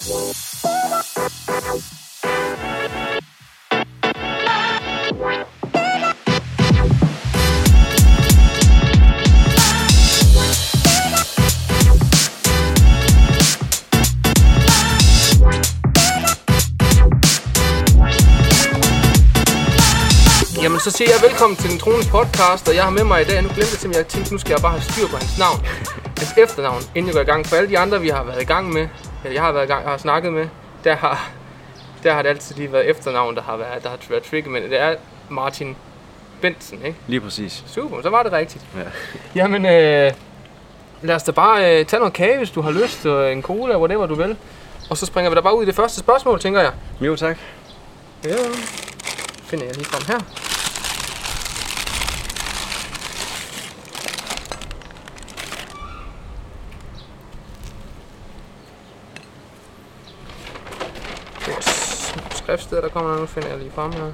Jamen, 0.00 0.08
så 20.80 20.90
siger 20.90 21.10
jeg 21.10 21.22
velkommen 21.22 21.56
til 21.56 21.70
den 21.70 21.78
trones 21.78 22.06
podcast, 22.06 22.68
og 22.68 22.74
jeg 22.74 22.84
har 22.84 22.90
med 22.90 23.04
mig 23.04 23.22
i 23.22 23.24
dag, 23.24 23.42
nu 23.42 23.48
glemte 23.48 23.60
jeg 23.60 23.66
simpelthen, 23.66 23.94
jeg 23.94 24.06
tænkte, 24.06 24.32
nu 24.32 24.38
skal 24.38 24.50
jeg 24.50 24.60
bare 24.62 24.72
have 24.72 24.82
styr 24.82 25.08
på 25.08 25.16
hans 25.16 25.38
navn. 25.38 25.66
Hans 26.18 26.32
efternavn, 26.38 26.82
inden 26.94 27.06
jeg 27.06 27.14
går 27.14 27.20
i 27.20 27.24
gang. 27.24 27.46
For 27.46 27.56
alle 27.56 27.68
de 27.68 27.78
andre, 27.78 28.00
vi 28.00 28.08
har 28.08 28.24
været 28.24 28.42
i 28.42 28.44
gang 28.44 28.72
med, 28.72 28.88
jeg 29.24 29.42
har 29.42 29.52
været 29.52 29.64
i 29.64 29.68
gang, 29.68 29.88
har 29.88 29.96
snakket 29.96 30.32
med, 30.32 30.48
der 30.84 30.96
har, 30.96 31.30
der 32.02 32.12
har 32.12 32.22
det 32.22 32.28
altid 32.28 32.54
lige 32.56 32.72
været 32.72 32.90
efternavn, 32.90 33.36
der 33.36 33.42
har 33.42 33.56
været, 33.56 33.82
der 33.82 33.88
har 33.88 33.98
været 34.08 34.22
tricky, 34.22 34.48
men 34.48 34.62
det 34.62 34.80
er 34.80 34.94
Martin 35.28 35.76
Bensen, 36.40 36.78
ikke? 36.84 36.98
Lige 37.06 37.20
præcis. 37.20 37.64
Super, 37.66 38.02
så 38.02 38.10
var 38.10 38.22
det 38.22 38.32
rigtigt. 38.32 38.64
Ja. 38.76 38.80
Jamen, 39.34 39.66
øh, 39.66 40.12
lad 41.02 41.14
os 41.14 41.22
da 41.22 41.32
bare 41.32 41.80
øh, 41.80 41.86
tage 41.86 42.00
noget 42.00 42.12
kage, 42.14 42.38
hvis 42.38 42.50
du 42.50 42.60
har 42.60 42.70
lyst, 42.70 43.06
og 43.06 43.32
en 43.32 43.42
cola, 43.42 43.78
whatever 43.78 44.06
du 44.06 44.14
vil. 44.14 44.36
Og 44.90 44.96
så 44.96 45.06
springer 45.06 45.30
vi 45.30 45.34
da 45.34 45.40
bare 45.40 45.56
ud 45.56 45.62
i 45.62 45.66
det 45.66 45.74
første 45.74 46.00
spørgsmål, 46.00 46.40
tænker 46.40 46.60
jeg. 46.60 46.72
Jo, 47.00 47.16
tak. 47.16 47.38
Ja, 48.24 48.36
finder 49.44 49.64
jeg 49.64 49.76
lige 49.76 49.86
frem 49.86 50.02
her. 50.06 50.49
Skriftsteder, 62.50 62.80
der 62.80 62.88
kommer 62.88 63.16
nu, 63.16 63.26
finder 63.26 63.48
jeg 63.48 63.58
lige 63.58 63.70
frem 63.70 63.92
her. 63.92 64.12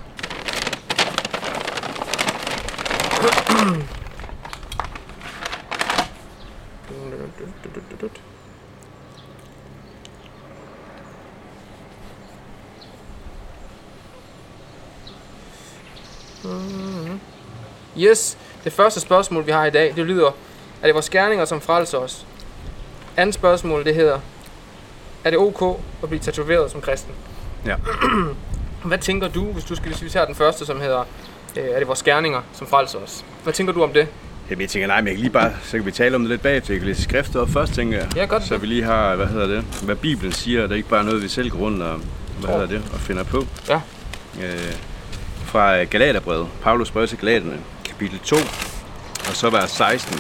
Yes, 17.99 18.39
det 18.65 18.73
første 18.73 19.01
spørgsmål, 19.01 19.47
vi 19.47 19.53
har 19.53 19.65
i 19.65 19.71
dag, 19.71 19.97
det 19.97 20.07
lyder, 20.07 20.31
er 20.83 20.87
det 20.87 20.95
vores 20.95 21.11
gerninger, 21.11 21.45
som 21.45 21.61
frelser 21.61 21.99
os? 21.99 22.27
Andet 23.17 23.35
spørgsmål, 23.35 23.85
det 23.85 23.95
hedder, 23.95 24.21
er 25.25 25.31
det 25.31 25.39
ok 25.39 25.81
at 26.03 26.09
blive 26.09 26.21
tatoveret 26.21 26.71
som 26.71 26.81
kristen? 26.81 27.15
Ja. 27.67 27.75
Hvad 28.85 28.99
tænker 28.99 29.29
du, 29.29 29.45
hvis 29.53 29.65
du 29.65 29.75
skal 29.75 29.89
hvis 29.89 30.03
vi 30.03 30.09
tager 30.09 30.27
den 30.27 30.35
første, 30.35 30.67
som 30.67 30.81
hedder, 30.81 31.05
øh, 31.57 31.65
er 31.65 31.79
det 31.79 31.89
vores 31.89 32.03
gerninger, 32.03 32.43
som 32.53 32.67
frelser 32.67 32.99
os? 32.99 33.25
Hvad 33.43 33.53
tænker 33.53 33.73
du 33.73 33.83
om 33.83 33.93
det? 33.93 34.09
Jamen, 34.51 34.61
jeg 34.61 34.71
tænker, 34.71 34.87
nej, 34.87 35.01
men 35.01 35.07
jeg 35.07 35.15
kan 35.15 35.21
lige 35.21 35.33
bare, 35.33 35.53
så 35.63 35.77
kan 35.77 35.87
vi 35.87 35.91
tale 35.91 36.15
om 36.17 36.23
det 36.23 36.31
lidt 36.31 36.43
bagefter. 36.43 36.75
Jeg 36.75 36.81
kan 36.81 36.89
læse 36.89 37.03
skriftet 37.03 37.37
op 37.37 37.49
først, 37.49 37.75
tænker 37.75 37.99
jeg. 37.99 38.17
Ja, 38.17 38.25
godt. 38.25 38.45
Så 38.45 38.57
vi 38.57 38.67
lige 38.67 38.83
har, 38.85 39.17
hvad 39.17 39.27
hedder 39.27 39.47
det, 39.47 39.65
hvad 39.83 39.97
Bibelen 39.97 40.33
siger, 40.33 40.63
det 40.63 40.73
er 40.73 40.77
ikke 40.77 40.89
bare 40.89 41.05
noget, 41.05 41.23
vi 41.23 41.29
selv 41.29 41.51
går 41.51 41.59
rundt 41.59 41.83
og, 41.83 42.01
hvad 42.41 42.51
hedder 42.51 42.67
det, 42.67 42.83
og 42.93 43.01
finder 43.01 43.23
på. 43.23 43.47
Ja. 43.69 43.81
Øh, 44.43 44.73
fra 45.45 45.85
Galaterbrevet, 45.85 46.49
Paulus 46.63 46.91
brev 46.91 47.07
til 47.07 47.19
Galaterne, 47.19 47.59
kapitel 47.85 48.19
2, 48.19 48.37
og 49.29 49.35
så 49.37 49.51
vers 49.51 49.71
16, 49.71 50.19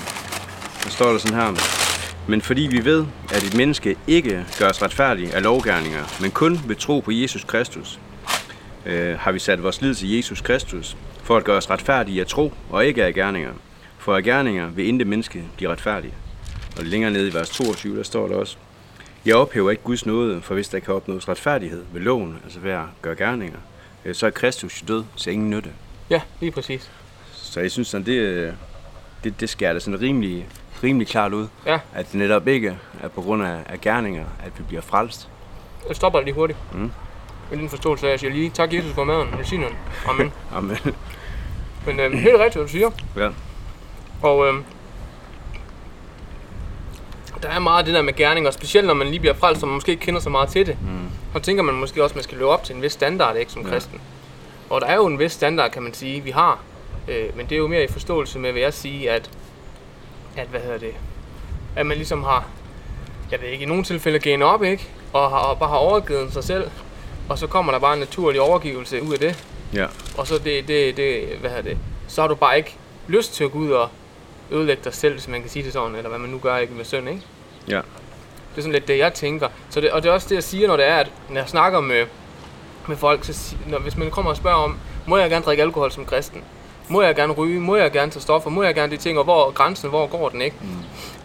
der 0.84 0.90
står 0.90 1.12
der 1.12 1.18
sådan 1.18 1.36
her, 1.36 1.85
men 2.28 2.40
fordi 2.40 2.62
vi 2.70 2.84
ved, 2.84 3.06
at 3.34 3.42
et 3.42 3.56
menneske 3.56 3.96
ikke 4.06 4.46
gøres 4.58 4.82
retfærdig 4.82 5.34
af 5.34 5.42
lovgærninger, 5.42 6.04
men 6.20 6.30
kun 6.30 6.60
ved 6.66 6.76
tro 6.76 7.00
på 7.00 7.10
Jesus 7.10 7.44
Kristus, 7.44 8.00
øh, 8.86 9.18
har 9.18 9.32
vi 9.32 9.38
sat 9.38 9.62
vores 9.62 9.80
lid 9.80 9.94
til 9.94 10.16
Jesus 10.16 10.40
Kristus, 10.40 10.96
for 11.22 11.36
at 11.36 11.44
gøre 11.44 11.56
os 11.56 11.70
retfærdige 11.70 12.20
af 12.20 12.26
tro 12.26 12.52
og 12.70 12.86
ikke 12.86 13.04
af 13.04 13.14
gerninger. 13.14 13.52
For 13.98 14.16
af 14.16 14.22
gerninger 14.22 14.70
vil 14.70 14.86
intet 14.86 15.08
menneske 15.08 15.44
blive 15.56 15.70
retfærdig. 15.70 16.14
Og 16.78 16.84
længere 16.84 17.10
nede 17.10 17.28
i 17.28 17.34
vers 17.34 17.50
22, 17.50 17.96
der 17.96 18.02
står 18.02 18.28
der 18.28 18.36
også, 18.36 18.56
Jeg 19.26 19.36
ophæver 19.36 19.70
ikke 19.70 19.82
Guds 19.82 20.06
nåde, 20.06 20.42
for 20.42 20.54
hvis 20.54 20.68
der 20.68 20.78
kan 20.78 20.94
opnås 20.94 21.28
retfærdighed 21.28 21.82
ved 21.92 22.00
loven, 22.00 22.38
altså 22.44 22.60
ved 22.60 22.70
at 22.70 22.84
gøre 23.02 23.16
gerninger, 23.16 23.58
øh, 24.04 24.14
så 24.14 24.26
er 24.26 24.30
Kristus 24.30 24.84
død 24.88 25.04
til 25.16 25.32
ingen 25.32 25.50
nytte. 25.50 25.70
Ja, 26.10 26.20
lige 26.40 26.52
præcis. 26.52 26.90
Så 27.32 27.60
jeg 27.60 27.70
synes, 27.70 27.88
sådan, 27.88 28.06
det, 28.06 28.12
øh, 28.12 28.52
det, 29.24 29.40
det 29.40 29.48
skærer 29.48 29.72
da 29.72 29.78
sådan 29.78 30.00
rimelig, 30.00 30.46
rimelig 30.82 31.08
klart 31.08 31.32
ud, 31.32 31.48
Ja, 31.66 31.78
at 31.94 32.06
det 32.06 32.14
netop 32.14 32.48
ikke 32.48 32.78
er 33.02 33.08
på 33.08 33.20
grund 33.22 33.42
af, 33.42 33.56
af 33.66 33.80
gerninger, 33.80 34.24
at 34.44 34.52
vi 34.58 34.62
bliver 34.68 34.82
frelst. 34.82 35.28
jeg 35.88 35.96
stopper 35.96 36.20
lige 36.20 36.34
hurtigt. 36.34 36.58
Mm. 36.74 36.90
Med 37.50 37.58
din 37.58 37.68
forståelse 37.68 38.06
af, 38.06 38.10
jeg 38.10 38.20
siger 38.20 38.32
lige, 38.32 38.50
tak 38.50 38.72
Jesus 38.74 38.92
for 38.92 39.04
maden, 39.04 39.28
velsignen. 39.38 39.68
Amen. 40.08 40.32
Amen. 40.56 40.76
Men 41.86 42.00
øh, 42.00 42.12
helt 42.12 42.34
rigtigt, 42.38 42.54
hvad 42.54 42.62
du 42.64 42.68
siger. 42.68 42.90
ja. 43.16 43.28
Og 44.22 44.46
øhm, 44.48 44.64
der 47.42 47.48
er 47.48 47.58
meget 47.58 47.78
af 47.78 47.84
det 47.84 47.94
der 47.94 48.02
med 48.02 48.12
gerninger, 48.16 48.50
specielt 48.50 48.86
når 48.86 48.94
man 48.94 49.06
lige 49.06 49.20
bliver 49.20 49.34
frelst, 49.34 49.62
og 49.62 49.68
man 49.68 49.74
måske 49.74 49.92
ikke 49.92 50.04
kender 50.04 50.20
så 50.20 50.30
meget 50.30 50.48
til 50.48 50.66
det. 50.66 50.76
Mm. 50.82 51.08
Så 51.32 51.38
tænker 51.38 51.62
man 51.62 51.74
måske 51.74 52.02
også, 52.04 52.12
at 52.12 52.16
man 52.16 52.22
skal 52.24 52.38
leve 52.38 52.50
op 52.50 52.64
til 52.64 52.76
en 52.76 52.82
vis 52.82 52.92
standard, 52.92 53.36
ikke, 53.36 53.52
som 53.52 53.62
Ja. 53.62 53.68
kristen. 53.68 54.00
Og 54.70 54.80
der 54.80 54.86
er 54.86 54.94
jo 54.94 55.06
en 55.06 55.18
vis 55.18 55.32
standard, 55.32 55.70
kan 55.70 55.82
man 55.82 55.94
sige, 55.94 56.20
vi 56.20 56.30
har. 56.30 56.58
Øh, 57.08 57.36
men 57.36 57.46
det 57.46 57.52
er 57.54 57.58
jo 57.58 57.66
mere 57.68 57.84
i 57.84 57.88
forståelse 57.88 58.38
med, 58.38 58.52
vil 58.52 58.62
jeg 58.62 58.74
sige, 58.74 59.10
at, 59.10 59.30
at 60.36 60.48
hvad 60.48 60.60
hedder 60.60 60.78
det, 60.78 60.94
at 61.76 61.86
man 61.86 61.96
ligesom 61.96 62.22
har, 62.22 62.46
jeg 63.30 63.40
ved 63.40 63.48
ikke, 63.48 63.62
i 63.62 63.66
nogle 63.66 63.84
tilfælde 63.84 64.18
genet 64.18 64.48
op, 64.48 64.62
ikke? 64.62 64.88
Og, 65.12 65.30
har, 65.30 65.38
og 65.38 65.58
bare 65.58 65.68
har 65.68 65.76
overgivet 65.76 66.32
sig 66.32 66.44
selv. 66.44 66.70
Og 67.28 67.38
så 67.38 67.46
kommer 67.46 67.72
der 67.72 67.78
bare 67.78 67.94
en 67.94 68.00
naturlig 68.00 68.40
overgivelse 68.40 69.02
ud 69.02 69.12
af 69.12 69.18
det. 69.18 69.44
Ja. 69.74 69.86
Og 70.18 70.26
så 70.26 70.38
det, 70.38 70.68
det, 70.68 70.96
det, 70.96 71.24
hvad 71.40 71.50
hedder 71.50 71.62
det, 71.62 71.78
så 72.08 72.20
har 72.20 72.28
du 72.28 72.34
bare 72.34 72.56
ikke 72.56 72.76
lyst 73.08 73.34
til 73.34 73.44
at 73.44 73.52
gå 73.52 73.58
ud 73.58 73.70
og 73.70 73.88
ødelægge 74.50 74.84
dig 74.84 74.94
selv, 74.94 75.14
hvis 75.14 75.28
man 75.28 75.40
kan 75.40 75.50
sige 75.50 75.64
det 75.64 75.72
sådan, 75.72 75.94
eller 75.94 76.08
hvad 76.08 76.18
man 76.18 76.30
nu 76.30 76.38
gør 76.38 76.56
ikke 76.56 76.74
med 76.74 76.84
søn, 76.84 77.08
ikke? 77.08 77.22
Ja. 77.68 77.76
Det 77.76 78.60
er 78.60 78.60
sådan 78.60 78.72
lidt 78.72 78.88
det, 78.88 78.98
jeg 78.98 79.14
tænker. 79.14 79.48
Så 79.70 79.80
det, 79.80 79.90
og 79.90 80.02
det 80.02 80.08
er 80.08 80.12
også 80.12 80.28
det, 80.28 80.34
jeg 80.34 80.44
siger, 80.44 80.68
når 80.68 80.76
det 80.76 80.88
er, 80.88 80.96
at 80.96 81.10
når 81.28 81.40
jeg 81.40 81.48
snakker 81.48 81.80
med, 81.80 82.06
med 82.88 82.96
folk, 82.96 83.24
så 83.24 83.56
når, 83.66 83.78
hvis 83.78 83.96
man 83.96 84.10
kommer 84.10 84.30
og 84.30 84.36
spørger 84.36 84.56
om, 84.56 84.78
må 85.06 85.16
jeg 85.16 85.30
gerne 85.30 85.44
drikke 85.44 85.62
alkohol 85.62 85.92
som 85.92 86.06
kristen? 86.06 86.44
Må 86.88 87.02
jeg 87.02 87.14
gerne 87.16 87.32
ryge? 87.32 87.60
Må 87.60 87.76
jeg 87.76 87.92
gerne 87.92 88.12
tage 88.12 88.22
stoffer? 88.22 88.50
Må 88.50 88.62
jeg 88.62 88.74
gerne 88.74 88.92
de 88.92 88.96
ting? 88.96 89.18
Og 89.18 89.24
hvor 89.24 89.50
grænsen? 89.50 89.88
Hvor 89.88 90.06
går 90.06 90.28
den, 90.28 90.40
ikke? 90.42 90.56
Mm. 90.60 90.68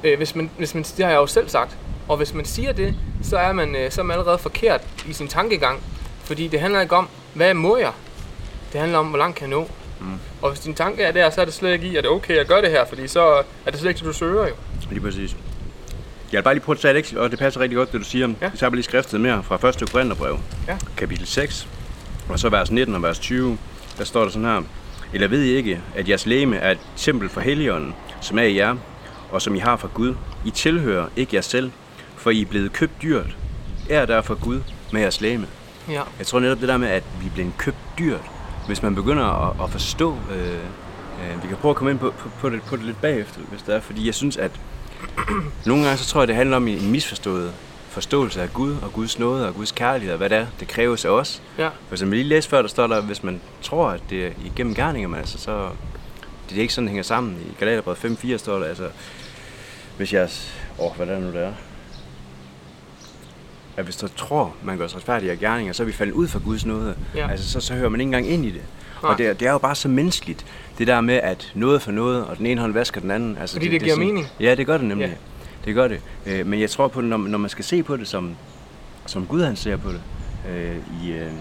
Øh, 0.03 0.17
hvis 0.17 0.35
man, 0.35 0.49
hvis 0.57 0.73
man, 0.75 0.83
det 0.83 1.05
har 1.05 1.11
jeg 1.11 1.17
jo 1.19 1.27
selv 1.27 1.49
sagt. 1.49 1.77
Og 2.07 2.17
hvis 2.17 2.33
man 2.33 2.45
siger 2.45 2.71
det, 2.71 2.95
så 3.23 3.37
er 3.37 3.53
man, 3.53 3.75
øh, 3.75 3.91
så 3.91 4.01
er 4.01 4.05
man 4.05 4.17
allerede 4.17 4.37
forkert 4.37 4.81
i 5.07 5.13
sin 5.13 5.27
tankegang. 5.27 5.79
Fordi 6.23 6.47
det 6.47 6.59
handler 6.59 6.81
ikke 6.81 6.95
om, 6.95 7.07
hvad 7.33 7.53
må 7.53 7.77
jeg? 7.77 7.91
Det 8.73 8.79
handler 8.79 8.97
om, 8.99 9.07
hvor 9.07 9.17
langt 9.17 9.35
kan 9.37 9.49
jeg 9.49 9.57
nå. 9.57 9.69
Mm. 9.99 10.05
Og 10.41 10.49
hvis 10.49 10.59
din 10.59 10.73
tanke 10.73 11.03
er 11.03 11.11
der, 11.11 11.29
så 11.29 11.41
er 11.41 11.45
det 11.45 11.53
slet 11.53 11.73
ikke 11.73 11.87
i, 11.87 11.95
at 11.95 12.03
det 12.03 12.09
er 12.09 12.13
okay 12.13 12.37
at 12.37 12.47
gøre 12.47 12.61
det 12.61 12.69
her, 12.71 12.85
fordi 12.85 13.07
så 13.07 13.21
er 13.65 13.71
det 13.71 13.79
slet 13.79 13.89
ikke 13.89 13.97
det, 13.99 14.05
du 14.07 14.13
søger 14.13 14.47
jo. 14.47 14.53
Lige 14.89 15.01
præcis. 15.01 15.35
Jeg 16.31 16.37
vil 16.37 16.43
bare 16.43 16.53
lige 16.53 16.63
prøve 16.63 16.75
at 16.75 16.79
tage 16.79 16.99
et 16.99 17.17
og 17.17 17.31
det 17.31 17.39
passer 17.39 17.59
rigtig 17.61 17.75
godt, 17.77 17.91
det 17.91 17.99
du 17.99 18.05
siger. 18.05 18.27
Ja. 18.27 18.49
Tager 18.57 18.69
bare 18.69 18.75
lige 18.75 18.83
skriftet 18.83 19.21
mere 19.21 19.43
fra 19.43 19.67
1. 19.69 19.91
Korintherbrev, 19.91 20.39
Ja. 20.67 20.77
kapitel 20.97 21.27
6, 21.27 21.67
og 22.29 22.39
så 22.39 22.49
vers 22.49 22.71
19 22.71 22.95
og 22.95 23.03
vers 23.03 23.19
20. 23.19 23.57
Der 23.97 24.03
står 24.03 24.23
der 24.23 24.29
sådan 24.29 24.45
her, 24.45 24.61
Eller 25.13 25.27
ved 25.27 25.43
I 25.43 25.55
ikke, 25.55 25.81
at 25.95 26.09
jeres 26.09 26.25
læme 26.25 26.55
er 26.57 26.71
et 26.71 26.79
tempel 26.95 27.29
for 27.29 27.41
Helligånden, 27.41 27.93
som 28.21 28.37
er 28.39 28.43
i 28.43 28.55
jer, 28.55 28.75
og 29.31 29.41
som 29.41 29.55
I 29.55 29.59
har 29.59 29.77
fra 29.77 29.89
Gud. 29.93 30.15
I 30.45 30.49
tilhører 30.49 31.07
ikke 31.15 31.35
jer 31.35 31.41
selv, 31.41 31.71
for 32.15 32.29
I 32.29 32.41
er 32.41 32.45
blevet 32.45 32.73
købt 32.73 33.01
dyrt. 33.01 33.37
Er 33.89 34.05
derfor 34.05 34.35
Gud 34.35 34.61
med 34.91 35.01
jeres 35.01 35.21
læme. 35.21 35.47
Ja. 35.89 36.01
Jeg 36.19 36.27
tror 36.27 36.39
netop 36.39 36.59
det 36.59 36.67
der 36.67 36.77
med, 36.77 36.87
at 36.87 37.03
vi 37.21 37.27
er 37.27 37.31
blevet 37.31 37.53
købt 37.57 37.77
dyrt, 37.99 38.31
hvis 38.67 38.83
man 38.83 38.95
begynder 38.95 39.49
at, 39.49 39.63
at 39.63 39.69
forstå, 39.69 40.17
øh, 40.31 40.47
øh, 40.47 41.43
vi 41.43 41.47
kan 41.47 41.57
prøve 41.57 41.69
at 41.69 41.75
komme 41.75 41.91
ind 41.91 41.99
på, 41.99 42.13
på, 42.17 42.29
på, 42.39 42.49
det, 42.49 42.61
på 42.61 42.75
det 42.75 42.85
lidt 42.85 43.01
bagefter, 43.01 43.41
hvis 43.41 43.61
det 43.61 43.75
er, 43.75 43.79
fordi 43.79 44.05
jeg 44.05 44.15
synes, 44.15 44.37
at 44.37 44.51
nogle 45.65 45.83
gange 45.83 45.97
så 45.97 46.05
tror 46.05 46.21
jeg, 46.21 46.27
det 46.27 46.35
handler 46.35 46.57
om 46.57 46.67
en 46.67 46.91
misforstået 46.91 47.53
forståelse 47.91 48.41
af 48.41 48.53
Gud 48.53 48.75
og 48.81 48.93
Guds 48.93 49.19
nåde 49.19 49.47
og 49.47 49.55
Guds 49.55 49.71
kærlighed 49.71 50.11
og 50.13 50.17
hvad 50.17 50.29
det 50.29 50.37
er, 50.37 50.45
det 50.59 50.67
kræves 50.67 51.05
af 51.05 51.09
os. 51.09 51.41
Ja. 51.57 51.69
For 51.89 51.95
som 51.95 52.11
vi 52.11 52.15
lige 52.15 52.27
læste 52.27 52.49
før, 52.49 52.61
der 52.61 52.69
står 52.69 52.87
der, 52.87 53.01
hvis 53.01 53.23
man 53.23 53.41
tror, 53.61 53.87
at 53.89 54.01
det 54.09 54.25
er 54.27 54.31
igennem 54.45 54.75
gerninger, 54.75 55.17
altså, 55.17 55.37
så 55.37 55.69
det 56.49 56.57
er 56.57 56.61
ikke 56.61 56.73
sådan, 56.73 56.85
det 56.87 56.91
hænger 56.91 57.03
sammen. 57.03 57.37
I 57.51 57.53
Galaterbrevet 57.59 57.97
5.4 58.23 58.37
står 58.37 58.59
der, 58.59 58.65
altså, 58.65 58.87
hvis 59.97 60.13
jeg, 60.13 60.29
åh, 60.79 60.95
hvad 60.95 61.07
er 61.07 61.13
det 61.13 61.23
nu, 61.23 61.31
det 61.31 61.43
er? 61.45 61.53
At 63.77 63.83
hvis 63.83 63.95
du 63.95 64.07
tror, 64.07 64.55
man 64.63 64.77
gør 64.77 64.87
sig 64.87 64.97
retfærdig 64.97 65.31
af 65.31 65.39
gerninger, 65.39 65.73
så 65.73 65.83
er 65.83 65.87
vi 65.87 65.91
faldet 65.93 66.13
ud 66.13 66.27
fra 66.27 66.39
Guds 66.39 66.65
nåde. 66.65 66.95
Ja. 67.15 67.31
Altså, 67.31 67.49
så, 67.51 67.59
så 67.59 67.73
hører 67.73 67.89
man 67.89 67.99
ikke 68.01 68.07
engang 68.07 68.29
ind 68.29 68.45
i 68.45 68.51
det. 68.51 68.61
Nej. 69.03 69.11
Og 69.11 69.17
det, 69.17 69.27
er- 69.27 69.33
det 69.33 69.47
er 69.47 69.51
jo 69.51 69.57
bare 69.57 69.75
så 69.75 69.87
menneskeligt, 69.87 70.45
det 70.77 70.87
der 70.87 71.01
med, 71.01 71.15
at 71.15 71.51
noget 71.55 71.81
for 71.81 71.91
noget, 71.91 72.25
og 72.25 72.37
den 72.37 72.45
ene 72.45 72.61
hånd 72.61 72.73
vasker 72.73 73.01
den 73.01 73.11
anden. 73.11 73.37
Altså, 73.37 73.55
Fordi 73.55 73.67
det 73.67 73.79
giver 73.81 73.91
er 73.91 73.95
sådan- 73.95 74.07
mening. 74.07 74.27
Ja, 74.39 74.55
det 74.55 74.65
gør 74.65 74.77
det 74.77 74.85
nemlig. 74.87 75.07
Ja. 75.07 75.13
Det 75.65 75.75
gør 75.75 75.87
det. 75.87 76.01
Øh, 76.25 76.45
men 76.47 76.59
jeg 76.61 76.69
tror 76.69 76.87
på, 76.87 77.01
når, 77.01 77.17
når 77.17 77.37
man 77.37 77.49
skal 77.49 77.65
se 77.65 77.83
på 77.83 77.97
det, 77.97 78.07
som, 78.07 78.35
som 79.05 79.25
Gud 79.27 79.43
han 79.43 79.55
ser 79.55 79.77
på 79.77 79.89
det, 79.91 80.01
øh, 80.51 80.75
i, 81.03 81.11
øh, 81.11 81.31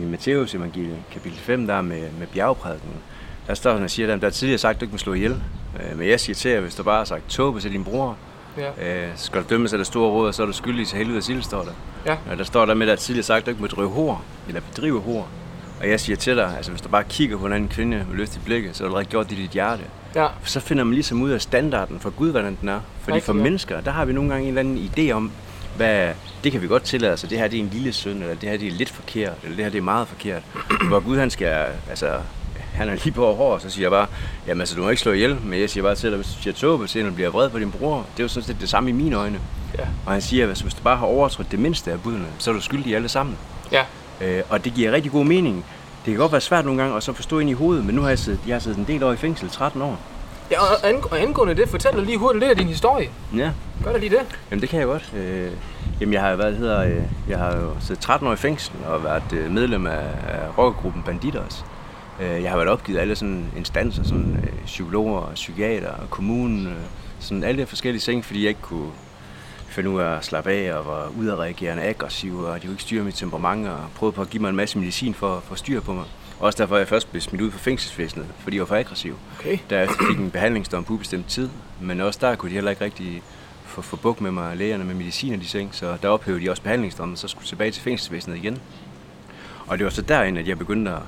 i 0.00 0.04
Matteus 0.04 0.54
evangeliet, 0.54 0.96
kapitel 1.12 1.38
5, 1.38 1.66
der 1.66 1.82
med, 1.82 2.02
med 2.18 2.26
bjergprædiken, 2.26 2.90
der 3.46 3.54
står 3.54 3.72
han 3.72 3.82
og 3.82 3.90
siger, 3.90 4.14
at 4.14 4.20
der 4.20 4.26
er 4.26 4.30
tidligere 4.30 4.58
sagt, 4.58 4.74
at 4.74 4.80
du 4.80 4.84
ikke 4.84 4.94
må 4.94 4.98
slå 4.98 5.14
ihjel. 5.14 5.42
Øh, 5.90 5.98
men 5.98 6.08
jeg 6.08 6.20
siger 6.20 6.34
til 6.34 6.50
jer, 6.50 6.60
hvis 6.60 6.74
du 6.74 6.82
bare 6.82 6.98
har 6.98 7.04
sagt 7.04 7.28
tåbe 7.28 7.60
til 7.60 7.72
din 7.72 7.84
bror, 7.84 8.16
Ja. 8.78 9.06
øh, 9.06 9.12
skal 9.16 9.42
du 9.42 9.46
dømmes 9.50 9.72
af 9.72 9.78
det 9.78 9.86
store 9.86 10.10
råd, 10.10 10.28
og 10.28 10.34
så 10.34 10.42
er 10.42 10.46
du 10.46 10.52
skyldig 10.52 10.86
til 10.86 10.98
helvede 10.98 11.32
ild, 11.32 11.42
står 11.42 11.62
der. 11.62 11.70
Ja. 12.06 12.16
Og 12.30 12.38
der 12.38 12.44
står 12.44 12.66
der 12.66 12.74
med, 12.74 12.88
at 12.88 12.98
tidligere 12.98 13.24
sagt, 13.24 13.38
at 13.38 13.46
du 13.46 13.50
ikke 13.50 13.60
må 13.62 13.66
drive 13.66 13.88
hår, 13.88 14.24
eller 14.48 14.60
bedrive 14.60 15.00
hår. 15.00 15.28
Og 15.80 15.88
jeg 15.88 16.00
siger 16.00 16.16
til 16.16 16.36
dig, 16.36 16.54
altså 16.56 16.70
hvis 16.70 16.80
du 16.82 16.88
bare 16.88 17.04
kigger 17.04 17.36
på 17.38 17.46
en 17.46 17.52
anden 17.52 17.68
kvinde 17.68 18.06
med 18.12 18.36
i 18.36 18.38
blikket, 18.44 18.76
så 18.76 18.82
har 18.84 18.88
du 18.88 18.96
allerede 18.96 19.10
gjort 19.10 19.30
det 19.30 19.38
i 19.38 19.42
dit 19.42 19.50
hjerte. 19.50 19.82
Ja. 20.16 20.26
Så 20.44 20.60
finder 20.60 20.84
man 20.84 20.94
ligesom 20.94 21.22
ud 21.22 21.30
af 21.30 21.40
standarden 21.40 22.00
for 22.00 22.10
Gud, 22.10 22.30
hvordan 22.30 22.58
den 22.60 22.68
er. 22.68 22.80
Fordi 23.00 23.14
Rigtig, 23.14 23.26
for 23.26 23.34
ja. 23.34 23.42
mennesker, 23.42 23.80
der 23.80 23.90
har 23.90 24.04
vi 24.04 24.12
nogle 24.12 24.30
gange 24.30 24.48
en 24.48 24.58
eller 24.58 24.60
anden 24.60 24.90
idé 24.96 25.10
om, 25.10 25.30
hvad, 25.76 26.12
det 26.44 26.52
kan 26.52 26.62
vi 26.62 26.66
godt 26.66 26.82
tillade 26.82 27.12
os, 27.12 27.22
det 27.22 27.38
her 27.38 27.48
det 27.48 27.58
er 27.58 27.62
en 27.62 27.70
lille 27.72 27.92
synd, 27.92 28.22
eller 28.22 28.34
det 28.34 28.48
her 28.48 28.56
det 28.56 28.68
er 28.68 28.72
lidt 28.72 28.90
forkert, 28.90 29.32
eller 29.42 29.56
det 29.56 29.64
her 29.64 29.70
det 29.70 29.78
er 29.78 29.82
meget 29.82 30.08
forkert. 30.08 30.42
Hvor 30.88 31.00
Gud 31.00 31.18
han 31.18 31.30
skal, 31.30 31.66
altså, 31.90 32.12
han 32.72 32.88
er 32.88 32.94
lige 32.94 33.12
på 33.12 33.26
over 33.26 33.34
hår, 33.34 33.58
så 33.58 33.70
siger 33.70 33.84
jeg 33.84 33.90
bare, 33.90 34.06
jamen 34.46 34.60
altså, 34.60 34.76
du 34.76 34.82
må 34.82 34.90
ikke 34.90 35.02
slå 35.02 35.12
ihjel, 35.12 35.36
men 35.44 35.60
jeg 35.60 35.70
siger 35.70 35.84
bare 35.84 35.94
til 35.94 36.10
dig, 36.10 36.16
hvis 36.16 36.34
du 36.34 36.42
siger 36.42 36.54
tåbe 36.54 36.86
til, 36.86 37.06
og 37.06 37.14
bliver 37.14 37.30
vred 37.30 37.50
på 37.50 37.58
din 37.58 37.70
bror, 37.70 37.96
det 37.96 38.20
er 38.20 38.24
jo 38.24 38.28
sådan 38.28 38.46
set 38.46 38.56
det 38.60 38.68
samme 38.68 38.90
i 38.90 38.92
mine 38.92 39.16
øjne. 39.16 39.40
Ja. 39.78 39.84
Og 40.06 40.12
han 40.12 40.22
siger, 40.22 40.50
at 40.50 40.62
hvis 40.62 40.74
du 40.74 40.82
bare 40.82 40.96
har 40.96 41.06
overtrådt 41.06 41.50
det 41.50 41.58
mindste 41.58 41.92
af 41.92 42.00
budene, 42.00 42.26
så 42.38 42.50
er 42.50 42.54
du 42.54 42.60
skyldig 42.60 42.96
alle 42.96 43.08
sammen. 43.08 43.36
Ja. 43.72 43.82
Øh, 44.20 44.42
og 44.48 44.64
det 44.64 44.74
giver 44.74 44.92
rigtig 44.92 45.12
god 45.12 45.24
mening. 45.24 45.64
Det 46.06 46.12
kan 46.14 46.20
godt 46.20 46.32
være 46.32 46.40
svært 46.40 46.64
nogle 46.64 46.82
gange 46.82 46.96
at 46.96 47.02
så 47.02 47.12
forstå 47.12 47.38
ind 47.38 47.50
i 47.50 47.52
hovedet, 47.52 47.84
men 47.84 47.94
nu 47.94 48.02
har 48.02 48.08
jeg 48.08 48.18
siddet, 48.18 48.40
jeg 48.46 48.54
har 48.54 48.60
siddet 48.60 48.78
en 48.78 48.84
del 48.86 49.02
år 49.02 49.12
i 49.12 49.16
fængsel, 49.16 49.50
13 49.50 49.82
år. 49.82 49.98
Ja, 50.50 50.60
og 50.60 50.88
ang- 50.88 51.12
og 51.12 51.20
angående 51.22 51.54
det, 51.54 51.68
fortæl 51.68 51.92
dig 51.92 52.02
lige 52.02 52.18
hurtigt 52.18 52.40
lidt 52.40 52.50
af 52.50 52.56
din 52.56 52.66
historie. 52.66 53.08
Ja, 53.36 53.50
Gør 53.84 53.92
da 53.92 53.98
lige 53.98 54.10
det. 54.10 54.20
jamen 54.50 54.60
det 54.60 54.68
kan 54.68 54.78
jeg 54.78 54.86
godt. 54.86 55.12
Øh, 55.16 55.50
jamen 56.00 56.12
jeg 56.12 56.20
har 56.22 56.30
jo, 56.30 56.38
det 56.38 56.56
hedder, 56.56 56.84
øh, 56.84 57.02
jeg 57.28 57.38
har 57.38 57.56
jo 57.56 57.70
siddet 57.80 58.02
13 58.02 58.28
år 58.28 58.32
i 58.32 58.36
fængsel 58.36 58.72
og 58.88 59.04
været 59.04 59.32
øh, 59.32 59.50
medlem 59.50 59.86
af, 59.86 60.04
af 60.28 60.58
rockergruppen 60.58 61.02
Banditos. 61.02 61.64
Øh, 62.20 62.42
jeg 62.42 62.50
har 62.50 62.56
været 62.56 62.68
opgivet 62.70 62.98
alle 62.98 63.16
sådan 63.16 63.46
instanser, 63.56 64.04
sådan 64.04 64.38
øh, 64.42 64.64
psykologer, 64.66 65.32
psykiater, 65.34 65.92
kommunen, 66.10 66.66
øh, 66.66 66.72
sådan 67.20 67.44
alle 67.44 67.66
forskellige 67.66 68.00
ting, 68.00 68.24
fordi 68.24 68.42
jeg 68.42 68.48
ikke 68.48 68.60
kunne 68.62 68.90
finde 69.76 69.90
ud 69.90 70.00
af 70.00 70.16
at 70.16 70.24
slappe 70.24 70.50
af 70.50 70.74
og 70.74 70.86
var 70.86 71.12
udadreagerende 71.18 71.82
aggressiv, 71.82 72.38
og 72.38 72.54
de 72.54 72.60
kunne 72.60 72.72
ikke 72.72 72.82
styre 72.82 73.04
mit 73.04 73.14
temperament, 73.14 73.68
og 73.68 73.78
prøvede 73.94 74.14
på 74.14 74.22
at 74.22 74.30
give 74.30 74.40
mig 74.40 74.50
en 74.50 74.56
masse 74.56 74.78
medicin 74.78 75.14
for, 75.14 75.42
for 75.46 75.52
at 75.52 75.58
styre 75.58 75.80
på 75.80 75.92
mig. 75.92 76.04
Også 76.40 76.58
derfor 76.58 76.74
er 76.74 76.78
jeg 76.78 76.88
først 76.88 77.10
blevet 77.10 77.22
smidt 77.22 77.42
ud 77.42 77.50
fra 77.50 77.58
fængselsvæsenet, 77.58 78.26
fordi 78.38 78.56
jeg 78.56 78.60
var 78.60 78.66
for 78.66 78.76
aggressiv. 78.76 79.18
Okay. 79.38 79.58
Derefter 79.70 79.96
fik 80.10 80.18
en 80.18 80.30
behandlingsdom 80.30 80.84
på 80.84 80.92
ubestemt 80.92 81.26
tid, 81.28 81.48
men 81.80 82.00
også 82.00 82.18
der 82.22 82.36
kunne 82.36 82.48
de 82.50 82.54
heller 82.54 82.70
ikke 82.70 82.84
rigtig 82.84 83.22
få, 83.64 83.82
få 83.82 83.96
bukt 83.96 84.20
med 84.20 84.30
mig, 84.30 84.56
lægerne 84.56 84.84
med 84.84 84.94
medicin 84.94 85.34
og 85.34 85.40
de 85.40 85.44
ting, 85.44 85.74
så 85.74 85.96
der 86.02 86.08
ophævede 86.08 86.44
de 86.44 86.50
også 86.50 86.62
behandlingsdommen, 86.62 87.16
så 87.16 87.28
skulle 87.28 87.46
tilbage 87.46 87.70
til 87.70 87.82
fængselsvæsenet 87.82 88.36
igen. 88.36 88.58
Og 89.66 89.78
det 89.78 89.84
var 89.84 89.90
så 89.90 90.02
derinde, 90.02 90.40
at 90.40 90.48
jeg 90.48 90.58
begyndte 90.58 90.90
at, 90.90 91.02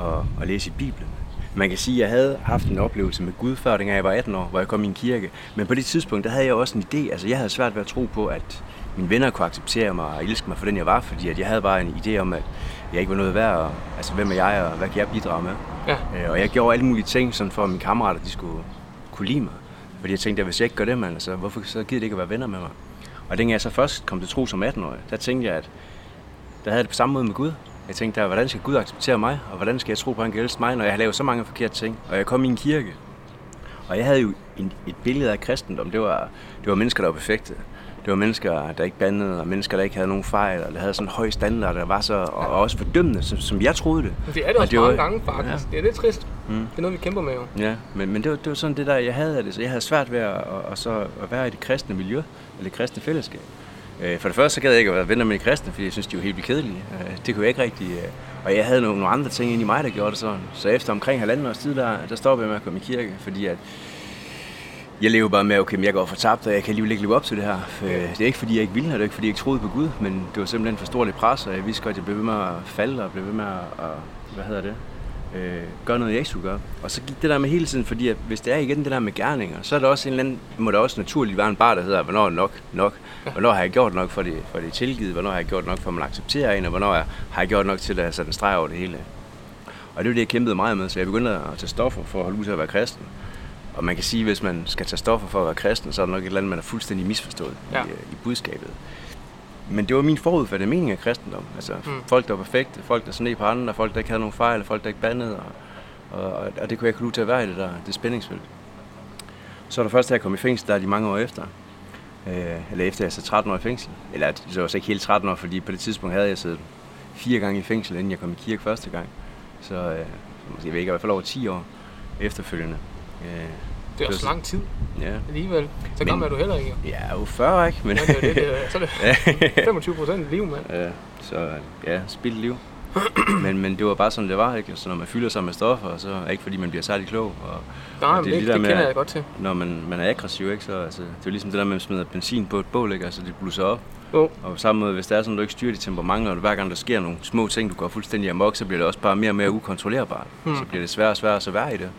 at, 0.00 0.20
at 0.42 0.48
læse 0.48 0.70
i 0.70 0.72
Bibelen. 0.78 1.08
Man 1.56 1.68
kan 1.68 1.78
sige, 1.78 1.94
at 1.96 2.00
jeg 2.00 2.18
havde 2.18 2.38
haft 2.44 2.66
en 2.66 2.78
oplevelse 2.78 3.22
med 3.22 3.32
Gud 3.38 3.56
før, 3.56 3.76
dengang 3.76 3.96
jeg 3.96 4.04
var 4.04 4.10
18 4.12 4.34
år, 4.34 4.44
hvor 4.44 4.58
jeg 4.58 4.68
kom 4.68 4.84
i 4.84 4.86
en 4.86 4.94
kirke. 4.94 5.30
Men 5.56 5.66
på 5.66 5.74
det 5.74 5.84
tidspunkt, 5.84 6.24
der 6.24 6.30
havde 6.30 6.44
jeg 6.46 6.54
også 6.54 6.78
en 6.78 6.84
idé. 6.94 7.10
Altså, 7.12 7.28
jeg 7.28 7.36
havde 7.36 7.48
svært 7.50 7.74
ved 7.74 7.80
at 7.80 7.86
tro 7.86 8.08
på, 8.14 8.26
at 8.26 8.64
mine 8.96 9.10
venner 9.10 9.30
kunne 9.30 9.46
acceptere 9.46 9.94
mig 9.94 10.04
og 10.06 10.24
elske 10.24 10.48
mig 10.48 10.58
for 10.58 10.64
den, 10.66 10.76
jeg 10.76 10.86
var, 10.86 11.00
fordi 11.00 11.28
at 11.28 11.38
jeg 11.38 11.46
havde 11.46 11.62
bare 11.62 11.80
en 11.80 11.94
idé 12.04 12.16
om, 12.18 12.32
at 12.32 12.42
jeg 12.92 13.00
ikke 13.00 13.10
var 13.10 13.16
noget 13.16 13.34
værd, 13.34 13.56
og, 13.56 13.70
altså 13.96 14.14
hvem 14.14 14.30
er 14.30 14.34
jeg, 14.34 14.62
og 14.72 14.78
hvad 14.78 14.88
kan 14.88 14.98
jeg 14.98 15.08
bidrage 15.08 15.42
med? 15.42 15.52
Ja. 15.88 15.96
Øh, 16.24 16.30
Og 16.30 16.40
jeg 16.40 16.48
gjorde 16.48 16.72
alle 16.74 16.84
mulige 16.86 17.04
ting, 17.04 17.34
sådan 17.34 17.50
for 17.50 17.62
at 17.62 17.68
mine 17.68 17.80
kammerater 17.80 18.20
de 18.20 18.30
skulle 18.30 18.64
kunne 19.12 19.26
lide 19.28 19.40
mig. 19.40 19.52
Fordi 20.00 20.12
jeg 20.12 20.20
tænkte, 20.20 20.40
at 20.40 20.46
hvis 20.46 20.60
jeg 20.60 20.64
ikke 20.64 20.76
gør 20.76 20.84
det, 20.84 20.98
man, 20.98 21.12
altså, 21.12 21.36
hvorfor 21.36 21.60
så 21.64 21.84
gider 21.84 22.00
det 22.00 22.02
ikke 22.02 22.14
at 22.14 22.18
være 22.18 22.28
venner 22.30 22.46
med 22.46 22.58
mig? 22.58 22.68
Og 23.28 23.38
dengang 23.38 23.52
jeg 23.52 23.60
så 23.60 23.70
først 23.70 24.06
kom 24.06 24.20
til 24.20 24.28
tro 24.28 24.46
som 24.46 24.62
18-årig, 24.62 24.98
der 25.10 25.16
tænkte 25.16 25.48
jeg, 25.48 25.56
at 25.56 25.70
der 26.64 26.70
havde 26.70 26.82
det 26.82 26.88
på 26.90 26.94
samme 26.94 27.12
måde 27.12 27.24
med 27.24 27.34
Gud. 27.34 27.52
Jeg 27.88 27.96
tænkte, 27.96 28.20
der, 28.20 28.26
hvordan 28.26 28.48
skal 28.48 28.60
Gud 28.60 28.76
acceptere 28.76 29.18
mig, 29.18 29.40
og 29.50 29.56
hvordan 29.56 29.78
skal 29.78 29.90
jeg 29.90 29.98
tro 29.98 30.12
på, 30.12 30.20
at 30.20 30.24
han 30.24 30.32
kan 30.32 30.40
elske 30.42 30.60
mig, 30.60 30.76
når 30.76 30.84
jeg 30.84 30.92
har 30.92 30.98
lavet 30.98 31.14
så 31.14 31.22
mange 31.22 31.44
forkerte 31.44 31.74
ting? 31.74 31.98
Og 32.10 32.16
jeg 32.16 32.26
kom 32.26 32.44
i 32.44 32.48
en 32.48 32.56
kirke, 32.56 32.94
og 33.88 33.96
jeg 33.98 34.04
havde 34.04 34.20
jo 34.20 34.32
en, 34.56 34.72
et 34.86 34.96
billede 35.04 35.32
af 35.32 35.40
kristendom. 35.40 35.90
Det 35.90 36.00
var, 36.00 36.28
det 36.60 36.68
var 36.68 36.74
mennesker, 36.74 37.02
der 37.02 37.08
var 37.08 37.14
perfekte. 37.14 37.54
Det 38.04 38.10
var 38.10 38.16
mennesker, 38.16 38.72
der 38.72 38.84
ikke 38.84 38.98
bandede, 38.98 39.40
og 39.40 39.48
mennesker, 39.48 39.76
der 39.76 39.84
ikke 39.84 39.96
havde 39.96 40.08
nogen 40.08 40.24
fejl, 40.24 40.62
og 40.64 40.72
der 40.72 40.78
havde 40.80 40.94
sådan 40.94 41.08
en 41.08 41.12
høj 41.12 41.30
standard, 41.30 41.74
der 41.74 41.84
var 41.84 42.00
så, 42.00 42.14
og, 42.14 42.28
og 42.32 42.46
også 42.60 42.78
fordømmende, 42.78 43.22
som, 43.22 43.38
som 43.38 43.62
jeg 43.62 43.74
troede 43.76 44.02
det. 44.02 44.12
Men 44.26 44.34
det 44.34 44.42
er 44.42 44.46
det 44.46 44.56
Og 44.56 44.60
også 44.62 44.70
det 44.70 44.80
var- 44.80 44.86
mange 44.86 45.02
gange, 45.02 45.22
faktisk. 45.24 45.70
Det 45.70 45.78
er 45.78 45.82
lidt 45.82 45.94
trist. 45.94 46.26
Mm. 46.48 46.54
Det 46.54 46.68
er 46.76 46.82
noget, 46.82 46.92
vi 46.92 46.98
kæmper 47.02 47.20
med 47.22 47.32
jo. 47.34 47.40
Ja, 47.58 47.74
men, 47.94 48.12
men 48.12 48.22
det, 48.22 48.30
var, 48.30 48.36
det 48.36 48.46
var 48.48 48.54
sådan 48.54 48.76
det 48.76 48.86
der, 48.86 48.96
jeg 48.96 49.14
havde 49.14 49.38
af 49.38 49.44
det. 49.44 49.54
Så 49.54 49.60
jeg 49.60 49.70
havde 49.70 49.80
svært 49.80 50.12
ved 50.12 50.18
at, 50.18 50.30
at, 50.34 50.42
at, 50.72 50.78
så 50.78 50.90
at 51.22 51.30
være 51.30 51.46
i 51.46 51.50
det 51.50 51.60
kristne 51.60 51.94
miljø, 51.94 52.16
eller 52.58 52.62
det 52.64 52.72
kristne 52.72 53.02
fællesskab. 53.02 53.40
Øh, 54.02 54.18
For 54.18 54.28
det 54.28 54.36
første 54.36 54.54
så 54.54 54.60
gad 54.60 54.70
jeg 54.70 54.78
ikke 54.78 54.90
at 54.90 54.96
være 54.96 55.08
venner 55.08 55.24
med 55.24 55.38
de 55.38 55.44
kristne, 55.44 55.72
fordi 55.72 55.84
jeg 55.84 55.92
synes, 55.92 56.06
de 56.06 56.16
var 56.16 56.22
helt 56.22 56.36
vildt 56.36 56.46
kedelige. 56.46 56.84
Øh, 57.00 57.16
Det 57.26 57.34
kunne 57.34 57.42
jeg 57.42 57.48
ikke 57.48 57.62
rigtig... 57.62 57.86
øh, 57.90 58.08
Og 58.44 58.56
jeg 58.56 58.64
havde 58.64 58.80
nogle, 58.80 59.06
andre 59.06 59.28
ting 59.28 59.52
ind 59.52 59.62
i 59.62 59.64
mig, 59.64 59.84
der 59.84 59.90
gjorde 59.90 60.10
det 60.10 60.18
sådan. 60.18 60.40
Så 60.54 60.68
efter 60.68 60.92
omkring 60.92 61.20
halvanden 61.20 61.46
års 61.46 61.58
tid, 61.58 61.74
der, 61.74 61.96
der 62.08 62.16
stoppede 62.16 62.44
jeg 62.44 62.48
med 62.48 62.56
at 62.56 62.64
komme 62.64 62.78
i 62.78 62.82
kirke, 62.92 63.12
fordi 63.18 63.46
at 63.46 63.56
jeg 65.02 65.10
lever 65.10 65.28
bare 65.28 65.44
med, 65.44 65.58
okay, 65.58 65.84
jeg 65.84 65.92
går 65.92 66.04
fortabt, 66.06 66.46
og 66.46 66.52
jeg 66.52 66.62
kan 66.62 66.70
alligevel 66.70 66.90
ikke 66.90 67.02
leve 67.02 67.16
op 67.16 67.22
til 67.24 67.36
det 67.36 67.44
her. 67.44 67.58
For, 67.68 67.86
Det 67.86 68.20
er 68.20 68.26
ikke, 68.26 68.38
fordi 68.38 68.54
jeg 68.54 68.62
ikke 68.62 68.74
ville, 68.74 68.88
og 68.88 68.92
det 68.92 69.00
er 69.00 69.02
ikke, 69.02 69.14
fordi 69.14 69.26
jeg 69.26 69.30
ikke 69.30 69.38
troede 69.38 69.58
på 69.60 69.68
Gud, 69.68 69.88
men 70.00 70.12
det 70.34 70.40
var 70.40 70.46
simpelthen 70.46 70.78
for 70.78 70.86
stort 70.86 71.08
et 71.08 71.14
pres, 71.14 71.46
og 71.46 71.54
jeg 71.56 71.66
vidste 71.66 71.82
godt, 71.82 71.92
at 71.92 71.96
jeg 71.96 72.04
blev 72.04 72.16
ved 72.16 72.24
med 72.24 72.34
at 72.34 72.54
falde, 72.64 73.04
og 73.04 73.12
blev 73.12 73.26
ved 73.26 73.32
med 73.32 73.44
at, 73.44 73.84
at 73.84 73.90
hvad 74.34 74.44
hedder 74.44 74.60
det, 74.62 74.74
øh, 75.36 75.62
gøre 75.84 75.98
noget, 75.98 76.12
jeg 76.12 76.18
ikke 76.18 76.30
skulle 76.30 76.48
gøre. 76.48 76.60
Og 76.82 76.90
så 76.90 77.00
gik 77.06 77.22
det 77.22 77.30
der 77.30 77.38
med 77.38 77.48
hele 77.50 77.66
tiden, 77.66 77.84
fordi 77.84 78.08
at 78.08 78.16
hvis 78.26 78.40
det 78.40 78.52
er 78.52 78.56
igen 78.56 78.84
det 78.84 78.92
der 78.92 78.98
med 78.98 79.14
gerninger, 79.14 79.56
så 79.62 79.74
er 79.76 79.78
der 79.80 79.86
også 79.88 80.08
en 80.08 80.12
eller 80.12 80.24
anden, 80.24 80.38
må 80.58 80.70
der 80.70 80.78
også 80.78 81.00
naturligt 81.00 81.36
være 81.38 81.48
en 81.48 81.56
bar, 81.56 81.74
der 81.74 81.82
hedder, 81.82 82.02
hvornår 82.02 82.26
er 82.26 82.30
nok 82.30 82.52
nok? 82.72 82.94
Hvornår 83.32 83.52
har 83.52 83.60
jeg 83.60 83.70
gjort 83.70 83.94
nok 83.94 84.10
for 84.10 84.22
det, 84.22 84.34
for 84.52 84.58
det 84.58 84.66
er 84.66 84.72
tilgivet? 84.72 85.12
Hvornår 85.12 85.30
har 85.30 85.36
jeg 85.36 85.46
gjort 85.46 85.66
nok 85.66 85.78
for, 85.78 85.90
at 85.90 85.94
man 85.94 86.04
accepterer 86.04 86.52
en? 86.52 86.64
Og 86.64 86.70
hvornår 86.70 86.94
er- 86.94 87.04
har 87.30 87.42
jeg 87.42 87.48
gjort 87.48 87.66
nok 87.66 87.78
til 87.78 88.00
at 88.00 88.14
sætte 88.14 88.28
en 88.28 88.32
streg 88.32 88.56
over 88.56 88.68
det 88.68 88.76
hele? 88.76 88.98
Og 89.94 90.04
det 90.04 90.08
var 90.10 90.14
det, 90.14 90.20
jeg 90.20 90.28
kæmpede 90.28 90.54
meget 90.54 90.76
med, 90.78 90.88
så 90.88 90.98
jeg 90.98 91.06
begyndte 91.06 91.30
at 91.30 91.40
tage 91.58 91.68
stoffer 91.68 92.02
for 92.04 92.18
at 92.18 92.24
holde 92.24 92.38
ud 92.38 92.44
til 92.44 92.50
at 92.52 92.58
være 92.58 92.66
kristen. 92.66 93.02
Og 93.74 93.84
man 93.84 93.94
kan 93.94 94.04
sige, 94.04 94.20
at 94.20 94.26
hvis 94.26 94.42
man 94.42 94.62
skal 94.66 94.86
tage 94.86 94.96
stoffer 94.98 95.28
for 95.28 95.40
at 95.40 95.44
være 95.46 95.54
kristen, 95.54 95.92
så 95.92 96.02
er 96.02 96.06
der 96.06 96.12
nok 96.12 96.22
et 96.22 96.26
eller 96.26 96.38
andet, 96.38 96.50
man 96.50 96.58
er 96.58 96.62
fuldstændig 96.62 97.06
misforstået 97.06 97.54
Ja. 97.72 97.78
ja. 97.78 97.84
i, 97.84 97.88
øh, 97.88 97.96
i 98.12 98.14
budskabet. 98.24 98.70
Men 99.70 99.84
det 99.84 99.96
var 99.96 100.02
min 100.02 100.18
forudfattede 100.18 100.70
mening 100.70 100.90
af 100.90 100.98
kristendom. 100.98 101.44
Altså 101.54 101.74
Mm. 101.86 102.02
folk, 102.06 102.28
der 102.28 102.34
var 102.34 102.42
perfekte, 102.44 102.82
folk, 102.82 103.06
der 103.06 103.12
så 103.12 103.22
ned 103.22 103.36
på 103.36 103.44
andre, 103.44 103.74
folk, 103.74 103.92
der 103.92 103.98
ikke 103.98 104.10
havde 104.10 104.20
nogen 104.20 104.32
fejl, 104.32 104.64
folk, 104.64 104.82
der 104.82 104.88
ikke 104.88 105.00
bandede. 105.00 105.36
Og, 106.12 106.22
og, 106.22 106.32
og, 106.32 106.52
og 106.62 106.70
det 106.70 106.78
kunne 106.78 106.86
jeg 106.86 106.94
ikke 106.94 107.00
lide 107.00 107.12
til 107.12 107.20
at 107.20 107.28
være 107.28 107.44
i 107.44 107.48
det 107.48 107.56
der, 107.56 107.70
det 107.86 107.94
spændingsfelt. 107.94 108.40
Så 109.68 109.82
der 109.82 109.88
først, 109.88 110.08
da 110.08 110.14
jeg 110.14 110.20
kom 110.20 110.34
i 110.34 110.36
fængsel, 110.36 110.68
der 110.68 110.74
er 110.74 110.78
de 110.78 110.86
mange 110.86 111.08
år 111.08 111.16
efter. 111.18 111.42
Øh, 112.26 112.72
eller 112.72 112.84
efter 112.84 113.04
jeg 113.04 113.12
så 113.12 113.22
13 113.22 113.52
år 113.52 113.56
i 113.56 113.60
fængsel. 113.60 113.90
Eller 114.14 114.30
det 114.32 114.62
var 114.62 114.66
så 114.66 114.76
ikke 114.76 114.86
helt 114.86 115.02
13 115.02 115.28
år, 115.28 115.34
fordi 115.34 115.60
på 115.60 115.72
det 115.72 115.80
tidspunkt 115.80 116.14
havde 116.14 116.28
jeg 116.28 116.38
siddet 116.38 116.58
fire 117.14 117.40
gange 117.40 117.58
i 117.60 117.62
fængsel, 117.62 117.96
inden 117.96 118.10
jeg 118.10 118.20
kom 118.20 118.32
i 118.32 118.34
kirke 118.38 118.62
første 118.62 118.90
gang. 118.90 119.08
Så 119.60 119.74
øh, 119.74 119.98
jeg 120.64 120.72
ved 120.72 120.80
ikke, 120.80 120.80
i 120.80 120.90
hvert 120.90 121.00
fald 121.00 121.12
over 121.12 121.20
10 121.20 121.48
år 121.48 121.64
efterfølgende. 122.20 122.76
Øh, 123.24 123.44
Det 123.98 124.04
er 124.04 124.08
også 124.08 124.20
så- 124.20 124.26
lang 124.26 124.42
tid 124.42 124.60
ja. 125.00 125.12
alligevel. 125.28 125.68
Så 125.96 126.04
gammel 126.04 126.26
er 126.26 126.30
du 126.30 126.36
heller 126.36 126.54
ikke. 126.56 126.74
er 126.92 127.18
jo 127.18 127.24
40, 127.24 127.66
ikke? 127.66 127.78
Men, 127.84 127.96
Ja, 127.96 128.02
det 128.02 128.16
er 128.16 128.20
det, 128.20 128.34
det 128.36 128.46
er, 128.64 128.70
så 128.70 128.78
er 128.78 128.82
det 129.54 129.64
25 129.64 129.94
procent 129.94 130.30
liv, 130.30 130.46
mand. 130.46 130.62
Ja, 130.70 130.88
så 131.20 131.48
ja, 131.86 132.00
spildt 132.08 132.38
liv. 132.38 132.56
men, 133.42 133.58
men 133.58 133.76
det 133.78 133.86
var 133.86 133.94
bare 133.94 134.10
sådan, 134.10 134.30
det 134.30 134.36
var, 134.36 134.56
ikke? 134.56 134.72
Så 134.74 134.88
når 134.88 134.96
man 134.96 135.06
fylder 135.06 135.28
sig 135.28 135.44
med 135.44 135.52
stoffer, 135.52 135.96
så 135.96 136.08
er 136.08 136.20
det 136.24 136.30
ikke 136.30 136.42
fordi, 136.42 136.56
man 136.56 136.70
bliver 136.70 136.82
særlig 136.82 137.06
klog. 137.06 137.24
Og, 137.24 137.60
Nej, 138.00 138.18
og 138.18 138.24
det, 138.24 138.32
det, 138.32 138.46
det 138.46 138.60
med, 138.60 138.68
kender 138.70 138.86
jeg 138.86 138.94
godt 138.94 139.08
til. 139.08 139.24
Når 139.38 139.52
man, 139.52 139.82
man 139.88 140.00
er 140.00 140.08
aggressiv, 140.10 140.52
ikke? 140.52 140.64
Så, 140.64 140.78
altså, 140.82 141.02
det 141.02 141.08
er 141.08 141.14
jo 141.26 141.30
ligesom 141.30 141.50
det 141.50 141.58
der 141.58 141.64
med, 141.64 141.70
at 141.72 141.74
man 141.74 141.80
smider 141.80 142.04
benzin 142.04 142.46
på 142.46 142.58
et 142.58 142.66
bål, 142.66 142.92
ikke? 142.92 143.04
Altså, 143.04 143.20
det 143.26 143.34
blusser 143.40 143.62
op. 143.64 143.80
Jo, 144.14 144.22
Og 144.22 144.52
på 144.52 144.56
samme 144.56 144.80
måde, 144.80 144.92
hvis 144.92 145.06
det 145.06 145.18
er 145.18 145.22
sådan, 145.22 145.32
at 145.34 145.36
du 145.36 145.40
ikke 145.42 145.52
styrer 145.52 145.72
dit 145.72 145.80
temperament, 145.80 146.28
og 146.28 146.34
hver 146.36 146.54
gang 146.54 146.70
der 146.70 146.76
sker 146.76 147.00
nogle 147.00 147.16
små 147.22 147.48
ting, 147.48 147.70
du 147.70 147.74
går 147.74 147.88
fuldstændig 147.88 148.30
amok, 148.30 148.56
så 148.56 148.64
bliver 148.64 148.78
det 148.78 148.86
også 148.86 148.98
bare 148.98 149.16
mere 149.16 149.30
og 149.30 149.34
mere 149.36 149.50
ukontrollerbart. 149.50 150.26
Hmm. 150.44 150.56
Så 150.56 150.64
bliver 150.64 150.80
det 150.82 150.90
sværere 150.90 151.10
og 151.10 151.16
sværere 151.16 151.36
at 151.36 151.54
være 151.54 151.74
i 151.74 151.76
det. 151.76 151.90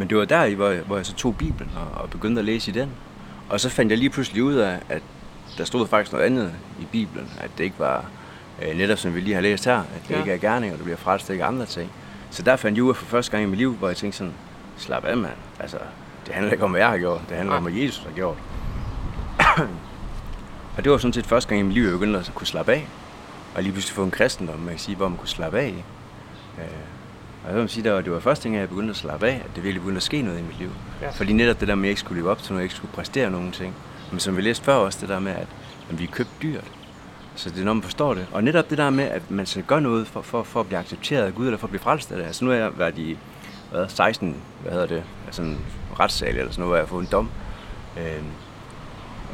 Men 0.00 0.08
det 0.08 0.18
var 0.18 0.24
der, 0.24 0.44
i, 0.44 0.54
hvor 0.54 0.68
jeg, 0.68 0.82
hvor 0.82 0.96
jeg 0.96 1.06
så 1.06 1.14
tog 1.14 1.36
Bibelen 1.36 1.70
og, 1.76 2.02
og 2.02 2.10
begyndte 2.10 2.38
at 2.38 2.44
læse 2.44 2.70
i 2.70 2.74
den. 2.74 2.90
Og 3.48 3.60
så 3.60 3.68
fandt 3.68 3.90
jeg 3.90 3.98
lige 3.98 4.10
pludselig 4.10 4.42
ud 4.42 4.54
af, 4.54 4.78
at 4.88 5.02
der 5.58 5.64
stod 5.64 5.86
faktisk 5.86 6.12
noget 6.12 6.26
andet 6.26 6.52
i 6.80 6.84
Bibelen. 6.92 7.30
At 7.40 7.50
det 7.58 7.64
ikke 7.64 7.78
var 7.78 8.04
øh, 8.62 8.76
netop 8.76 8.98
som 8.98 9.14
vi 9.14 9.20
lige 9.20 9.34
har 9.34 9.40
læst 9.40 9.64
her, 9.64 9.78
at 9.78 9.86
det 10.08 10.10
Ja. 10.10 10.14
ja. 10.14 10.20
ikke 10.20 10.32
er 10.32 10.38
gerninger, 10.50 10.76
du 10.78 10.84
bliver 10.84 10.96
frelst, 10.96 11.30
ikke 11.30 11.44
andre 11.44 11.66
ting. 11.66 11.90
Så 12.30 12.42
der 12.42 12.56
fandt 12.56 12.76
jeg 12.76 12.84
ud 12.84 12.88
af 12.90 12.96
for 12.96 13.04
første 13.06 13.30
gang 13.30 13.42
i 13.42 13.46
mit 13.46 13.58
liv, 13.58 13.74
hvor 13.74 13.88
jeg 13.88 13.96
tænkte 13.96 14.18
sådan, 14.18 14.32
slap 14.76 15.04
af 15.04 15.16
mand. 15.16 15.32
Altså, 15.60 15.76
det 16.26 16.34
handler 16.34 16.52
ikke 16.52 16.64
om, 16.64 16.70
hvad 16.70 16.80
jeg 16.80 16.88
har 16.90 16.98
gjort. 16.98 17.20
Det 17.28 17.36
handler 17.36 17.50
Nej. 17.50 17.56
om, 17.56 17.62
hvad 17.62 17.72
Jesus 17.82 18.04
har 18.04 18.12
gjort. 18.12 18.36
og 20.76 20.84
det 20.84 20.92
var 20.92 20.98
sådan 20.98 21.12
set 21.12 21.26
første 21.26 21.48
gang 21.48 21.60
i 21.60 21.62
mit 21.64 21.74
liv, 21.74 21.82
jeg 21.82 21.92
begyndte 21.92 22.18
at 22.18 22.32
kunne 22.34 22.46
slappe 22.46 22.72
af. 22.72 22.86
Og 23.54 23.62
lige 23.62 23.72
pludselig 23.72 23.94
få 23.94 24.04
en 24.04 24.10
kristendom, 24.10 24.58
man 24.58 24.68
kan 24.68 24.78
sige, 24.78 24.96
hvor 24.96 25.08
man 25.08 25.18
kunne 25.18 25.28
slappe 25.28 25.58
af 25.60 25.84
og 27.44 27.50
jeg 27.50 27.60
vil 27.60 27.68
sige, 27.68 27.84
det 27.84 27.92
var, 27.92 28.00
det 28.00 28.12
var 28.12 28.20
første 28.20 28.48
gang, 28.48 28.60
jeg 28.60 28.68
begyndte 28.68 28.90
at 28.90 28.96
slappe 28.96 29.26
af, 29.26 29.42
at 29.44 29.56
det 29.56 29.64
virkelig 29.64 29.82
begyndte 29.82 29.96
at 29.98 30.02
ske 30.02 30.22
noget 30.22 30.38
i 30.38 30.42
mit 30.42 30.58
liv. 30.58 30.70
Ja. 31.02 31.10
Fordi 31.10 31.32
netop 31.32 31.60
det 31.60 31.68
der 31.68 31.74
med, 31.74 31.82
at 31.82 31.86
jeg 31.86 31.90
ikke 31.90 32.00
skulle 32.00 32.20
leve 32.20 32.30
op 32.30 32.42
til 32.42 32.52
noget, 32.52 32.60
jeg 32.60 32.64
ikke 32.64 32.74
skulle 32.74 32.92
præstere 32.92 33.30
nogen 33.30 33.52
ting. 33.52 33.74
Men 34.10 34.20
som 34.20 34.36
vi 34.36 34.42
læste 34.42 34.64
før 34.64 34.74
også, 34.74 34.98
det 35.00 35.08
der 35.08 35.18
med, 35.18 35.32
at, 35.32 35.46
at 35.90 35.98
vi 35.98 36.04
er 36.04 36.08
købt 36.08 36.30
dyrt. 36.42 36.64
Så 37.34 37.50
det 37.50 37.60
er, 37.60 37.64
når 37.64 37.74
man 37.74 37.82
forstår 37.82 38.14
det. 38.14 38.26
Og 38.32 38.44
netop 38.44 38.70
det 38.70 38.78
der 38.78 38.90
med, 38.90 39.04
at 39.04 39.30
man 39.30 39.46
skal 39.46 39.62
gøre 39.62 39.80
noget 39.80 40.06
for, 40.06 40.22
for, 40.22 40.42
for 40.42 40.60
at 40.60 40.66
blive 40.66 40.78
accepteret 40.78 41.26
af 41.26 41.34
Gud, 41.34 41.46
eller 41.46 41.58
for 41.58 41.66
at 41.66 41.70
blive 41.70 41.82
frelst 41.82 42.12
af 42.12 42.18
det. 42.18 42.24
Altså 42.24 42.44
nu 42.44 42.50
har 42.50 42.58
jeg 42.58 42.78
været 42.78 42.98
i 42.98 43.18
hvad, 43.70 43.88
16, 43.88 44.36
hvad 44.62 44.72
hedder 44.72 44.86
det, 44.86 45.02
altså 45.26 45.42
en 45.42 45.58
retssal 46.00 46.36
eller 46.36 46.52
sådan 46.52 46.60
noget, 46.60 46.70
hvor 46.70 46.76
jeg 46.76 46.82
har 46.82 46.88
fået 46.88 47.02
en 47.02 47.08
dom. 47.12 47.30
Øh, 47.98 48.22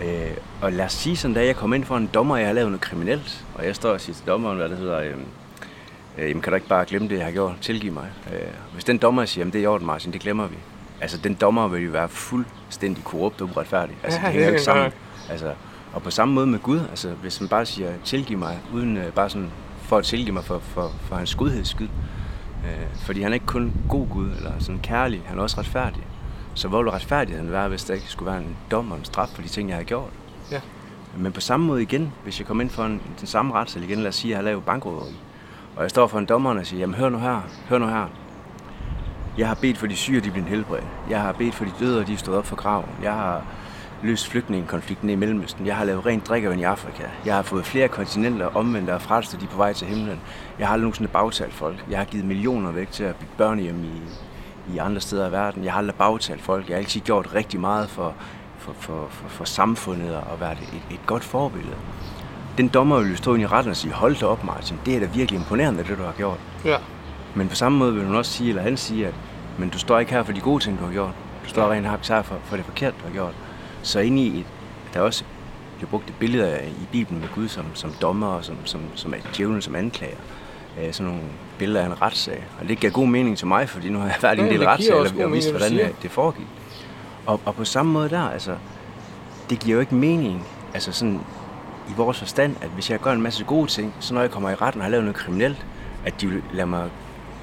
øh, 0.03 0.37
og 0.63 0.73
lad 0.73 0.85
os 0.85 0.93
sige 0.93 1.17
sådan, 1.17 1.35
da 1.35 1.47
jeg 1.47 1.57
kom 1.57 1.73
ind 1.73 1.85
for 1.85 1.97
en 1.97 2.11
dommer, 2.15 2.35
og 2.35 2.41
jeg 2.41 2.49
har 2.49 2.55
lavet 2.55 2.71
noget 2.71 2.81
kriminelt, 2.81 3.45
og 3.55 3.67
jeg 3.67 3.77
står 3.77 3.91
og 3.91 4.01
siger 4.01 4.15
til 4.17 4.27
dommeren, 4.27 4.57
hvad 4.57 4.69
det 4.69 4.79
hedder, 4.79 5.01
øh, 5.01 5.15
øh, 6.19 6.29
jamen 6.29 6.43
kan 6.43 6.51
du 6.51 6.55
ikke 6.55 6.69
bare 6.69 6.85
glemme 6.85 7.09
det, 7.09 7.17
jeg 7.17 7.25
har 7.25 7.33
gjort, 7.33 7.53
tilgive 7.61 7.93
mig. 7.93 8.07
Øh, 8.33 8.39
hvis 8.73 8.85
den 8.85 8.99
dommer 8.99 9.25
siger, 9.25 9.41
jamen 9.43 9.53
det 9.53 9.59
er 9.59 9.63
i 9.63 9.67
orden, 9.67 9.87
Martin, 9.87 10.13
det 10.13 10.21
glemmer 10.21 10.47
vi. 10.47 10.57
Altså 11.01 11.19
den 11.19 11.35
dommer 11.35 11.69
vil 11.69 11.85
jo 11.85 11.91
være 11.91 12.09
fuldstændig 12.09 13.05
korrupt 13.05 13.41
og 13.41 13.49
uretfærdig. 13.55 13.97
Altså 14.03 14.21
Ja, 14.21 14.27
det 14.27 14.33
hænger 14.33 14.47
jo 14.49 14.53
ikke 14.53 14.63
sammen. 14.65 14.93
Altså, 15.31 15.53
Og 15.93 16.03
på 16.03 16.11
samme 16.11 16.35
måde 16.35 16.47
med 16.47 16.59
Gud, 16.59 16.81
altså 16.91 17.11
hvis 17.11 17.41
man 17.41 17.49
bare 17.49 17.67
siger, 17.67 17.91
tilgiv 18.05 18.39
mig, 18.39 18.59
uden 18.75 18.97
øh, 18.97 19.13
bare 19.13 19.31
sådan 19.31 19.51
for 19.83 19.99
at 19.99 20.05
tilgive 20.05 20.35
mig 20.35 20.45
for, 20.45 20.59
for, 20.59 20.93
for 21.03 21.17
hans 21.17 21.35
godheds 21.35 21.69
skyld. 21.69 21.89
Øh, 22.65 22.97
fordi 22.97 23.23
han 23.23 23.33
er 23.33 23.35
ikke 23.35 23.47
kun 23.47 23.73
god 23.89 24.09
Gud, 24.09 24.31
eller 24.37 24.53
sådan 24.59 24.81
kærlig, 24.83 25.23
han 25.27 25.39
er 25.39 25.43
også 25.43 25.59
retfærdig. 25.59 26.03
Så 26.55 26.69
hvor 26.69 26.79
ville 26.79 26.93
retfærdigheden 26.93 27.53
være, 27.53 27.69
hvis 27.69 27.85
der 27.85 27.95
ikke 27.95 28.07
skulle 28.07 28.31
være 28.33 28.41
en 28.41 28.57
dom 28.71 28.93
og 28.93 28.99
en 28.99 29.05
straf 29.05 29.29
for 29.29 29.43
de 29.43 29.49
ting, 29.49 29.69
jeg 29.69 29.77
har 29.77 29.85
gjort? 29.85 30.11
Ja. 30.51 30.61
Men 31.17 31.33
på 31.33 31.41
samme 31.41 31.67
måde 31.67 31.83
igen, 31.83 32.13
hvis 32.25 32.39
jeg 32.39 32.47
kommer 32.47 32.63
ind 32.63 32.71
for 32.71 32.85
en, 32.85 33.03
den 33.21 33.27
samme 33.27 33.55
retssal 33.55 33.83
igen, 33.83 33.99
lad 33.99 34.09
os 34.09 34.15
sige, 34.15 34.29
at 34.29 34.31
jeg 34.31 34.39
har 34.39 34.43
lavet 34.45 34.65
bankrøveri, 34.65 35.15
og 35.77 35.83
jeg 35.83 35.91
står 35.91 36.07
for 36.07 36.19
en 36.19 36.27
dommer 36.27 36.59
og 36.59 36.67
siger, 36.67 36.81
jamen 36.81 36.95
hør 36.95 37.09
nu 37.09 37.19
her, 37.19 37.41
hør 37.69 37.79
nu 37.79 37.87
her. 37.87 38.07
Jeg 39.39 39.49
har 39.49 39.55
bedt 39.55 39.79
for 39.79 39.87
de 39.87 39.97
syge, 39.97 40.21
de 40.21 40.31
bliver 40.31 40.47
helbredt. 40.47 40.85
Jeg 41.11 41.21
har 41.21 41.33
bedt 41.33 41.55
for 41.55 41.65
de 41.65 41.73
døde, 41.79 42.01
og 42.01 42.07
de 42.07 42.13
er 42.13 42.17
stået 42.17 42.39
op 42.39 42.47
for 42.47 42.57
graven. 42.57 42.89
Jeg 43.03 43.13
har 43.13 43.45
løst 44.03 44.29
flygtningekonflikten 44.29 45.11
i 45.11 45.15
Mellemøsten. 45.15 45.67
Jeg 45.67 45.77
har 45.77 45.85
lavet 45.85 46.07
rent 46.07 46.29
drikkevand 46.29 46.61
i 46.61 46.65
Afrika. 46.65 47.03
Jeg 47.25 47.35
har 47.35 47.43
fået 47.43 47.67
flere 47.67 47.89
kontinenter 47.89 48.57
omvendt 48.57 48.91
og 48.91 49.03
frelst, 49.03 49.35
og 49.35 49.41
de 49.41 49.45
er 49.47 49.51
på 49.51 49.57
vej 49.57 49.73
til 49.73 49.87
himlen. 49.87 50.21
Jeg 50.59 50.67
har 50.67 50.73
aldrig 50.73 50.83
nogensinde 50.83 51.11
bagtalt 51.11 51.55
folk. 51.55 51.85
Jeg 51.91 51.99
har 51.99 52.05
givet 52.05 52.25
millioner 52.25 52.73
væk 52.73 52.91
til 52.91 53.05
at 53.05 53.17
bygge 53.17 53.33
børnehjem 53.37 53.85
i, 53.85 54.75
i 54.75 54.79
andre 54.79 55.01
steder 55.01 55.29
i 55.29 55.33
verden. 55.33 55.65
Jeg 55.65 55.73
har 55.73 55.79
aldrig 55.79 55.95
bagtalt 55.97 56.43
folk. 56.43 56.69
Jeg 56.69 56.75
har 56.75 56.79
altid 56.79 57.01
gjort 57.01 57.35
rigtig 57.35 57.61
meget 57.61 57.89
for, 57.89 58.15
for, 58.59 58.73
for, 58.73 59.07
for, 59.11 59.29
for 59.29 59.45
samfundet 59.45 60.17
og 60.17 60.41
været 60.41 60.59
et, 60.59 60.95
et 60.95 61.07
godt 61.07 61.25
forbillede. 61.25 61.77
Den 62.59 62.69
dommer 62.69 63.01
vil 63.01 63.17
stå 63.17 63.35
ind 63.35 63.43
i 63.43 63.47
retten 63.47 63.71
og 63.71 63.77
sige, 63.77 63.93
hold 63.93 64.17
da 64.17 64.27
op 64.27 64.45
Martin, 64.45 64.77
det 64.87 64.97
er 64.97 65.01
da 65.01 65.07
virkelig 65.07 65.39
imponerende, 65.39 65.85
det 65.85 65.99
du 65.99 66.03
har 66.03 66.13
gjort. 66.17 66.39
Ja. 66.65 66.77
Men 67.35 67.49
på 67.49 67.55
samme 67.55 67.79
måde 67.79 67.95
vil 67.95 68.05
hun 68.05 68.15
også 68.15 68.33
sige, 68.33 68.49
eller 68.49 68.63
han 68.63 68.77
sige, 68.77 69.07
at 69.07 69.15
men 69.59 69.69
du 69.69 69.79
står 69.79 69.99
ikke 69.99 70.13
her 70.13 70.23
for 70.23 70.33
de 70.33 70.41
gode 70.41 70.65
ting, 70.65 70.79
du 70.79 70.85
har 70.85 70.93
gjort. 70.93 71.11
Du 71.45 71.49
står 71.49 71.71
rent 71.71 71.87
her 71.87 72.23
for, 72.23 72.39
for 72.45 72.57
det 72.57 72.65
forkerte, 72.65 72.97
du 73.01 73.07
har 73.07 73.13
gjort. 73.13 73.35
Så 73.83 74.01
inde 74.01 74.23
i 74.23 74.41
et, 74.41 74.47
der 74.95 75.01
er 75.01 75.05
også 75.05 75.25
bliver 75.77 75.91
brugt 75.91 76.09
et 76.09 76.15
billede 76.15 76.51
af, 76.51 76.69
i 76.69 76.87
Bibelen 76.93 77.21
med 77.21 77.29
Gud 77.35 77.49
som, 77.49 77.65
som 77.75 77.93
dommer 78.03 78.27
og 78.27 78.45
som, 78.45 78.57
som, 78.65 78.81
som 78.95 79.15
djævlen 79.37 79.63
som 79.63 79.75
anklager. 79.75 80.17
Øh, 80.81 80.93
sådan 80.93 81.13
nogle 81.13 81.29
billeder 81.59 81.81
af 81.81 81.87
en 81.87 82.03
retssag. 82.03 82.45
Og 82.61 82.69
det 82.69 82.81
giver 82.81 82.93
god 82.93 83.07
mening 83.07 83.39
til 83.39 83.47
mig, 83.47 83.69
fordi 83.69 83.89
nu 83.89 83.99
har 83.99 84.07
jeg 84.07 84.17
været 84.23 84.39
i 84.39 84.41
en 84.41 84.47
Ja, 84.47 84.53
del 84.53 84.65
retssager, 84.65 85.13
god 85.13 85.25
og 85.25 85.33
vidst, 85.33 85.51
hvordan 85.51 85.73
det, 85.73 85.95
det 86.03 86.11
foregik. 86.11 86.47
Og, 87.27 87.41
og 87.45 87.55
på 87.55 87.65
samme 87.65 87.93
måde 87.93 88.09
der, 88.09 88.23
altså, 88.23 88.57
det 89.51 89.59
giver 89.59 89.75
jo 89.75 89.81
ikke 89.81 89.95
mening, 89.95 90.45
altså 90.75 90.93
sådan 90.93 91.21
i 91.89 91.93
vores 91.97 92.19
forstand, 92.19 92.57
at 92.61 92.69
hvis 92.69 92.91
jeg 92.91 93.01
gør 93.01 93.13
en 93.13 93.23
masse 93.23 93.45
gode 93.45 93.67
ting, 93.71 93.95
så 94.01 94.15
når 94.15 94.21
jeg 94.21 94.31
kommer 94.31 94.51
i 94.51 94.55
retten 94.55 94.81
og 94.81 94.85
har 94.85 94.91
lavet 94.91 95.05
noget 95.05 95.17
kriminelt, 95.17 95.67
at 96.05 96.21
de 96.21 96.27
vil 96.27 96.43
lade 96.53 96.67
mig 96.67 96.91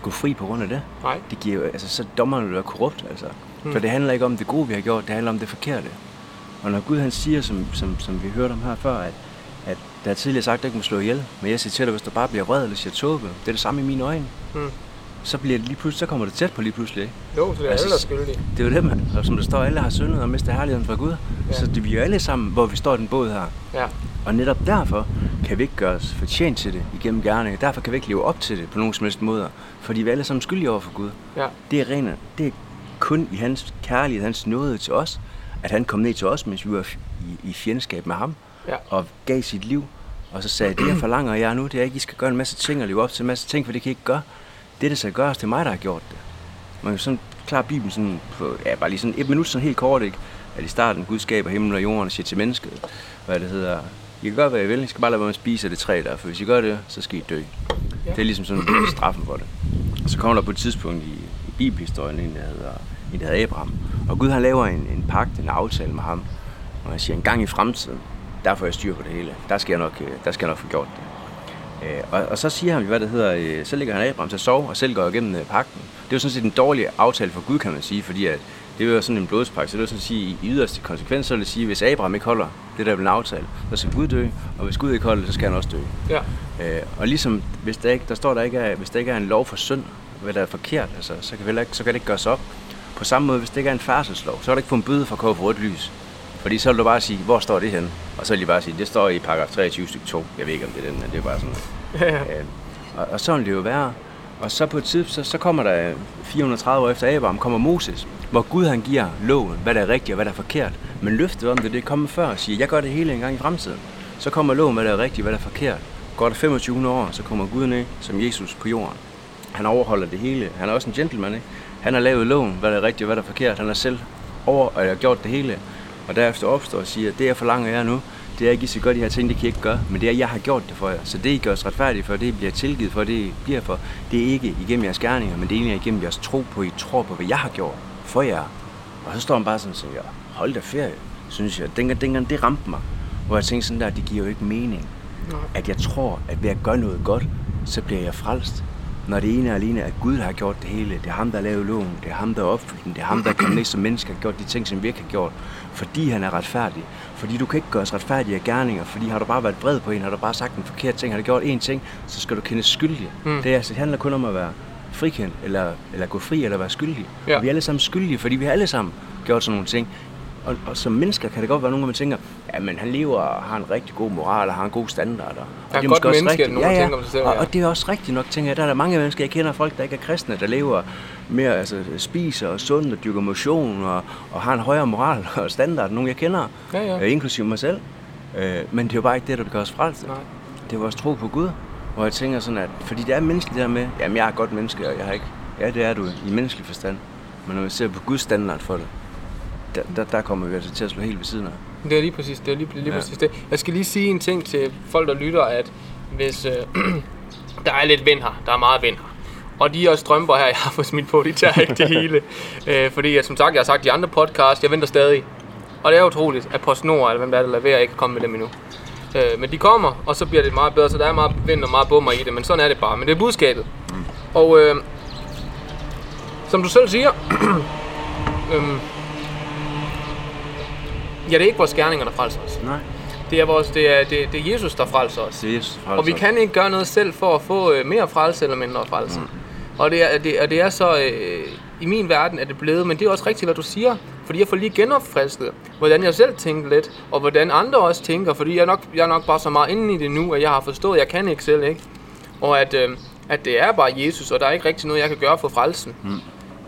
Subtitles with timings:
[0.01, 0.81] gå fri på grund af det.
[1.03, 1.19] Nej.
[1.29, 3.25] Det giver altså så dommerne vil være korrupt, altså.
[3.71, 5.87] For det handler ikke om det gode, vi har gjort, det handler om det forkerte.
[6.63, 9.13] Og når Gud han siger, som, som, som vi hørte om her før, at,
[9.65, 11.85] at der er tidligere sagt, at du ikke må slå ihjel, men jeg siger til
[11.85, 14.03] dig, hvis du bare bliver vred eller siger tåbe, det er det samme i mine
[14.03, 14.25] øjne.
[14.55, 14.69] Mm.
[15.23, 17.11] Så, bliver det lige pludselig, så kommer det tæt på lige pludselig.
[17.37, 18.39] Jo, så det er Altså, alle, der er skyldige.
[18.57, 19.07] Det er jo det, man.
[19.17, 21.15] Og som der står, alle har syndet og mistet herligheden fra Gud.
[21.49, 21.53] Ja.
[21.53, 23.45] Så det, vi er alle sammen, hvor vi står i den båd her.
[23.73, 23.85] Ja.
[24.25, 25.07] Og netop derfor
[25.45, 27.59] kan vi ikke gøre os fortjent til det igennem gerninger.
[27.59, 29.49] Derfor kan vi ikke leve op til det på nogen som helst måder.
[29.81, 31.09] Fordi vi er alle sammen skyldige over for Gud.
[31.37, 31.47] Ja.
[31.71, 32.51] Det er rent, det er
[32.99, 35.19] kun i hans kærlighed, hans nåde til os,
[35.63, 36.87] at han kom ned til os, mens vi var
[37.21, 38.35] i, i fjendskab med ham,
[38.67, 38.75] Ja.
[38.89, 39.85] og gav sit liv.
[40.31, 42.37] Og så sagde, det jeg forlanger jer nu, det er ikke, I skal gøre en
[42.37, 44.21] masse ting og leve op til en masse ting, for det kan I ikke gøre.
[44.81, 46.17] Det, der skal gøres, det er mig, der har gjort det.
[46.81, 49.77] Man kan sådan klare Bibelen sådan på, ja, bare lige sådan et minut sådan helt
[49.77, 50.17] kort, ikke?
[50.57, 52.71] At i starten, Gud skaber himmel og jorden og siger til mennesket,
[53.25, 53.79] hvad det hedder,
[54.23, 55.69] I kan gøre, hvad I vil, I skal bare lade være med at spise af
[55.69, 57.41] det træ der, for hvis I gør det, så skal I dø.
[58.05, 58.11] Ja.
[58.11, 58.63] Det er ligesom sådan
[58.95, 59.45] straffen for det.
[60.03, 61.13] Og så kommer der på et tidspunkt i,
[61.47, 62.71] i bibelhistorien en, der hedder,
[63.13, 63.71] en, der hedder Abraham.
[64.09, 66.23] Og Gud han laver en, en pagt, en aftale med ham.
[66.85, 67.99] Og han siger, en gang i fremtiden,
[68.43, 69.35] der får jeg styr på det hele.
[69.49, 71.87] Der skal jeg nok, øh, der skal jeg nok få gjort det.
[71.89, 74.37] Øh, Og, og så siger han, hvad det hedder, øh, så ligger han Abraham til
[74.37, 75.81] at sove, og selv går igennem pagten.
[76.03, 78.39] Det er jo sådan set en dårlig aftale for Gud, kan man sige, fordi at
[78.77, 81.39] det være sådan en blodspagt, så det vil sådan sige, i yderste konsekvens, så vil
[81.39, 84.27] det sige, hvis Abraham ikke holder det, der er blevet aftalt, så skal Gud dø,
[84.59, 85.77] og hvis Gud ikke holder det, så skal han også dø.
[86.09, 86.19] Ja.
[86.61, 89.17] Øh, og ligesom, hvis der, ikke, der står der ikke er, hvis der ikke er
[89.17, 89.83] en lov for synd,
[90.21, 92.39] hvad der er forkert, altså, så, kan ikke, så kan det ikke gøres op.
[92.95, 94.83] På samme måde, hvis det ikke er en færdselslov, så har du ikke fået en
[94.83, 95.91] bøde for at køre for rødt lys.
[96.39, 97.89] Fordi så vil du bare sige, hvor står det henne?
[98.17, 100.25] Og så vil de bare sige, det står i paragraf 23 stykke 2.
[100.37, 101.55] Jeg ved ikke, om det er den, men det er bare sådan.
[101.99, 102.19] Ja.
[102.19, 102.45] Øh,
[102.97, 103.93] og, og sådan vil det jo være.
[104.41, 108.07] Og så på et tidspunkt, så, så kommer der 430 år efter Abraham, kommer Moses,
[108.33, 110.71] hvor Gud han giver loven, hvad der er rigtigt og hvad der er forkert.
[111.01, 113.35] Men løftet om det, det kommer før og siger, jeg gør det hele en gang
[113.35, 113.79] i fremtiden.
[114.19, 115.77] Så kommer loven, hvad der er rigtigt og hvad der er forkert.
[116.17, 118.97] Går der 25 år, så kommer Gud ned som Jesus på jorden.
[119.51, 120.49] Han overholder det hele.
[120.57, 121.45] Han er også en gentleman, ikke?
[121.81, 123.57] Han har lavet loven, hvad der er rigtigt og hvad der er forkert.
[123.57, 123.99] Han har selv
[124.45, 125.59] over, og har gjort det hele.
[126.07, 128.01] Og derefter opstår og siger, det jeg forlanger jer nu,
[128.39, 130.01] det er ikke, I skal gøre de her ting, det kan I ikke gøre, men
[130.01, 130.99] det er, jeg har gjort det for jer.
[131.03, 133.61] Så det, I gør os retfærdige for, det I bliver tilgivet for, det I bliver
[133.61, 133.79] for,
[134.11, 136.71] det er ikke igennem jeres gerninger, men det er egentlig igennem jeres tro på, I
[136.77, 137.75] tror på, hvad jeg har gjort
[138.13, 138.43] for jer.
[139.05, 140.01] Og så står han bare sådan og siger,
[140.33, 140.93] hold da ferie,
[141.29, 141.77] synes jeg.
[141.77, 142.79] Dengang, dengang det ramte mig,
[143.27, 144.87] hvor jeg tænkte sådan der, det giver jo ikke mening,
[145.31, 145.39] Nej.
[145.53, 147.23] at jeg tror, at ved at gøre noget godt,
[147.65, 148.63] så bliver jeg frelst.
[149.07, 150.95] Når det ene er alene, at Gud har gjort det hele.
[150.95, 151.89] Det er ham, der har lavet loven.
[152.03, 152.93] Det er ham, der har opfyldt den.
[152.93, 154.83] Det er ham, der er kommet ned som menneske og har gjort de ting, som
[154.83, 155.31] vi ikke har gjort.
[155.73, 156.83] Fordi han er retfærdig.
[157.15, 158.83] Fordi du kan ikke gøres retfærdig af gerninger.
[158.83, 161.13] Fordi har du bare været vred på en, har du bare sagt en forkert ting,
[161.13, 163.11] har du gjort én ting, så skal du kendes skyldig.
[163.25, 163.41] Mm.
[163.43, 164.49] Det, er, altså, det handler kun om at være
[164.93, 167.05] frikendt, eller, eller gå fri, eller være skyldig.
[167.27, 167.35] Ja.
[167.35, 168.93] Og vi er alle sammen skyldige, fordi vi har alle sammen
[169.25, 169.87] gjort sådan nogle ting.
[170.45, 172.17] Og, og som mennesker kan det godt være nogen, man tænker,
[172.53, 175.37] ja, men han lever og har en rigtig god moral og har en god standard.
[175.37, 176.49] Og, og er et det godt måske også menneske, rigtigt.
[176.49, 177.39] er nogen, der tænker om sig selv, og, ja.
[177.39, 178.57] og det er også rigtigt nok, tænker jeg.
[178.57, 180.81] Der er der mange mennesker, jeg kender folk, der ikke er kristne, der lever
[181.29, 185.51] mere, altså spiser og sundt og dyrker motion og, og har en højere moral og
[185.51, 186.99] standard, end nogen jeg kender, Ja, ja.
[187.05, 187.79] øh, inklusive mig selv.
[188.37, 189.73] Øh, men det er jo bare ikke det, der gør os.
[189.77, 189.93] Nej.
[190.69, 191.49] Det er vores tro på Gud.
[191.95, 194.51] Hvor jeg tænker sådan, at fordi det er menneskeligt der med, jamen jeg er godt
[194.53, 195.25] menneske, og jeg har ikke,
[195.59, 196.97] ja det er du i menneskelig forstand.
[197.47, 198.87] Men når vi ser på Guds standard for det,
[199.75, 201.51] der, der, der kommer vi altså til at slå helt ved siden af.
[201.89, 202.51] Det er lige præcis det.
[202.53, 202.95] Er lige, lige Ja.
[202.99, 203.31] præcis det.
[203.51, 205.71] Jeg skal lige sige en ting til folk, der lytter, at
[206.15, 206.51] hvis øh,
[207.65, 209.15] der er lidt vind her, der er meget vind her,
[209.59, 212.21] og de her strømper her, jeg har fået smidt på, de tager ikke det hele.
[212.67, 215.23] Øh, fordi jeg, som sagt, jeg har sagt i andre podcast, jeg venter stadig.
[215.83, 218.21] Og det er utroligt, at PostNord, eller hvem der er, der leverer, ikke er kommet
[218.21, 218.49] med dem endnu.
[219.15, 221.63] Øh, men de kommer, og så bliver det meget bedre, så der er meget vind
[221.63, 222.97] og meget bummer i det, men sådan er det bare.
[222.97, 223.65] Men det er budskabet.
[223.89, 224.05] Mm.
[224.33, 224.75] Og øh,
[226.49, 227.11] som du selv siger,
[228.53, 228.79] øhm,
[231.31, 232.59] ja, det er ikke vores gerninger, der frelser os.
[232.63, 232.77] Nej.
[233.29, 235.39] Det er, vores, det er, det, det er Jesus, der frelser os.
[235.39, 237.85] Det er Jesus frelser Og vi kan ikke gøre noget selv for at få øh,
[237.85, 239.19] mere frelse eller mindre frelse.
[239.19, 239.27] Mm.
[239.77, 241.47] Og, det er, det, og det er så, øh,
[241.81, 243.95] i min verden er det blevet, men det er også rigtigt, hvad du siger.
[244.25, 248.33] Fordi jeg får lige genopfrisket, hvordan jeg selv tænker lidt, og hvordan andre også tænker.
[248.33, 250.41] Fordi jeg er nok, jeg er nok bare så meget inde i det nu, at
[250.41, 251.81] jeg har forstået, at jeg kan ikke selv, ikke?
[252.41, 252.97] Og at, øh,
[253.29, 255.47] at det er bare Jesus, og der er ikke rigtig noget, jeg kan gøre for
[255.47, 255.95] frelsen.
[256.03, 256.19] Mm.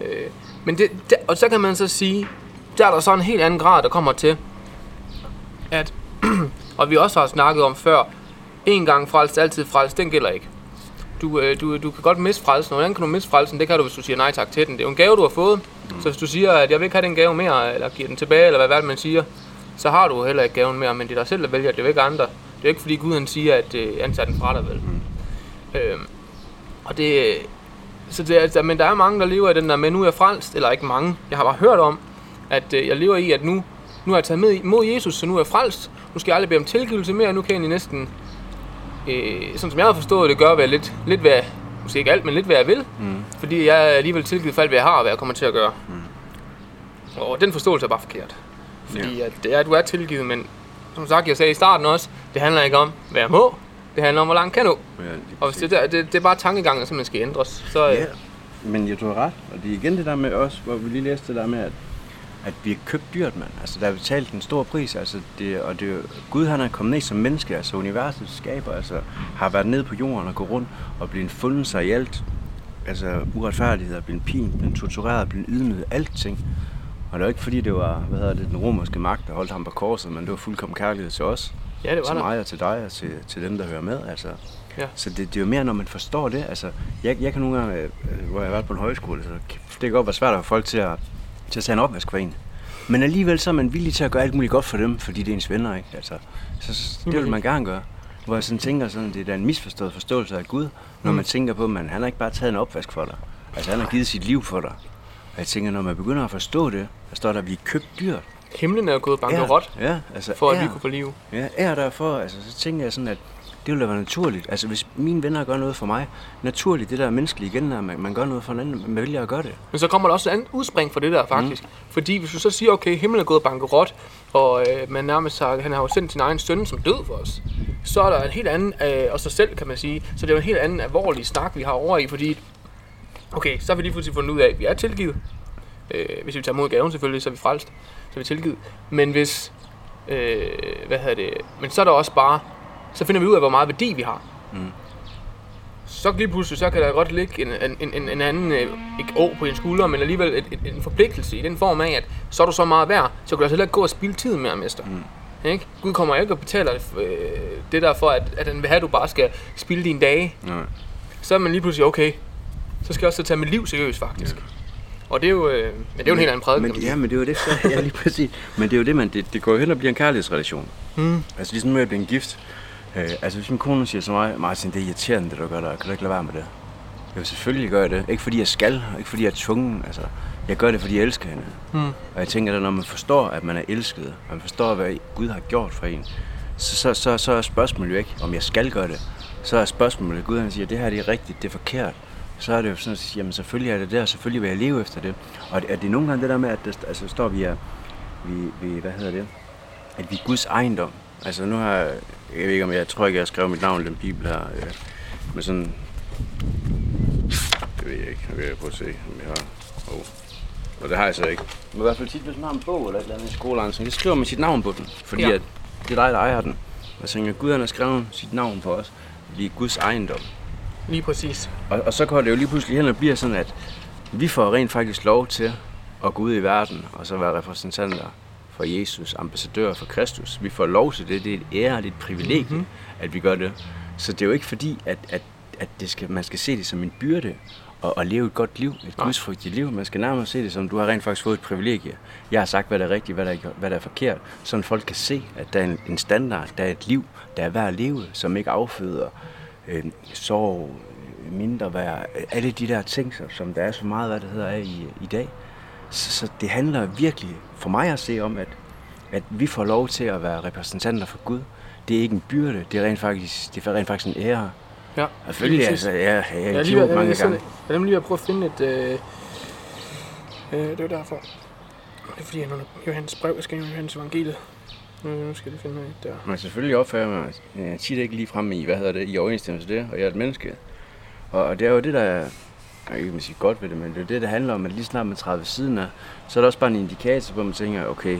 [0.01, 0.29] Øh,
[0.65, 2.27] men det, det, og så kan man så sige,
[2.77, 4.38] der er der så en helt anden grad, der kommer til,
[5.71, 5.93] at,
[6.77, 8.03] og vi også har snakket om før,
[8.65, 10.47] en gang frelst, altid frelst, den gælder ikke.
[11.21, 13.59] Du, øh, du, du kan godt miste frelsen, og hvordan kan du miste frelsen?
[13.59, 14.74] Det kan du, hvis du siger nej tak til den.
[14.74, 15.62] Det er jo en gave, du har fået.
[15.92, 16.01] Mm.
[16.01, 18.18] Så hvis du siger, at jeg vil ikke have den gave mere, eller giver den
[18.18, 19.24] tilbage, eller hvad, hvad man siger,
[19.77, 21.80] så har du heller ikke gaven mere, men det er dig selv, der vælger, det
[21.80, 22.24] er jo ikke andre.
[22.58, 24.82] Det er ikke fordi Gud han siger, at øh, han tager den fra dig vel.
[24.82, 25.01] Mm.
[25.80, 26.08] Øhm,
[26.86, 27.36] og det,
[28.10, 30.06] så det, altså, men der er mange, der lever i den der med, nu er
[30.06, 32.00] jeg frelst, eller ikke mange, jeg har bare hørt om,
[32.50, 33.63] at øh, jeg lever i, at nu,
[34.06, 36.36] nu er jeg taget med imod Jesus, så nu er jeg frelst, nu skal jeg
[36.36, 38.10] aldrig bede om tilgivelse mere, nu kan jeg næsten,
[39.08, 41.42] øh, sådan som jeg har forstået det, gøre hvad lidt, lidt hvad,
[41.86, 43.24] måske ikke alt, men lidt hvad jeg vil, mm.
[43.39, 45.46] fordi jeg er alligevel tilgivet for alt, hvad jeg har, og hvad jeg kommer til
[45.46, 45.72] at gøre.
[45.88, 47.22] Mm.
[47.22, 48.36] Og den forståelse er bare forkert.
[48.86, 49.25] Fordi ja.
[49.25, 50.48] at det er, at du er tilgivet, men
[50.96, 53.56] som sagt, jeg sagde i starten også, det handler ikke om, hvad jeg må,
[53.96, 54.80] det handler om, hvor langt kan nå.
[55.00, 55.04] Ja,
[55.39, 57.65] Og hvis det, der, det, det er bare tankegangen, som man skal ændres.
[57.72, 58.06] Så, Ja, ja.
[58.63, 59.32] men jeg tror ret.
[59.54, 61.60] Og det er igen det der med os, hvor vi lige læste det der med,
[61.60, 61.72] at,
[62.46, 63.50] at vi er købt dyrt, mand.
[63.62, 66.92] Altså, der er betalt en stor pris, altså, det, og det, Gud han er kommet
[66.92, 69.02] ned som menneske, altså universets skaber, altså,
[69.36, 70.68] har været ned på jorden og gå rundt
[71.00, 72.24] og blive fundet sig i alt.
[72.88, 76.40] Altså, uretfærdighed, blive pint, blive tortureret, blive ydmyget, alting.
[77.12, 79.52] Og det var ikke fordi, det var, hvad hedder det, den romerske magt, der holdt
[79.52, 81.54] ham på korset, men det var fuldkommen kærlighed til os.
[81.84, 82.24] ja, det var til der.
[82.24, 84.00] mig og til dig og til, til dem, der hører med.
[84.08, 84.28] Altså.
[84.78, 84.88] Ja.
[84.96, 86.46] Så det, det er jo mere, når man forstår det.
[86.50, 86.72] Altså,
[87.04, 87.90] jeg, jeg kan nogle gange, øh,
[88.29, 90.44] hvor jeg har været på en højskole, så det kan godt være svært at få
[90.44, 91.00] folk til at,
[91.51, 92.34] til at tage en opvask for en.
[92.88, 95.24] Men alligevel så er man villig til at gøre alt muligt godt for dem, fordi
[95.24, 95.88] det er ens venner, ikke?
[95.94, 96.14] Altså,
[96.60, 97.81] så, det vil man gerne gøre.
[98.25, 100.68] Hvor jeg sådan tænker sådan, det er da en misforstået forståelse af Gud,
[101.03, 101.16] når Mm.
[101.16, 103.16] man tænker på, at han har ikke bare taget en opvask for dig.
[103.55, 104.70] Altså, han har givet sit liv for dig.
[105.34, 107.58] Og jeg tænker, når man begynder at forstå det, der står der, at vi er
[107.64, 108.24] købt dyrt.
[108.60, 110.72] Himlen er jo gået bankerot, Ja, ja, altså, for at vi ære.
[110.72, 111.14] kunne få liv.
[111.34, 113.18] Ja, er derfor, altså, så tænker jeg sådan, at
[113.66, 114.46] det ville da være naturligt.
[114.50, 116.08] Altså, hvis mine venner gør noget for mig,
[116.42, 118.96] naturligt, det der er menneskeligt igen, at man, man gør noget for en anden, man
[118.96, 119.56] vælger at gøre det.
[119.72, 121.64] Men så kommer der også et andet udspring fra det der, faktisk.
[121.64, 121.70] Mm.
[121.90, 123.96] Fordi hvis du så siger, okay, himlen er gået bankerot,
[124.34, 127.14] og øh, man nærmest har, han har jo sendt sin egen søn som død for
[127.14, 127.42] os,
[127.84, 130.30] så er der en helt anden, øh, og sig selv kan man sige, så det
[130.30, 132.38] er jo en helt anden alvorlig snak, vi har over i, fordi,
[133.32, 135.16] okay, så har vi lige pludselig fundet ud af, at vi er tilgivet.
[135.92, 138.58] Øh, hvis vi tager mod gaven selvfølgelig, så er vi frelst, så er vi tilgivet.
[138.90, 139.51] Men hvis,
[140.08, 140.48] øh,
[140.88, 141.30] hvad hedder det,
[141.62, 142.40] men så er der også bare,
[142.96, 144.22] så finder vi ud af, hvor meget værdi vi har.
[144.53, 144.60] Mm.
[145.88, 148.68] Så lige pludselig, så kan der godt ligge en, en, en, en anden, øh,
[149.00, 151.92] ikke å på din skulder, men alligevel et, et, en forpligtelse i den form af,
[151.92, 153.90] at så er du så meget værd, så kan du altså heller ikke gå og
[153.90, 154.84] spilde tid med at mester.
[154.84, 155.03] Mm.
[155.50, 155.66] Ikke?
[155.81, 157.18] Gud kommer ikke og betaler øh,
[157.72, 160.36] det der for, at, at han vil have, at du bare skal spilde dine dage.
[160.44, 160.64] Nej.
[161.22, 162.12] Så er man lige pludselig, okay,
[162.84, 164.36] så skal jeg også tage mit liv seriøst faktisk.
[164.36, 164.42] Ja.
[165.10, 166.72] Og det er jo, øh, men det er jo en helt anden prædiken.
[166.72, 168.31] Men, ja, men det er jo det, så, ja, lige præcis.
[168.58, 170.68] Men det er jo det, man, det, det går jo hen og bliver en kærlighedsrelation.
[170.96, 171.24] Mm.
[171.38, 172.40] Altså ligesom med at blive en gift.
[172.96, 175.62] Øh, altså hvis min kone siger til mig, Martin, det er irriterende, det du gør
[175.62, 175.75] der.
[175.75, 176.46] Kan du ikke lade være med det?
[177.18, 178.05] Jo, selvfølgelig gør jeg det.
[178.10, 179.84] Ikke fordi jeg skal, og ikke fordi jeg er tvungen.
[179.86, 180.01] Altså,
[180.48, 181.44] jeg gør det, fordi jeg elsker hende.
[181.74, 181.88] Mm.
[181.88, 184.98] Og jeg tænker, at når man forstår, at man er elsket, og man forstår, hvad
[185.16, 186.05] Gud har gjort for en,
[186.58, 189.01] så, så, så, så er spørgsmålet jo ikke, om jeg skal gøre det.
[189.44, 191.51] Så er spørgsmålet, at Gud han siger, at det her det er rigtigt, det er
[191.51, 191.94] forkert.
[192.40, 194.58] Så er det jo sådan at sige, jamen selvfølgelig er det der, selvfølgelig vil jeg
[194.58, 195.16] leve efter det.
[195.51, 197.55] Og det, er det nogle gange det der med, at der, altså, står vi er,
[198.25, 199.27] vi, vi, hvad hedder det,
[199.98, 200.92] at vi er Guds ejendom.
[201.25, 201.92] Altså nu har
[202.35, 203.85] jeg, jeg ved ikke om jeg, jeg tror ikke, jeg har skrevet mit navn i
[203.85, 204.71] den bibel her, øh,
[205.35, 205.74] med sådan,
[207.77, 209.43] det ved jeg ikke, jeg vil prøve at se, om jeg har,
[209.93, 210.00] oh.
[210.83, 211.43] Og det har jeg så ikke.
[211.74, 213.33] Men i hvert fald tit, hvis man har en bog eller et eller andet i
[213.33, 214.87] skolen, så skriver man sit navn på den.
[215.05, 215.29] Fordi Ja.
[215.29, 215.41] at
[215.89, 216.51] det er dig, der ejer den.
[216.81, 218.91] Og jeg tænker, Gud han har skrevet sit navn på os.
[219.37, 220.19] Vi er Guds ejendom.
[220.89, 221.50] Lige præcis.
[221.69, 223.55] Og, og så går det jo lige pludselig hen og bliver sådan, at
[224.11, 225.53] vi får rent faktisk lov til
[226.05, 228.13] at gå ud i verden og så være repræsentanter
[228.55, 230.39] for Jesus, ambassadører for Kristus.
[230.41, 231.24] Vi får lov til det.
[231.24, 232.53] Det er et ære, er et privilegie, Mhm.
[232.53, 232.65] mm-hmm.
[233.00, 233.51] at vi gør det.
[233.98, 235.22] Så det er jo ikke fordi, at, at,
[235.59, 237.35] at det skal, man skal se det som en byrde
[237.83, 239.05] at, at leve et godt liv, et Nej.
[239.05, 239.72] gudsfrygtigt liv.
[239.72, 241.98] Man skal nærmere se det som, du har rent faktisk fået et privilegie.
[242.31, 244.61] Jeg har sagt, hvad der er rigtigt, hvad der er, hvad der er forkert, så
[244.61, 247.05] folk kan se, at der er en, en standard, der er et liv,
[247.37, 249.07] der er værd at leve, som ikke afføder
[249.68, 250.75] øh, sorg,
[251.31, 254.48] mindre værd, alle de der ting, som- som der er så meget, hvad det hedder,
[254.48, 255.29] af i, i dag.
[255.96, 258.48] Så, så det handler virkelig for mig at se om, at,
[259.12, 261.40] at vi får lov til at være repræsentanter for Gud.
[261.88, 264.51] Det er ikke en byrde, det er rent faktisk, det er rent faktisk en ære.
[264.98, 265.05] Ja.
[265.25, 267.34] Selvfølgelig, altså, jeg, jeg, jeg, Jeg er jeg lige, ved- mange jeg, jeg, gange.
[267.36, 268.62] jeg, jeg er lige at prøve at finde et...
[268.62, 269.00] Øh,
[270.53, 271.16] øh, det er derfor.
[272.16, 273.34] Det er fordi, jeg under Johannes brev.
[273.36, 274.36] Jeg skal ind Johannes evangeliet.
[275.03, 276.14] Nu, skal jeg finde et der.
[276.25, 277.24] Men selvfølgelig opfører jeg
[277.55, 280.03] mig øh, tit ikke lige frem i, hvad hedder det, i overensstemmelse det, og jeg
[280.05, 280.55] er et menneske.
[281.31, 282.25] Og, og det er jo det, der er,
[282.89, 284.71] jeg kan ikke sige godt ved det, men det er det, der handler om, at
[284.71, 285.85] lige snart man træder ved siden af,
[286.27, 288.19] så er det også bare en indikator, hvor man tænker, okay,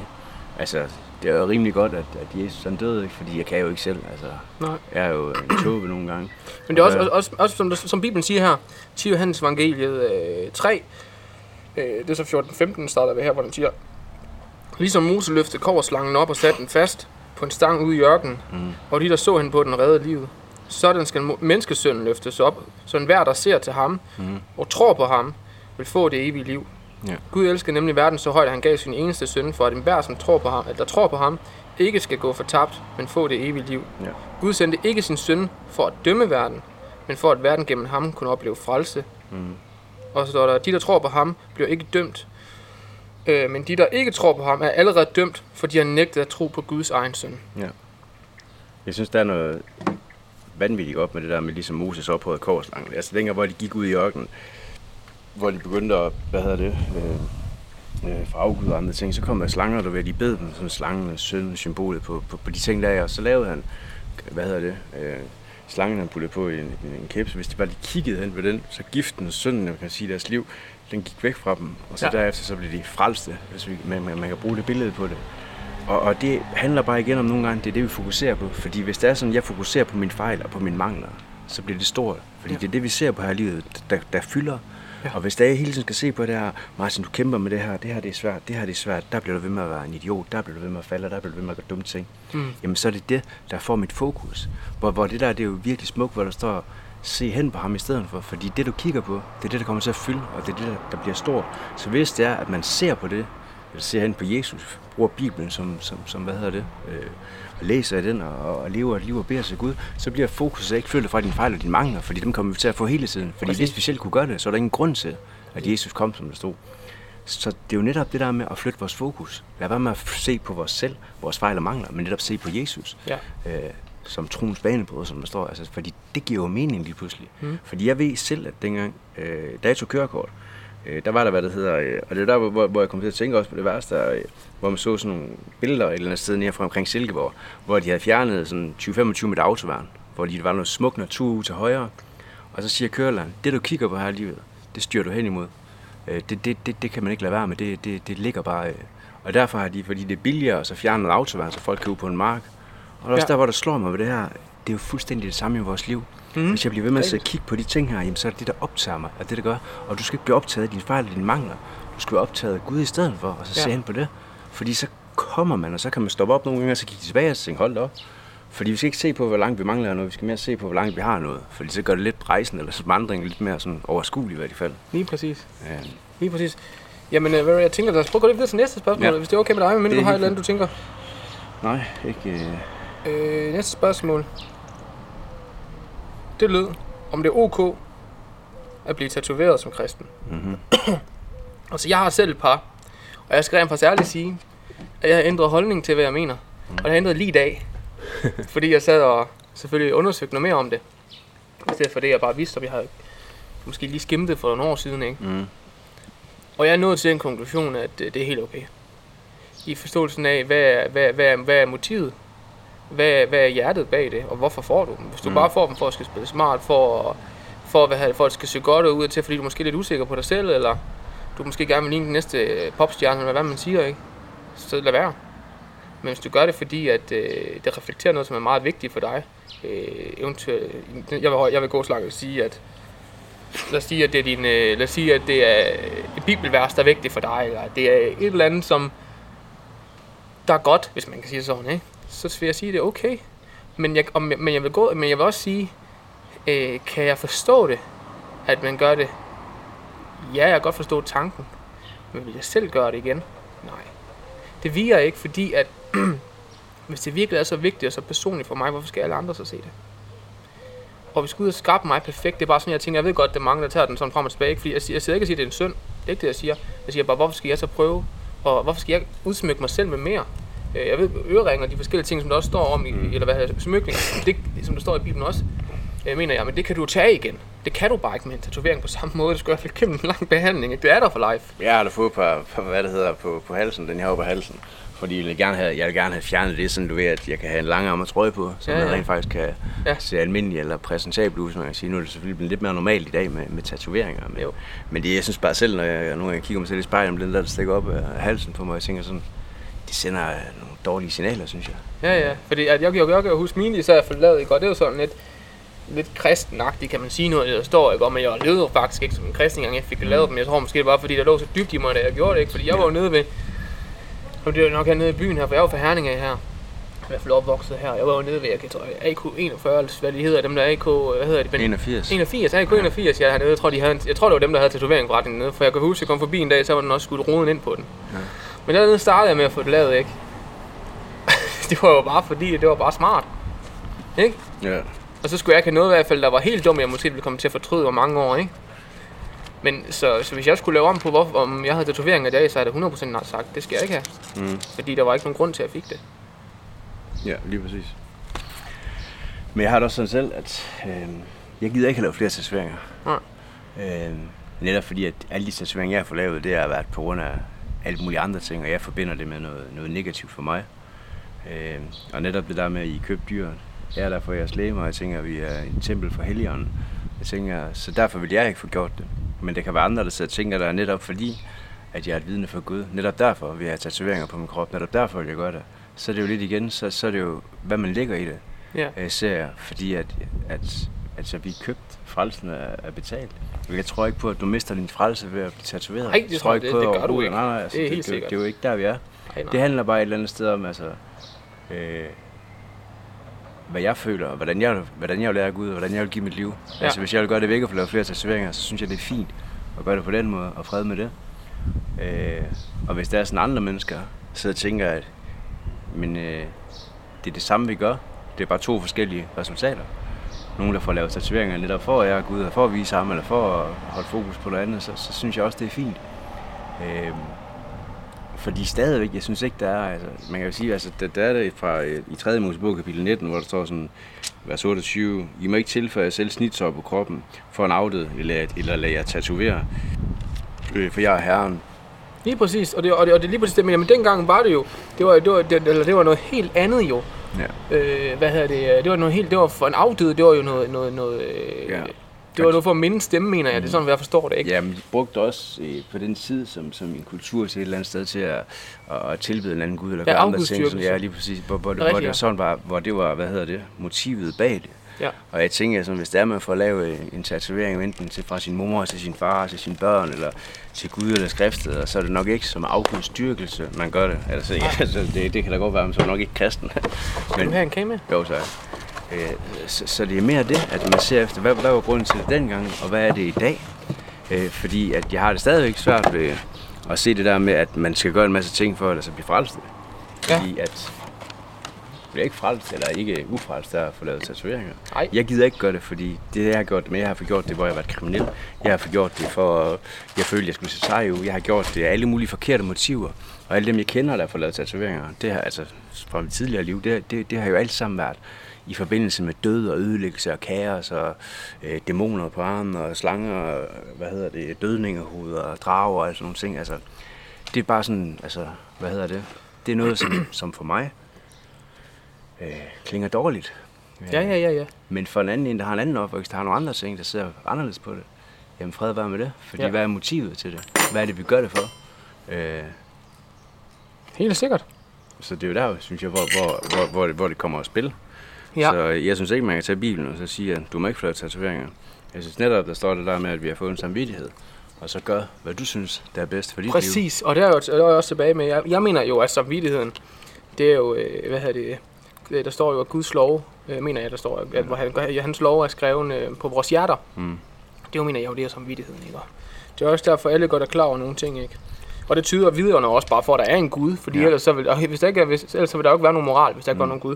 [0.60, 0.84] altså,
[1.23, 3.15] det er jo rimelig godt, at, at Jesus han døde, ikke?
[3.15, 4.25] fordi jeg kan jo ikke selv, altså,
[4.60, 4.78] Nej.
[4.93, 6.32] jeg er jo en tåbe nogle gange.
[6.67, 8.56] Men det er også, også, også, også som, der- som Bibelen siger her,
[8.95, 10.84] 10 Johannes evangeliet øh, 3,
[11.78, 13.69] øh, det er så 14-15 starter vi her, hvor den siger,
[14.80, 18.38] Ligesom Mose løftede koverslangen op og satte den fast på en stang ude i ørkenen,
[18.51, 18.71] Mm.
[18.91, 20.28] og de der så hende på den reddede livet.
[20.67, 24.39] Sådan skal menneskesønnen løftes op, så enhver der ser til ham Mm.
[24.58, 25.34] og tror på ham,
[25.78, 26.67] vil få det evige liv.
[27.08, 27.15] Ja.
[27.32, 30.01] Gud elsker nemlig verden så højt, at han gav sin eneste søn, for at enhver,
[30.01, 31.39] som tror på ham, at der tror på ham,
[31.80, 33.84] ikke skal gå fortabt, men få det evige liv.
[34.04, 34.10] Ja.
[34.41, 36.62] Gud sendte ikke sin søn for at dømme verden,
[37.08, 39.04] men for at verden gennem ham kunne opleve frelse.
[39.32, 39.54] Mm.
[40.13, 42.28] Og så står der, de der tror på ham, bliver ikke dømt.
[43.28, 46.21] Øh, men de der ikke tror på ham, er allerede dømt, for de har nægtet
[46.21, 47.39] at tro på Guds egen søn.
[48.86, 49.62] Jeg synes, der er noget
[50.60, 52.94] vanvittigt op med det der med ligesom Moses ophøjet korslangen.
[52.94, 54.28] Altså dengang, hvor de gik ud i ørkenen,
[55.34, 59.22] hvor de begyndte at, hvad hedder det, øh, øh, fra afgud og andre ting, så
[59.22, 62.50] kom der slanger, der ved, de bed dem som slangen, søn, symbolet på, på, på,
[62.50, 63.63] de ting der, og så lavede han,
[64.32, 65.20] hvad hedder det, øh,
[65.68, 68.20] slangen han puttede på i en, en, en kæbe, så hvis de bare lige kiggede
[68.20, 70.48] hen ved den, så giften, synden, man kan sige, deres liv,
[70.91, 72.18] den gik væk fra dem, og så Ja.
[72.18, 72.22] ja.
[72.22, 75.08] derefter så blev de frelste, hvis vi, man, man, man kan bruge det billede på
[75.08, 75.18] det.
[75.88, 78.50] Og, og det handler bare igen om nogle gange, det er det, vi fokuserer på.
[78.50, 81.08] Fordi hvis det er sådan, jeg fokuserer på mine fejl og på mine mangler,
[81.48, 82.17] så bliver det stort.
[82.41, 82.60] Fordi Ja.
[82.60, 84.58] det er det, vi ser på her i livet, der, der fylder.
[85.06, 85.10] Ja.
[85.15, 87.60] Og hvis der hele tiden skal se på det her, Martin, du kæmper med det
[87.60, 89.50] her, det her det er svært, det her det er svært, der bliver du ved
[89.50, 91.36] med at være en idiot, der bliver du ved med at falde, der bliver du
[91.36, 92.08] ved med at gøre dumme ting.
[92.34, 92.48] Mm.
[92.63, 94.50] Jamen så er det det, der får mit fokus.
[94.80, 96.65] Hvor, hvor det der, det er jo virkelig smukt, hvor der står,
[97.02, 98.19] se hen på ham i stedet for.
[98.21, 100.52] Fordi det, du kigger på, det er det, der kommer til at fylde, og det
[100.54, 101.43] er det, der, bliver stort.
[101.78, 103.26] Så hvis det er, at man ser på det,
[103.78, 107.06] ser hen på Jesus, bruger Bibelen som, som, som hvad hedder det, øh,
[107.60, 110.28] og læser i den, og, og lever et liv og beder til Gud, så bliver
[110.28, 112.76] fokus ikke flyttet fra dine fejl og dine mangler, fordi dem kommer vi til at
[112.76, 113.34] få hele tiden.
[113.38, 115.16] Fordi hvis vi selv kunne gøre det, så er der ingen grund til,
[115.54, 116.54] at Jesus kom, som der stod.
[117.26, 119.44] Så det er jo netop det der med at flytte vores fokus.
[119.60, 122.38] Lad være med at se på vores selv, vores fejl og mangler, men netop se
[122.38, 123.18] på Jesus Ja.
[123.46, 123.70] øh,
[124.04, 125.48] som troens banebrød, som der står.
[125.48, 127.30] Altså, fordi det giver jo mening lige pludselig.
[127.42, 127.58] Mm.
[127.64, 130.45] Fordi jeg ved selv, at dengang, øh, da jeg tog kørekort, øh,
[131.06, 133.00] der var der, hvad det hedder, øh, og det er der, hvor, hvor jeg kom
[133.00, 134.24] til at tænke også på det værste, øh,
[134.60, 137.34] hvor man så sådan nogle billeder et eller andet sted nede fra omkring Silkeborg,
[137.65, 141.41] hvor de havde fjernet sådan 20-25 meter autoværn, hvor de, der var noget smuk natur
[141.41, 141.89] til højre,
[142.54, 144.38] og så siger kørelæreren, det du kigger på her i livet,
[144.76, 145.48] det styrer du hen imod.
[146.08, 148.41] Øh, det, det, det, det kan man ikke lade være med, det, det, det ligger
[148.41, 148.69] bare...
[148.69, 148.76] Øh.
[149.24, 151.95] Og derfor har de, fordi det er billigere, så fjernet autoværn, så folk kan ud
[151.95, 152.41] på en mark.
[153.02, 153.28] Og det også ja.
[153.28, 154.28] der, hvor der slår mig ved det her,
[154.67, 156.04] det er jo fuldstændig det samme i vores liv.
[156.36, 156.50] Mm.
[156.50, 157.10] Hvis jeg bliver ved med at Rigtigt.
[157.10, 159.10] sidde og kigge på de ting her, jamen, så er det det, der optager mig,
[159.19, 159.58] og det, der gør.
[159.88, 161.54] Og du skal ikke blive optaget af dine fejl og dine mangler.
[161.95, 163.62] Du skal være optaget af Gud i stedet for, og så Ja.
[163.63, 164.08] se hen på det.
[164.52, 167.02] Fordi så kommer man, og så kan man stoppe op nogle gange, og så kigge
[167.04, 167.91] tilbage og tænke, hold op.
[168.50, 170.58] Fordi vi skal ikke se på, hvor langt vi mangler noget, vi skal mere se
[170.58, 171.39] på, hvor langt vi har noget.
[171.50, 174.54] Fordi så gør det lidt rejsen, eller sådan vandring lidt mere sådan overskuelig i hvert
[174.54, 174.71] fald.
[174.91, 175.48] Lige præcis.
[175.69, 175.78] Ja.
[176.19, 176.58] Lige præcis.
[177.12, 179.17] Jamen, øh, jeg tænker, lad os prøve at gå lidt videre til næste spørgsmål, ja.
[179.17, 180.67] Hvis det er okay med dig, men du har et eller andet, du tænker.
[181.63, 182.30] Nej, ikke...
[183.06, 183.48] Øh...
[183.48, 184.26] Øh, næste spørgsmål.
[186.39, 186.67] Det lød,
[187.12, 187.76] om det er ok
[188.86, 190.06] at blive tatoveret som kristen.
[190.32, 190.58] Mm-hmm.
[191.71, 192.63] Altså, jeg har selv et par,
[193.30, 194.38] og jeg skal rent faktisk ærligt sige,
[195.02, 196.36] at jeg har ændret holdning til, hvad jeg mener.
[196.69, 197.67] Og det har jeg ændret lige i dag.
[198.54, 200.80] fordi jeg sad og selvfølgelig undersøgte noget mere om det.
[201.71, 202.84] I stedet for det, jeg bare vidste, og vi har
[203.65, 205.17] måske lige skimmet det for nogle år siden, ikke?
[205.19, 205.45] Mm.
[206.58, 208.62] Og jeg er nået til en konklusion, at øh, det er helt okay.
[209.65, 212.13] I forståelsen af, hvad hvad, hvad, hvad er motivet?
[212.89, 215.06] Hvad, hvad er hjertet bag det, og hvorfor får du dem?
[215.06, 215.36] Hvis du mm.
[215.36, 217.15] Bare får dem for at skal spille smart, for, at-
[217.65, 219.76] for, at, hvad, for at skal se godt ud til, fordi du måske er lidt
[219.76, 220.76] usikker på dig selv, eller
[221.38, 224.00] du måske gerne vil ligne den næste øh, popstjerne, eller hvad man siger, ikke?
[224.56, 225.13] Så lad være.
[226.02, 228.93] Men hvis du gør det, fordi at, øh, det reflekterer noget, som er meget vigtigt
[228.93, 229.24] for dig,
[229.63, 230.76] øh, eventuelt,
[231.12, 232.62] jeg vil, jeg vil gå så langt og sige, at
[233.71, 235.74] lad os sige, at det er din, øh, lad os sige, at det er
[236.17, 238.91] et bibelvers, der er vigtigt for dig, eller det er et eller andet, som
[240.48, 241.86] der er godt, hvis man kan sige sådan, ikke?
[242.15, 243.17] Så vil jeg sige, at det er okay.
[243.78, 245.71] Men jeg, om, men jeg vil gå, men jeg vil også sige,
[246.47, 247.80] øh, kan jeg forstå det,
[248.47, 249.08] at man gør det?
[250.36, 251.45] Ja, jeg kan godt forstå tanken.
[252.13, 253.17] Men vil jeg selv gøre det igen?
[253.63, 253.73] Nej.
[254.63, 255.67] Det viger ikke, fordi at
[256.88, 259.36] hvis det virkelig er så vigtigt og så personligt for mig, hvorfor skal alle andre
[259.36, 259.69] så se det?
[261.13, 263.13] Og hvis Gud har skabt mig perfekt, det er bare sådan, jeg tænker, jeg ved
[263.13, 264.60] godt, det er mange, der tager den sådan frem og tilbage, ikke?
[264.62, 265.73] fordi jeg, siger- jeg sidder ikke og siger, at det er en synd.
[265.73, 266.56] Det er ikke det, jeg siger.
[266.86, 268.06] Jeg siger bare, hvorfor skal jeg så prøve,
[268.43, 270.25] og hvorfor skal jeg udsmykke mig selv med mere?
[270.76, 273.06] Øh, jeg ved, øreringer, de forskellige ting, som der også står om, i, Mm.
[273.14, 275.44] eller hvad hedder det, smykninger, det, som der står i Bibelen også,
[276.10, 277.38] øh, mener jeg, men det kan du tage igen.
[277.66, 279.30] Det kan du bare ikke med en tatovering på samme måde.
[279.32, 280.74] Det skal i hvert fald kæmpe en lang behandling.
[280.74, 280.82] Ikke?
[280.82, 281.54] Det er der for life.
[281.62, 282.22] Jeg har da fået på,
[282.56, 284.56] på, hvad det hedder, på, på halsen, den jeg har på halsen.
[284.96, 287.28] Fordi jeg vil, gerne have, jeg vil gerne have fjernet det, sådan du ved, at
[287.30, 289.50] jeg kan have en langærmet trøje på, så Ja, ja, man rent faktisk kan
[289.86, 289.96] Ja.
[290.00, 291.90] se almindelig eller præsentabel ud, som man kan sige.
[291.90, 294.24] Nu er det selvfølgelig blevet lidt mere normalt i dag med, med tatoveringer.
[294.30, 294.52] Men, Jo.
[294.92, 297.20] men det, jeg synes bare selv, når jeg nogle gange kigger mig selv i spejlet,
[297.22, 299.24] den der, der stikker op af halsen på mig, jeg tænker sådan,
[299.96, 300.20] det sender
[300.60, 301.76] nogle dårlige signaler, synes jeg.
[302.04, 302.36] Ja, ja.
[302.48, 304.54] Fordi at jeg, jeg, jeg kan huske, mine især for lavet, ikke?
[304.54, 305.12] og det er jo sådan lidt,
[305.88, 308.06] lidt kristenagtigt, kan man sige noget, der står, ikke?
[308.06, 310.38] Og, men jeg levede faktisk ikke som en kristen, engang jeg fik lavet dem.
[310.38, 312.34] Jeg tror måske, det var, fordi der lå så dybt i mig, da jeg gjorde
[312.34, 312.52] det, ikke?
[312.52, 313.24] Fordi jeg var jo nede ved,
[314.46, 316.36] og det er nok hernede i byen her, for jeg jo fra Herning af her.
[317.02, 317.94] I hvert fald opvokset her.
[317.94, 320.64] Jeg var jo nede ved, jeg kan tror, AK41, eller hvad de hedder, dem der
[320.72, 321.50] AK, hvad hedder de?
[321.52, 322.12] Men, 81.
[322.12, 323.50] 81, AK 81, ja, hernede.
[323.50, 325.64] Jeg tror, de havde, en- jeg tror, det var dem, der havde tatoveringsforretningen nede, for
[325.64, 327.50] jeg kan huske, at jeg kom forbi en dag, så var den også skudt roden
[327.50, 327.86] ind på den.
[328.14, 328.18] Ja.
[328.65, 330.10] Men dernede startede jeg med at få det lavet, ikke?
[331.69, 333.23] det var jo bare fordi, det var bare smart.
[334.17, 334.38] Ikke?
[334.63, 334.80] Ja.
[335.23, 336.89] Og så skulle jeg ikke have noget i hvert fald, der var helt dumt, jeg
[336.89, 338.51] måske ville komme til at fortryde om mange år, ikke?
[339.62, 342.32] Men så, så hvis jeg skulle lave om på, hvorfor, om jeg havde tatoveringer i
[342.32, 344.45] dag, så er det 100% nej sagt, det skal jeg ikke have.
[344.54, 344.60] Mm.
[344.75, 345.99] Fordi der var ikke nogen grund til, at jeg fik det.
[347.25, 347.86] Ja, lige præcis.
[349.54, 351.10] Men jeg har det også sådan selv, at øh,
[351.62, 352.75] jeg gider ikke have lavet flere tatoveringer.
[353.06, 353.19] Nej.
[353.80, 354.13] Øh,
[354.62, 357.21] netop fordi, at alle de tatoveringer, jeg har fået lavet, det har været på grund
[357.21, 357.32] af
[357.86, 360.63] alle mulige andre ting, og jeg forbinder det med noget, noget negativt for mig.
[361.52, 361.80] Øh,
[362.13, 363.50] og netop det der med, at I købte dyr,
[363.95, 366.24] jeg er der for jeres læge, og jeg tænker, at vi er et tempel for
[366.24, 366.69] helligånden.
[367.19, 369.06] Jeg tænker, så derfor vil jeg ikke få gjort det.
[369.41, 371.41] Men det kan være andre, der sidder og tænker, der er netop fordi,
[371.93, 372.86] at jeg er et vidne for Gud.
[372.93, 374.74] Netop derfor vil jeg have tatoveringer på min krop.
[374.74, 375.62] Netop derfor vil jeg gøre det.
[375.95, 378.26] Så er det jo lidt igen, så, så er det jo, hvad man lægger i
[378.26, 378.38] det,
[378.76, 378.89] Ja.
[378.98, 379.50] øh, ser jeg.
[379.58, 380.15] Fordi at,
[380.50, 383.32] at, at så vi er købt, frelsen er, er betalt.
[383.69, 386.06] Jeg tror ikke på, at du mister din frelse ved at blive tatoveret.
[386.10, 387.36] Nej, det tror jeg- det- på det gør du ikke.
[387.36, 388.30] Nej, nej, altså, Det er det, helt det, sikkert.
[388.30, 388.89] det, er jo ikke der, vi er.
[389.36, 389.51] Ej, nej.
[389.51, 390.84] Det handler bare et eller andet sted om, altså,
[391.71, 392.04] øh,
[393.69, 396.10] hvad jeg føler, og hvordan jeg, hvordan jeg vil lære Gud, og hvordan jeg vil
[396.10, 396.54] give mit liv.
[396.80, 396.84] Ja.
[396.86, 398.89] Altså, hvis jeg vil gøre det væk og få lavet flere tatoveringer, så synes jeg,
[398.89, 399.30] det er fint
[399.80, 401.10] at gøre det på den måde, og fred med det.
[402.01, 402.41] Øh,
[402.88, 403.99] og hvis der er sådan andre mennesker,
[404.34, 405.08] så tænker jeg, at
[405.95, 406.43] men, øh,
[407.23, 407.95] det er det samme, vi gør.
[408.38, 409.82] Det er bare to forskellige resultater
[410.58, 413.12] nogen, der får lavet tatoveringer netop for at ære Gud, og for at vise ham,
[413.12, 415.70] eller for at holde fokus på noget andet, så, så synes jeg også, det er
[415.70, 415.98] fint.
[416.82, 417.12] Øh,
[418.38, 421.24] fordi stadigvæk, jeg synes ikke, der er, altså, man kan jo sige, altså, der, der
[421.24, 422.39] er det fra, øh, i 3.
[422.39, 423.89] Mosebog kapitel 19, hvor der står sådan,
[424.46, 428.76] vers 28, I må ikke tilføje selv snitsår på kroppen for en afdød, eller, eller
[428.76, 429.62] lade jer tatovere,
[430.76, 431.62] øh, for jeg er Herren.
[432.26, 434.44] Lige præcis, og det, og det, og det er lige præcis det, men dengang var
[434.44, 434.65] det jo,
[434.98, 437.02] det var, det var, det, eller det var noget helt andet jo.
[437.39, 437.76] Ja.
[437.78, 440.34] Øh, hvad hedder det, det var noget helt, det var for en afdød, det var
[440.34, 441.82] jo noget, noget, noget øh, Ja.
[442.38, 444.38] det var noget for at minde stemme, mener jeg, det er sådan, jeg forstår det,
[444.38, 444.52] ikke?
[444.52, 447.63] Ja, men de brugte også øh, på den tid som, som en kultur til et
[447.63, 448.43] eller andet sted til at,
[449.12, 450.60] at, tilbede en anden gud eller Ja, andre ting.
[450.62, 450.91] Afgudsdyrkelse.
[450.91, 451.39] ja, lige præcis.
[451.48, 454.36] Hvor, hvor, det, Rigtigt, hvor det sådan var, hvor det var, hvad hedder det, motivet
[454.38, 454.69] bag det.
[455.00, 455.10] Ja.
[455.32, 458.24] Og jeg tænker, sådan, hvis der er man får lavet øh, en tatovering, enten til,
[458.24, 460.32] fra sin mor til sin far, til sine børn, eller
[460.74, 464.18] til Gud eller skriftsteder, så er det nok ikke som afgudsdyrkelse, man gør det.
[464.30, 466.72] Altså, ja, altså det, det kan da godt være, men så er nok ikke kristen.
[467.38, 468.00] Vil du have en kage med?
[468.12, 468.36] Jo, så,
[469.12, 469.32] øh,
[469.68, 472.20] så, så det er mere det, at man ser efter, hvad, hvad var grunden til
[472.20, 473.62] det dengang, og hvad er det i dag?
[474.32, 476.34] Øh, fordi at jeg har det stadigvæk svært ved
[476.90, 479.06] at se det der med, at man skal gøre en masse ting for at lade
[479.06, 479.60] sig blive frelst.
[480.30, 480.38] Ja.
[480.38, 480.94] Fordi at
[482.15, 484.73] bliver ikke frelst, eller ikke ufrelst, der at få lavet tatoveringer.
[484.93, 485.10] Nej.
[485.13, 487.28] Jeg gider ikke gøre det, fordi det jeg har gjort det med, jeg har fået
[487.28, 488.25] gjort det, hvor jeg har været kriminel.
[488.63, 489.80] Jeg har fået gjort det for,
[490.17, 491.23] jeg følte, jeg skulle se sej ud.
[491.23, 493.10] Jeg har gjort det af alle mulige forkerte motiver.
[493.49, 495.65] Og alle dem, jeg kender, der har fået lavet tatoveringer, det har altså
[496.08, 498.17] fra mit tidligere liv, det, det, det har jo alt sammen været
[498.67, 501.15] i forbindelse med død og ødelæggelse og kaos og
[501.63, 506.23] øh, dæmoner på armen og slanger, og, hvad hedder det, dødningehoveder og drager og sådan
[506.23, 506.58] nogle ting.
[506.58, 506.78] Altså,
[507.54, 508.47] det er bare sådan, altså,
[508.80, 509.23] hvad hedder det?
[509.65, 510.91] Det er noget, som, som for mig
[512.41, 512.48] øh,
[512.86, 513.54] klinger dårligt.
[514.12, 514.65] Ja, ja, ja, ja.
[514.89, 516.98] Men for en anden en, der har en anden opvækst, der har nogle andre ting,
[516.98, 518.04] der ser anderledes på det,
[518.60, 519.32] jamen fred være med det.
[519.39, 519.69] Fordi Ja.
[519.69, 520.62] hvad er motivet til det?
[520.91, 521.62] Hvad er det, vi gør det for?
[522.34, 522.63] Øh,
[524.15, 524.65] Helt sikkert.
[525.19, 527.60] så det er jo der, synes jeg, hvor, hvor, hvor, hvor, det, hvor det kommer
[527.60, 527.93] at spille.
[528.56, 528.71] Ja.
[528.71, 531.00] Så jeg synes ikke, man kan tage Bibelen og så sige, at du må ikke
[531.00, 531.67] få tatoveringer.
[532.13, 534.30] Jeg synes netop, der står det der med, at vi har fået en samvittighed.
[534.82, 536.71] Og så gør, hvad du synes, der er bedst for dit liv.
[536.71, 538.45] Præcis, og det er jo det er jeg også tilbage med.
[538.45, 539.91] Jeg, jeg mener jo, at samvittigheden,
[540.58, 541.78] det er jo, øh, hvad hedder det,
[542.30, 545.42] der står jo, at Guds lov, øh, mener jeg, der står, at han, ja, hans
[545.42, 546.96] lov er skrevet øh, på vores hjerter.
[547.16, 547.40] Mm.
[547.88, 549.18] Det jo, mener jeg jo, det er samvittigheden, ikke?
[549.18, 549.24] Og
[549.80, 551.58] Det er også derfor, alle godt er klar over nogle ting, ikke?
[552.10, 554.26] Og det tyder videre også bare for, at der er en Gud, fordi ja.
[554.26, 556.04] Ellers, så vil, og hvis der ikke er, hvis, ellers så vil der jo ikke
[556.04, 557.16] være nogen moral, hvis der ikke var nogen Gud.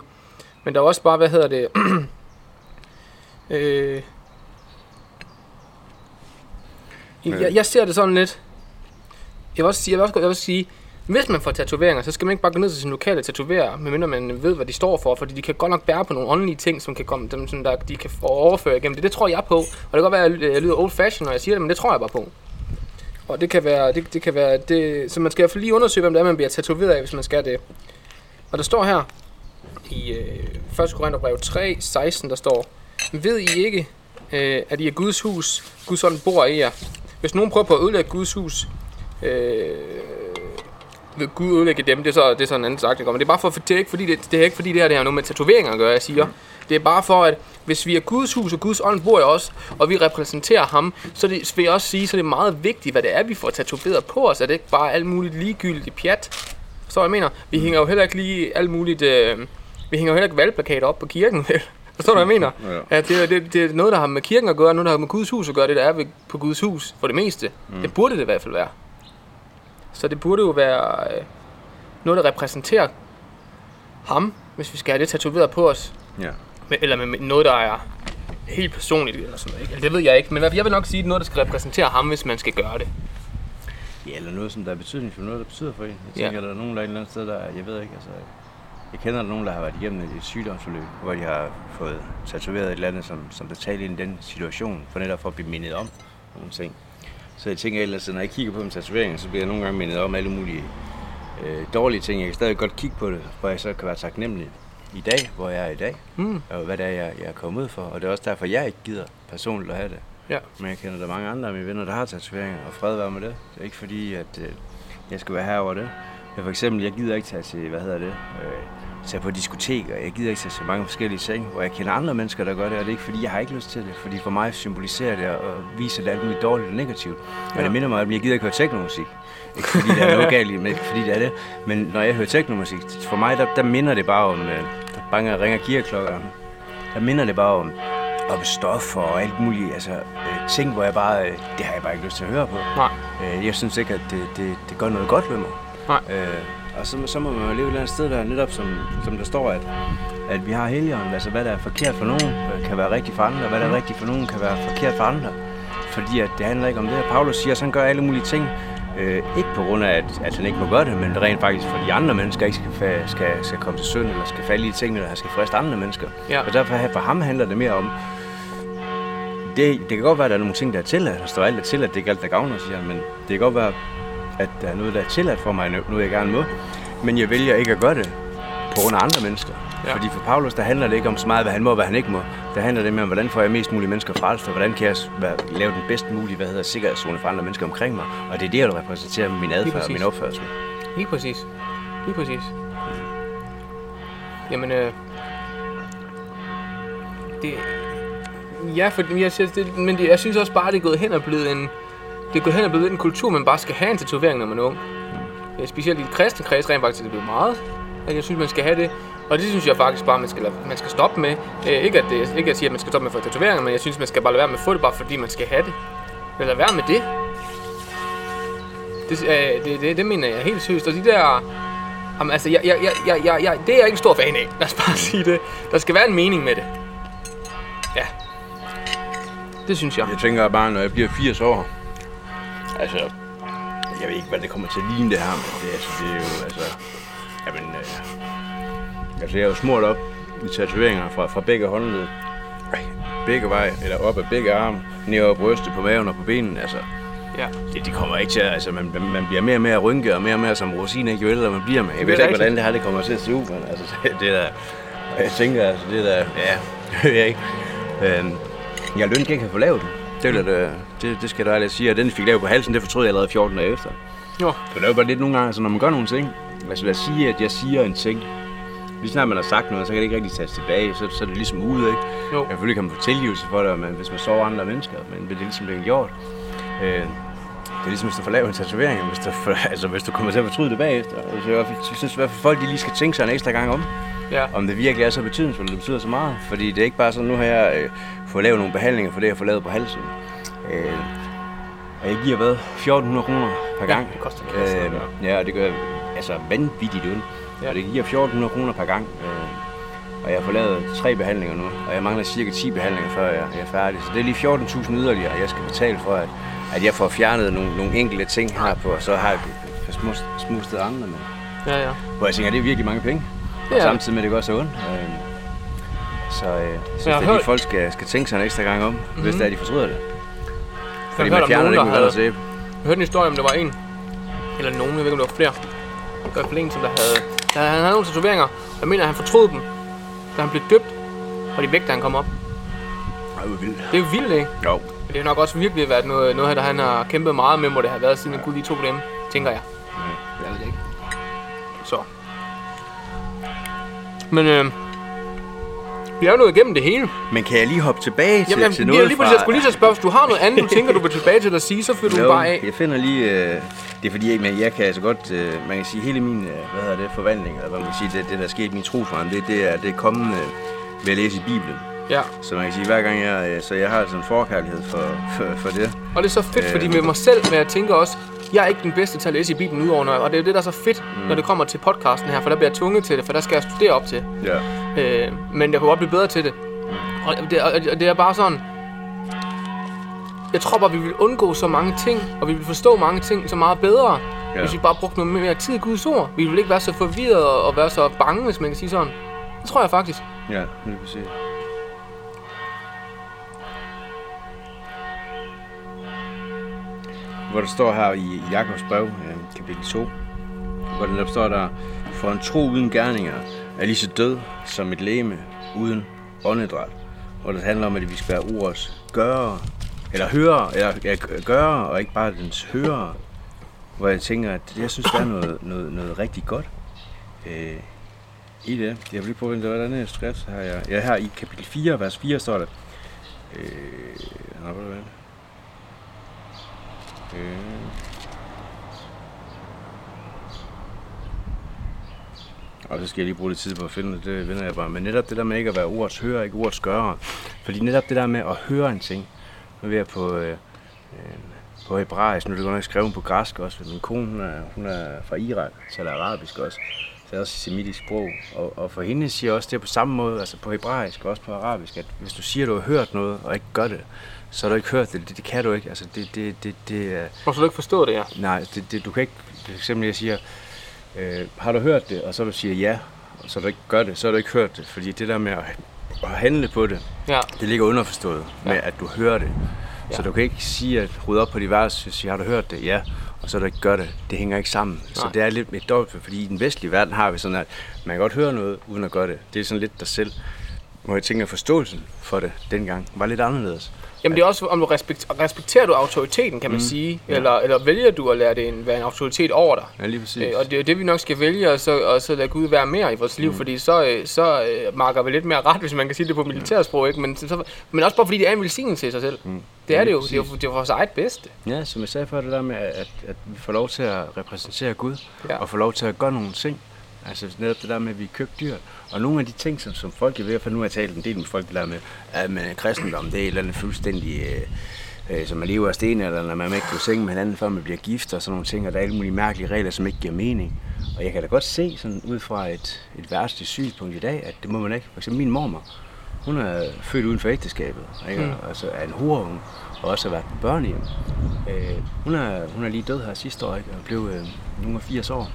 [0.64, 1.68] Men der er også bare, hvad hedder det,
[3.50, 4.02] øh,
[7.26, 8.42] jeg, jeg ser det sådan lidt,
[9.58, 10.68] jeg vil også sige, jeg vil også, jeg vil også sige
[11.10, 13.78] hvis man får tatoveringer, så skal man ikke bare gå ned til sin lokale tatoverer,
[13.78, 16.30] medmindre man ved, hvad de står for, fordi de kan godt nok bære på nogle
[16.30, 19.04] åndelige ting, som kan komme, dem, sådan der, de kan få overføre igennem det.
[19.04, 21.32] Det tror jeg på, og det kan godt være, at jeg lyder old fashion, når
[21.32, 22.30] jeg siger det, men det tror jeg bare på.
[23.28, 25.62] Og det kan være, det, det kan være, det, så man skal i hvert fald
[25.62, 27.60] lige undersøge, hvem det er, man bliver tatoveret af, hvis man skal det.
[28.52, 29.04] Og der står her,
[29.90, 30.94] i øh, 1.
[30.96, 32.66] Korintherbrev 3, 16, der står,
[33.12, 33.88] Ved I ikke,
[34.32, 36.72] øh, at I er Guds hus, Guds ånd bor i jer?
[37.20, 38.68] Hvis nogen prøver på at ødelægge Guds hus,
[39.24, 39.78] øh,
[41.28, 43.26] Gud ødelægge dem, det er så, det er så en anden sagt, men det er
[43.26, 45.04] bare for, det er ikke fordi, det, det er ikke fordi det her det har
[45.04, 46.28] noget med tatoveringer at gøre, jeg siger.
[46.70, 49.24] Det er bare for, at hvis vi er Guds hus, og Guds ånd bor i
[49.24, 52.64] os, og vi repræsenterer ham, så det, vil jeg også sige, så det er meget
[52.64, 54.42] vigtigt, hvad det er, vi får tatoveret på os.
[54.42, 56.54] Er det ikke bare alt muligt ligegyldigt pjat?
[56.88, 57.30] Så jeg mener?
[57.52, 59.02] Vi hænger jo heller ikke lige alt muligt...
[59.02, 59.38] Øh,
[59.92, 61.62] vi hænger jo heller ikke valgplakater op på kirken, vel?
[61.96, 62.52] Forstår du, hvad jeg mener?
[62.92, 62.96] Ja.
[62.96, 64.92] Ja, det, er- det, det er noget, der har med kirken at gøre, noget, der
[64.92, 67.16] har med Guds hus at gøre, det der er ved, på Guds hus, for det
[67.16, 67.52] meste.
[67.70, 67.82] Mm.
[67.82, 68.68] Det burde det i hvert fald være.
[70.00, 71.24] Så det burde jo være øh,
[72.04, 72.88] noget, der repræsenterer
[74.06, 75.94] ham, hvis vi skal have det tatoveret på os.
[76.22, 76.30] Ja.
[76.70, 77.88] Med, eller med, med noget, der er
[78.48, 79.62] helt personligt, eller sådan noget.
[79.62, 79.74] ikke?
[79.74, 81.86] Eller det ved jeg ikke, men jeg vil nok sige, at noget, der skal repræsentere
[81.86, 82.88] ham, hvis man skal gøre det.
[84.08, 85.90] Ja, eller noget, som der er betydning for noget, der betyder for en.
[85.90, 86.24] Jeg Ja.
[86.24, 88.10] tænker, der er nogen, der er et eller andet sted, der, jeg ved ikke, altså,
[88.92, 92.72] jeg kender nogen, der har været igennem et sygdomsforløb, hvor de har fået tatoveret et
[92.72, 95.50] eller andet, som, som der taler ind i den situation, for netop for at blive
[95.50, 95.90] mindet om
[96.36, 96.76] nogle ting.
[97.40, 99.64] Så jeg tænker ellers, at når jeg kigger på min tatoveringer, så bliver jeg nogle
[99.64, 100.64] gange mindet om alle mulige
[101.46, 102.20] øh, dårlige ting.
[102.20, 104.50] Jeg kan stadig godt kigge på det, hvor jeg så kan være taknemmelig
[104.96, 106.42] i dag, hvor jeg er i dag, Mm.
[106.50, 107.82] og hvad det er, jeg, jeg er kommet ud for.
[107.82, 110.00] Og det er også derfor, jeg ikke gider personligt at have det.
[110.30, 110.38] Ja.
[110.60, 113.12] Men jeg kender der mange andre af mine venner, der har tatoveringer, og fred være
[113.12, 113.36] med det.
[113.54, 114.48] Det er ikke fordi, at øh,
[115.12, 115.90] jeg skal være her over det.
[116.36, 118.52] Jeg for eksempel, jeg gider ikke tage til, hvad hedder det, øh,
[119.08, 119.96] tage på diskoteker.
[119.96, 122.64] Jeg gider ikke tage til mange forskellige ting, hvor jeg kender andre mennesker, der gør
[122.70, 123.96] det, og det er ikke fordi, jeg har ikke lyst til det.
[123.96, 127.18] Fordi for mig symboliserer det og viser det alt muligt dårligt og negativt.
[127.50, 127.64] Men Ja.
[127.64, 129.06] det minder mig, at jeg gider ikke høre teknomusik.
[129.56, 131.32] Ikke fordi der er noget galt men fordi det er det.
[131.68, 134.48] Men når jeg hører teknomusik, for mig, der, der minder det bare om, øh,
[134.96, 136.20] der bange ringer kirkeklokker.
[136.94, 137.72] Der minder det bare om,
[138.30, 141.82] om stof og alt muligt, altså øh, ting, hvor jeg bare, øh, det har jeg
[141.84, 142.56] bare ikke lyst til at høre på.
[142.76, 142.90] Nej.
[143.38, 145.50] Øh, jeg synes ikke, at det, det, det gør noget godt ved mig.
[145.88, 146.00] Nej.
[146.10, 146.28] Øh,
[146.80, 148.66] og så, så må man jo leve et eller andet sted der, netop som,
[149.04, 149.62] som der står, at,
[150.30, 153.16] at vi har helligånden, altså hvad der er forkert for nogen, øh, kan være rigtigt
[153.16, 155.30] for andre, og hvad der er rigtigt for nogen, kan være forkert for andre.
[155.92, 157.04] Fordi at det handler ikke om det.
[157.10, 158.48] Paulus siger, at han gør alle mulige ting,
[159.00, 161.68] øh, ikke på grund af, at, at han ikke må gøre det, men rent faktisk
[161.68, 164.72] for de andre mennesker ikke skal, skal, skal komme til synd, eller skal falde i
[164.72, 166.08] tingene, eller han skal friste andre mennesker.
[166.30, 166.40] Ja.
[166.40, 167.90] Og derfor for ham handler det mere om,
[169.56, 171.20] det, det kan godt være, at der er nogle ting, der er tilladt.
[171.20, 172.88] Der står alt er tilladt, det er ikke alt, der gavner, siger han.
[172.88, 173.74] Men det kan godt være,
[174.40, 176.44] at der er noget, der er tilladt for mig, noget jeg gerne må.
[177.04, 178.12] Men jeg vælger ikke at gøre det
[178.76, 179.54] på grund af andre mennesker.
[179.86, 179.94] Ja.
[179.94, 181.86] Fordi for Paulus, der handler det ikke om så meget, hvad han må og hvad
[181.86, 182.22] han ikke må.
[182.56, 184.88] Der handler det mere om, hvordan får jeg mest mulige mennesker frelst, og hvordan kan
[184.88, 184.96] jeg
[185.52, 188.06] lave den bedst mulige hvad hedder, sikkerhedszone for andre mennesker omkring mig.
[188.32, 190.44] Og det er det, jeg repræsenterer med min adfærd og min opførsel.
[190.98, 191.46] Lige præcis.
[192.06, 192.42] Lige præcis.
[194.52, 194.94] Jamen, øh...
[197.42, 197.54] Det...
[198.76, 199.32] Ja, for jeg
[199.78, 201.70] men jeg synes også bare, det er gået hen og blevet en...
[202.34, 204.60] Det går hen og blevet en kultur, man bare skal have en tatovering, når man
[204.60, 204.78] er ung.
[205.60, 207.62] Øh, Specielt i de kristne kreds rent faktisk er det blevet meget,
[208.08, 208.92] at jeg synes, man skal have det.
[209.30, 211.36] Og det synes jeg faktisk bare, man skal, man skal stoppe med.
[211.68, 213.62] Øh, ikke, at det, ikke at sige, at man skal stoppe med at få tatoveringer,
[213.62, 215.30] men jeg synes, man skal bare lade være med at få det, bare fordi man
[215.30, 215.74] skal have det.
[216.40, 217.04] Lad være med det.
[219.10, 220.88] Det, øh, det, det, det mener jeg helt seriøst.
[220.88, 221.44] Og de der...
[222.20, 224.36] Jamen, altså, jeg, jeg, jeg, jeg, jeg, jeg, det er jeg ikke en stor fan
[224.36, 224.50] af.
[224.60, 225.40] Lad os bare sige det.
[225.72, 226.64] Der skal være en mening med det.
[227.96, 228.06] Ja.
[229.68, 230.08] Det synes jeg.
[230.12, 231.68] Jeg tænker bare, når jeg bliver 80 år,
[232.80, 232.98] altså,
[234.02, 236.10] jeg ved ikke, hvad det kommer til at ligne det her, men det, altså, det
[236.10, 236.66] er jo, altså,
[237.48, 239.98] jamen, øh, altså, jeg er jo smurt op
[240.46, 242.08] i tatoveringer fra, fra begge håndled,
[243.26, 246.62] begge veje, eller op ad begge arme, ned over brystet, på maven og på benene,
[246.62, 246.78] altså,
[247.38, 247.48] Ja.
[247.74, 250.22] det, det kommer ikke til at, altså, man, man bliver mere og mere rynket, og
[250.22, 251.92] mere og mere som rosiner, jo ældre man bliver med.
[252.00, 253.86] Jeg ved ikke, hvordan det her det kommer til at se ud, men altså,
[254.20, 254.46] det, der,
[255.20, 256.58] jeg tænker, altså, det der, ja,
[257.18, 257.40] jeg ikke.
[258.04, 258.32] Øhm,
[258.98, 259.90] jeg lønte ikke at få lavet den.
[260.24, 260.70] Det, vil da-
[261.02, 261.92] det, det skal jeg da ærligt sige.
[261.92, 263.90] Og den, fik lavet på halsen, det fortrød jeg allerede 14 dage efter.
[264.42, 264.52] Jo.
[264.52, 266.28] For det er jo bare lidt nogle gange, altså, når man gør nogle ting.
[266.70, 268.24] Altså lad os sige, at jeg siger en ting.
[269.02, 270.94] Lige snart man har sagt noget, så kan det ikke rigtig tages tilbage.
[270.96, 272.00] Så, så er det ligesom ude, ikke?
[272.34, 272.46] Jo.
[272.50, 275.36] Selvfølgelig kan man få tilgivelse for det, men hvis man sover andre mennesker, men det
[275.36, 276.10] er ligesom det er gjort.
[276.84, 280.04] Øh, det er ligesom, hvis du får lavet en tatovering, hvis du, får, altså, hvis
[280.04, 281.16] du kommer til at fortryde det bagefter.
[281.34, 281.66] Altså, jeg
[281.96, 283.84] synes i hvert fald, folk de lige skal tænke sig en ekstra gang om
[284.32, 284.46] Ja.
[284.54, 286.36] om det virkelig er så betydningsfuldt, det betyder så meget.
[286.50, 287.90] Fordi det er ikke bare sådan, nu jeg øh,
[288.32, 290.02] fået lavet nogle behandlinger for det, jeg får lavet på halsen.
[290.74, 290.94] Øh,
[292.04, 292.52] og jeg giver hvad?
[292.52, 293.50] 1400 kroner
[293.80, 294.14] per Ja, gang.
[294.14, 294.92] det koster en kasse, øh,
[295.24, 295.72] ja, og det gør
[296.16, 297.24] altså vanvittigt ondt.
[297.62, 297.64] Ja.
[297.64, 297.70] Ja.
[297.70, 299.08] Og det giver 1400 kroner per gang.
[299.24, 303.10] Øh, og jeg har fået lavet tre behandlinger nu, og jeg mangler cirka 10 behandlinger,
[303.10, 304.00] før jeg, jeg er færdig.
[304.02, 306.30] Så det er lige 14.000 yderligere, jeg skal betale for, at,
[306.76, 309.40] at jeg får fjernet nogle, nogle enkelte ting her på, og så har jeg
[309.86, 311.18] få smus, smustet andre med.
[311.68, 311.92] Ja, ja.
[312.18, 313.24] Hvor jeg tænker, det er virkelig mange penge.
[313.76, 314.72] Og samtidig med, at det går så ondt.
[314.72, 315.29] Øh,
[316.30, 318.44] så øh, jeg synes, jeg har at de hørt- folk skal, skal tænke sig en
[318.46, 319.22] ekstra gang om, mm-hmm.
[319.24, 319.40] hvis Mhm.
[319.40, 319.98] det er, de fortryder det.
[321.16, 322.36] Fordi man fjerner det der ikke med havde- sæbe.
[322.72, 323.74] Jeg hørte en historie om, der var en,
[324.60, 325.52] eller nogen, jeg ved ikke, om det var flere.
[326.26, 327.16] Det var en, som der havde,
[327.54, 328.48] der, han havde nogle tatoveringer.
[328.80, 329.60] Jeg mener, at han fortrød dem,
[330.38, 330.86] da han blev døbt,
[331.58, 332.26] og de væk, da han kom op.
[333.40, 333.78] Ej, hvor vildt.
[333.92, 334.48] Det er jo vildt, ikke?
[334.66, 334.72] Jo.
[334.78, 337.70] Men det har nok også virkelig været noget, noget der han har kæmpet meget med,
[337.70, 338.96] må det have været, siden han kunne lige to dem,
[339.32, 339.60] tænker jeg.
[340.44, 340.78] Jeg ved det ikke.
[341.86, 341.98] Så.
[344.30, 344.66] Men øh,
[346.20, 347.10] vi er jo nået igennem det hele.
[347.34, 349.60] Men kan jeg lige hoppe tilbage til, Jamen, til lige, noget lige præcis, jeg skulle
[349.60, 351.62] lige så spørge, hvis du har noget andet, du tænker, du vil tilbage til at
[351.62, 352.60] sige, så fyrer du bare af.
[352.64, 353.32] jeg finder lige...
[353.32, 353.62] Øh,
[354.02, 355.32] det er fordi, jeg, jeg kan altså godt...
[355.32, 356.44] Øh, man kan sige, hele min...
[356.44, 357.10] Øh, hvad hedder det?
[357.16, 359.44] Forvandling, eller hvad man kan sige, det, det der er sket i min trosform, det,
[359.48, 361.76] det, er, det er kommet øh, ved at læse i Bibelen.
[362.10, 362.22] Ja.
[362.42, 363.50] Så man kan sige, hver gang jeg...
[363.50, 365.04] Øh, så jeg har sådan en forkærlighed for,
[365.38, 365.98] for, for det.
[366.16, 366.72] Og det er så fedt, Øh.
[366.72, 368.18] fordi med mig selv, men jeg tænker også,
[368.54, 370.46] jeg er ikke den bedste til at læse i Bibelen udover, og det er jo
[370.46, 371.28] det, der er så fedt, mm.
[371.28, 373.42] når det kommer til podcasten her, for der bliver jeg tvunget til det, for der
[373.42, 374.24] skal jeg studere op til.
[374.44, 374.58] Ja.
[375.02, 376.54] Øh, men jeg kunne godt blive bedre til det.
[377.28, 378.62] Og det, og og det er bare sådan,
[380.54, 383.50] jeg tror bare, vi vil undgå så mange ting, og vi vil forstå mange ting
[383.50, 384.20] så meget bedre,
[384.56, 384.60] Ja.
[384.60, 386.30] hvis vi bare brugte noget mere tid i Guds ord.
[386.38, 389.08] Vi vil ikke være så forvirret og være så bange, hvis man kan sige sådan.
[389.62, 390.20] Det tror jeg faktisk.
[390.50, 391.26] Ja, lige præcis.
[397.52, 400.10] Hvor der står her i Jakobs brev, øh, kapitel 2,
[400.98, 401.70] hvor der står der,
[402.14, 403.34] for en tro uden gerninger
[403.80, 405.38] er lige så død som et leme
[405.76, 406.06] uden
[406.46, 406.90] åndedræt.
[407.44, 409.60] Hvor det handler om, at vi skal være ordets gøre,
[410.14, 413.14] eller høre, eller ja, gøre, og ikke bare dens høre.
[413.98, 416.66] Hvor jeg tænker, at jeg synes, der er noget, noget, noget rigtig godt
[417.46, 417.80] øh,
[418.66, 418.88] i det.
[418.88, 420.60] Jeg vil lige prøve, hvordan er skrift her.
[420.60, 422.66] Jeg, ja, her i kapitel 4, vers 4 står der.
[423.56, 423.64] Øh,
[424.64, 425.19] nå, hvad er det?
[427.36, 427.58] Øh.
[432.90, 434.76] Og så skal jeg lige bruge lidt tid på at finde det, det vender jeg
[434.76, 434.90] bare.
[434.90, 437.18] Men netop det der med ikke at være ordets hører, ikke ordets gøre.
[437.64, 439.28] Fordi netop det der med at høre en ting.
[439.82, 440.58] Nu er jeg på, øh,
[441.14, 441.36] øh,
[441.88, 443.84] på hebraisk, nu er det godt nok skrevet på græsk også.
[443.90, 446.80] Min kone, hun er, hun er fra Irak, taler arabisk også.
[447.30, 448.30] Så er også semitisk sprog.
[448.56, 451.42] Og, og for hende siger også det på samme måde, altså på hebraisk og også
[451.42, 454.02] på arabisk, at hvis du siger, at du har hørt noget og ikke gør det,
[454.52, 455.28] så har du ikke hørt det.
[455.30, 455.90] Det, det kan du ikke.
[455.90, 457.26] Altså det, det, det, det er...
[457.46, 458.24] Og så du ikke forstå det, ja.
[458.38, 459.34] Nej, det, det, du kan ikke...
[459.66, 460.38] For eksempel, jeg siger,
[461.16, 462.22] øh, har du hørt det?
[462.24, 463.00] Og så du siger ja,
[463.44, 464.86] og så du ikke gør det, så har du ikke hørt det.
[464.88, 465.64] Fordi det der med at,
[466.24, 468.88] at handle på det, Ja, det ligger underforstået med, Ja.
[468.88, 469.52] at du hører det.
[470.12, 470.16] Ja.
[470.16, 472.44] Så du kan ikke sige, at rydde op på de vers, og sige, har du
[472.44, 472.84] hørt det?
[472.86, 473.02] Ja.
[473.42, 474.10] Og så du ikke gør det.
[474.30, 475.02] Det hænger ikke sammen.
[475.14, 475.32] Så Nej.
[475.32, 477.68] det er lidt et dobbelt, fordi i den vestlige verden har vi sådan, at
[478.06, 479.38] man kan godt høre noget, uden at gøre det.
[479.54, 480.32] Det er sådan lidt dig selv.
[481.04, 483.92] Hvor jeg tænker, at forståelsen for det dengang var lidt anderledes.
[484.24, 486.84] Jamen det er også, om du respekterer, respekterer du autoriteten, kan man mm.
[486.86, 487.36] sige, Ja.
[487.36, 489.86] eller, eller vælger du at lade det en, være en autoritet over dig.
[490.00, 490.44] Ja, lige præcis.
[490.44, 492.68] Øh, og det er det, vi nok skal vælge, og så, og så lade Gud
[492.68, 493.58] være mere i vores liv, mm.
[493.58, 496.36] fordi så, øh, så øh, marker vi lidt mere ret, hvis man kan sige det
[496.36, 497.22] på militærsprog, ikke?
[497.22, 499.40] Men, så, men også bare fordi det er en velsignelse i sig selv.
[499.44, 499.62] Mm.
[499.88, 501.50] Det er Ja, det jo, det er jo, det er vores eget bedste.
[501.68, 504.24] Ja, som jeg sagde før, det der med, at, at vi får lov til at
[504.38, 505.16] repræsentere Gud,
[505.50, 505.58] Ja.
[505.58, 506.82] og få lov til at gøre nogle ting.
[507.26, 508.76] Altså netop det der med, at vi køber dyr.
[509.12, 511.16] Og nogle af de ting, som, som folk, jeg ved, for nu har jeg talt
[511.16, 512.00] en del med folk, det der med,
[512.34, 515.96] at med kristendom, det er et eller andet fuldstændig, øh, øh, som man lever af
[515.96, 518.52] sten, eller når man ikke kan senge med hinanden, før man bliver gift, og sådan
[518.52, 520.82] nogle ting, og der er alle mulige mærkelige regler, som ikke giver mening.
[521.18, 524.44] Og jeg kan da godt se sådan ud fra et, et værtsligt synspunkt i dag,
[524.44, 525.08] at det må man ikke.
[525.14, 525.84] For eksempel min mormor,
[526.46, 528.46] hun er født uden for ægteskabet, ikke?
[528.46, 528.68] Mm.
[528.68, 529.60] altså er en horunge,
[530.02, 531.02] og også har været på børnehjem.
[531.70, 533.90] Øh, hun, er, hun er lige død her sidste år, ikke?
[533.92, 534.48] og blev øh,
[534.82, 535.52] nogle af 80 år.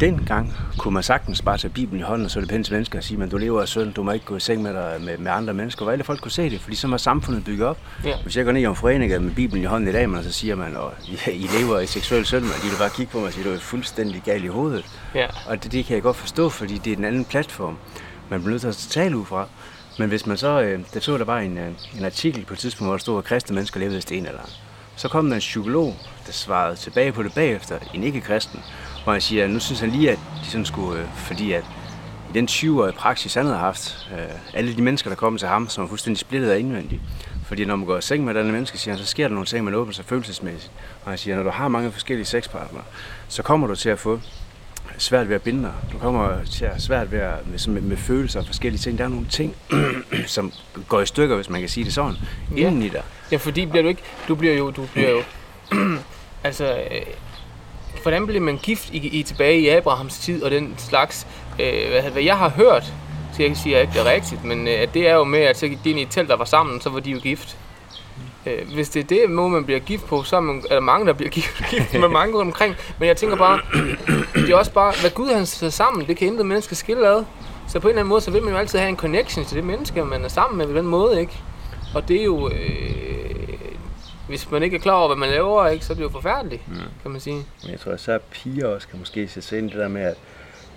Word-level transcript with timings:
Dengang 0.00 0.52
kunne 0.78 0.94
man 0.94 1.02
sagtens 1.02 1.42
bare 1.42 1.58
tage 1.58 1.72
Bibelen 1.72 2.00
i 2.00 2.02
hånden, 2.02 2.24
og 2.24 2.30
så 2.30 2.40
det 2.40 2.48
pænt 2.48 2.66
til 2.66 2.74
mennesker 2.74 2.98
og 2.98 3.04
sige, 3.04 3.18
men 3.18 3.28
du 3.28 3.36
lever 3.36 3.60
af 3.60 3.68
synd, 3.68 3.94
du 3.94 4.02
må 4.02 4.12
ikke 4.12 4.26
gå 4.26 4.36
i 4.36 4.40
seng 4.40 4.62
med, 4.62 4.72
dig, 4.72 5.00
med, 5.00 5.18
med 5.18 5.32
andre 5.32 5.54
mennesker. 5.54 5.84
Hvor 5.84 5.92
alle 5.92 6.04
folk 6.04 6.20
kunne 6.20 6.30
se 6.30 6.50
det, 6.50 6.60
fordi 6.60 6.76
så 6.76 6.88
var 6.88 6.96
samfundet 6.96 7.44
bygget 7.44 7.68
op. 7.68 7.78
Ja. 8.04 8.16
Hvis 8.22 8.36
jeg 8.36 8.44
går 8.44 8.52
ned 8.52 8.60
i 8.60 8.64
en 8.64 8.76
forening 8.76 9.24
med 9.24 9.34
Bibelen 9.34 9.62
i 9.62 9.66
hånden 9.66 9.88
i 9.88 9.92
dag, 9.92 10.10
man, 10.10 10.22
så 10.22 10.32
siger 10.32 10.54
man, 10.54 10.76
at 10.76 11.08
I, 11.26 11.30
I 11.30 11.46
lever 11.58 11.78
i 11.80 11.86
seksuel 11.86 12.24
synd, 12.24 12.40
man. 12.40 12.52
de 12.62 12.70
vil 12.70 12.78
bare 12.78 12.90
kigge 12.90 13.12
på 13.12 13.18
mig 13.18 13.26
og 13.26 13.32
sige, 13.32 13.44
at 13.44 13.50
du 13.50 13.54
er 13.54 13.60
fuldstændig 13.60 14.22
gal 14.24 14.44
i 14.44 14.46
hovedet. 14.46 14.84
Ja. 15.14 15.26
Og 15.46 15.64
det, 15.64 15.72
det 15.72 15.84
kan 15.84 15.94
jeg 15.94 16.02
godt 16.02 16.16
forstå, 16.16 16.48
fordi 16.48 16.78
det 16.78 16.92
er 16.92 16.96
en 16.96 17.04
anden 17.04 17.24
platform, 17.24 17.78
man 18.30 18.40
bliver 18.40 18.50
nødt 18.50 18.60
til 18.60 18.68
at 18.68 18.86
tale 18.90 19.16
ud 19.16 19.24
fra. 19.24 19.48
Men 19.98 20.08
hvis 20.08 20.26
man 20.26 20.36
så, 20.36 20.60
øh, 20.60 20.80
der 20.94 21.00
så 21.00 21.18
der 21.18 21.24
bare 21.24 21.44
en, 21.44 21.58
øh, 21.58 21.70
en 21.98 22.04
artikel 22.04 22.44
på 22.44 22.54
et 22.54 22.58
tidspunkt, 22.58 22.88
hvor 22.88 22.94
der 22.94 23.00
stod, 23.00 23.18
at 23.18 23.24
kristne 23.24 23.54
mennesker 23.54 23.80
levede 23.80 23.98
i 23.98 24.00
stenalderen. 24.00 24.50
Så 24.96 25.08
kom 25.08 25.26
der 25.26 25.34
en 25.34 25.40
psykolog, 25.40 25.96
der 26.26 26.32
svarede 26.32 26.76
tilbage 26.76 27.12
på 27.12 27.22
det 27.22 27.34
bagefter, 27.34 27.78
en 27.94 28.02
ikke-kristen, 28.04 28.60
hvor 29.04 29.12
han 29.12 29.20
siger, 29.20 29.44
at 29.44 29.50
nu 29.50 29.58
synes 29.60 29.80
han 29.80 29.90
lige, 29.90 30.10
at 30.10 30.18
de 30.44 30.46
sådan 30.50 30.64
skulle, 30.64 31.00
øh, 31.00 31.06
fordi 31.16 31.52
at 31.52 31.64
i 32.30 32.32
den 32.34 32.48
20-årige 32.48 32.92
praksis, 32.92 33.34
han 33.34 33.44
havde 33.46 33.58
haft, 33.58 34.08
øh, 34.12 34.34
alle 34.54 34.76
de 34.76 34.82
mennesker, 34.82 35.10
der 35.10 35.16
kom 35.16 35.38
til 35.38 35.48
ham, 35.48 35.68
som 35.68 35.82
var 35.82 35.88
fuldstændig 35.88 36.18
splittet 36.18 36.50
af 36.50 36.58
indvendigt. 36.58 37.00
Fordi 37.46 37.64
når 37.64 37.76
man 37.76 37.86
går 37.86 37.98
i 37.98 38.02
seng 38.02 38.24
med 38.24 38.34
et 38.34 38.38
andet 38.38 38.52
menneske, 38.54 38.78
siger 38.78 38.94
han, 38.94 39.04
så 39.04 39.10
sker 39.10 39.28
der 39.28 39.34
nogle 39.34 39.46
ting, 39.46 39.64
man 39.64 39.74
åbner 39.74 39.94
sig 39.94 40.04
følelsesmæssigt. 40.04 40.72
Og 41.04 41.10
han 41.10 41.18
siger, 41.18 41.36
når 41.36 41.42
du 41.42 41.50
har 41.50 41.68
mange 41.68 41.92
forskellige 41.92 42.26
sexpartnere, 42.26 42.82
så 43.28 43.42
kommer 43.42 43.66
du 43.66 43.74
til 43.74 43.88
at 43.88 43.98
få 43.98 44.20
svært 44.98 45.28
ved 45.28 45.34
at 45.34 45.42
binde 45.42 45.62
dig. 45.62 45.72
Du 45.92 45.98
kommer 45.98 46.44
til 46.44 46.64
at 46.64 46.82
svært 46.82 47.12
ved 47.12 47.18
at, 47.18 47.68
med, 47.68 47.80
med, 47.82 47.96
følelser 47.96 48.40
og 48.40 48.46
forskellige 48.46 48.78
ting. 48.80 48.98
Der 48.98 49.04
er 49.04 49.08
nogle 49.08 49.26
ting, 49.30 49.56
som 50.26 50.52
går 50.88 51.00
i 51.00 51.06
stykker, 51.06 51.36
hvis 51.36 51.50
man 51.50 51.60
kan 51.60 51.68
sige 51.68 51.84
det 51.84 51.94
sådan, 51.94 52.14
Ja. 52.56 52.60
ja. 52.60 52.66
inden 52.68 52.82
i 52.82 52.88
dig. 52.88 53.02
Ja, 53.32 53.36
fordi 53.36 53.66
bliver 53.66 53.82
du 53.82 53.88
ikke, 53.88 54.02
du 54.28 54.34
bliver 54.34 54.54
jo, 54.54 54.70
du 54.70 54.86
bliver 54.92 55.10
jo, 55.10 55.22
altså, 56.44 56.78
øh, 56.90 57.02
hvordan 58.02 58.26
blev 58.26 58.42
man 58.42 58.58
gift 58.62 58.90
i, 58.92 58.96
i 58.96 59.22
tilbage 59.22 59.60
i 59.60 59.68
Abrahams 59.68 60.18
tid 60.18 60.42
og 60.42 60.50
den 60.50 60.74
slags, 60.78 61.26
øh, 61.60 61.90
hvad, 61.90 62.02
hvad 62.02 62.22
jeg 62.22 62.38
har 62.38 62.48
hørt, 62.48 62.92
så 63.36 63.42
jeg 63.42 63.56
siger 63.56 63.80
ikke 63.80 63.92
det 63.92 64.00
er 64.00 64.10
rigtigt, 64.10 64.44
men 64.44 64.68
øh, 64.68 64.74
at 64.80 64.94
det 64.94 65.08
er 65.08 65.14
jo 65.14 65.24
med, 65.24 65.40
at 65.40 65.58
så 65.58 65.68
gik 65.68 65.84
de 65.84 65.90
ind 65.90 65.98
i 65.98 66.02
et 66.02 66.08
telt, 66.10 66.28
der 66.28 66.36
var 66.36 66.44
sammen, 66.44 66.80
så 66.80 66.90
var 66.90 67.00
de 67.00 67.10
jo 67.10 67.18
gift. 67.18 67.56
Øh, 68.46 68.72
hvis 68.74 68.88
det 68.88 69.00
er 69.00 69.04
det 69.04 69.30
måde, 69.30 69.50
man 69.50 69.64
bliver 69.64 69.80
gift 69.80 70.06
på, 70.06 70.22
så 70.22 70.36
er, 70.36 70.40
man, 70.40 70.62
er 70.70 70.74
der 70.74 70.80
mange, 70.80 71.06
der 71.06 71.12
bliver 71.12 71.30
gift, 71.38 71.62
gift 71.70 71.94
med 71.94 72.08
mange 72.08 72.34
rundt 72.34 72.48
omkring. 72.48 72.76
Men 72.98 73.08
jeg 73.08 73.16
tænker 73.16 73.36
bare, 73.36 73.60
det 74.34 74.50
er 74.50 74.56
også 74.56 74.72
bare, 74.72 74.92
hvad 75.00 75.10
Gud 75.10 75.32
han 75.32 75.46
sætter 75.46 75.70
sammen, 75.70 76.06
det 76.06 76.16
kan 76.16 76.28
intet 76.28 76.46
menneske 76.46 76.74
skille 76.74 77.08
ad. 77.08 77.24
Så 77.68 77.80
på 77.80 77.88
en 77.88 77.90
eller 77.90 78.00
anden 78.00 78.08
måde, 78.08 78.20
så 78.20 78.30
vil 78.30 78.42
man 78.42 78.52
jo 78.52 78.58
altid 78.58 78.78
have 78.78 78.88
en 78.88 78.96
connection 78.96 79.44
til 79.44 79.56
det 79.56 79.64
menneske, 79.64 80.04
man 80.04 80.24
er 80.24 80.28
sammen 80.28 80.58
med 80.58 80.66
på 80.66 80.72
den 80.72 80.86
måde, 80.86 81.20
ikke? 81.20 81.32
Og 81.94 82.08
det 82.08 82.20
er 82.20 82.24
jo, 82.24 82.48
øh, 82.48 83.41
hvis 84.32 84.50
man 84.50 84.62
ikke 84.62 84.76
er 84.76 84.80
klar 84.80 84.94
over, 84.94 85.06
hvad 85.08 85.16
man 85.16 85.28
laver, 85.28 85.68
ikke, 85.68 85.84
så 85.84 85.92
er 85.92 85.94
det 85.94 86.02
jo 86.02 86.08
forfærdeligt, 86.08 86.68
mm. 86.68 86.74
kan 87.02 87.10
man 87.10 87.20
sige. 87.20 87.36
Men 87.62 87.70
jeg 87.70 87.80
tror, 87.80 87.92
at 87.92 88.00
så 88.00 88.18
piger 88.30 88.66
også 88.66 88.88
kan 88.88 88.98
måske 88.98 89.28
se 89.28 89.42
sig 89.42 89.58
ind 89.58 89.70
i 89.70 89.72
det 89.72 89.80
der 89.80 89.88
med, 89.88 90.02
at 90.02 90.16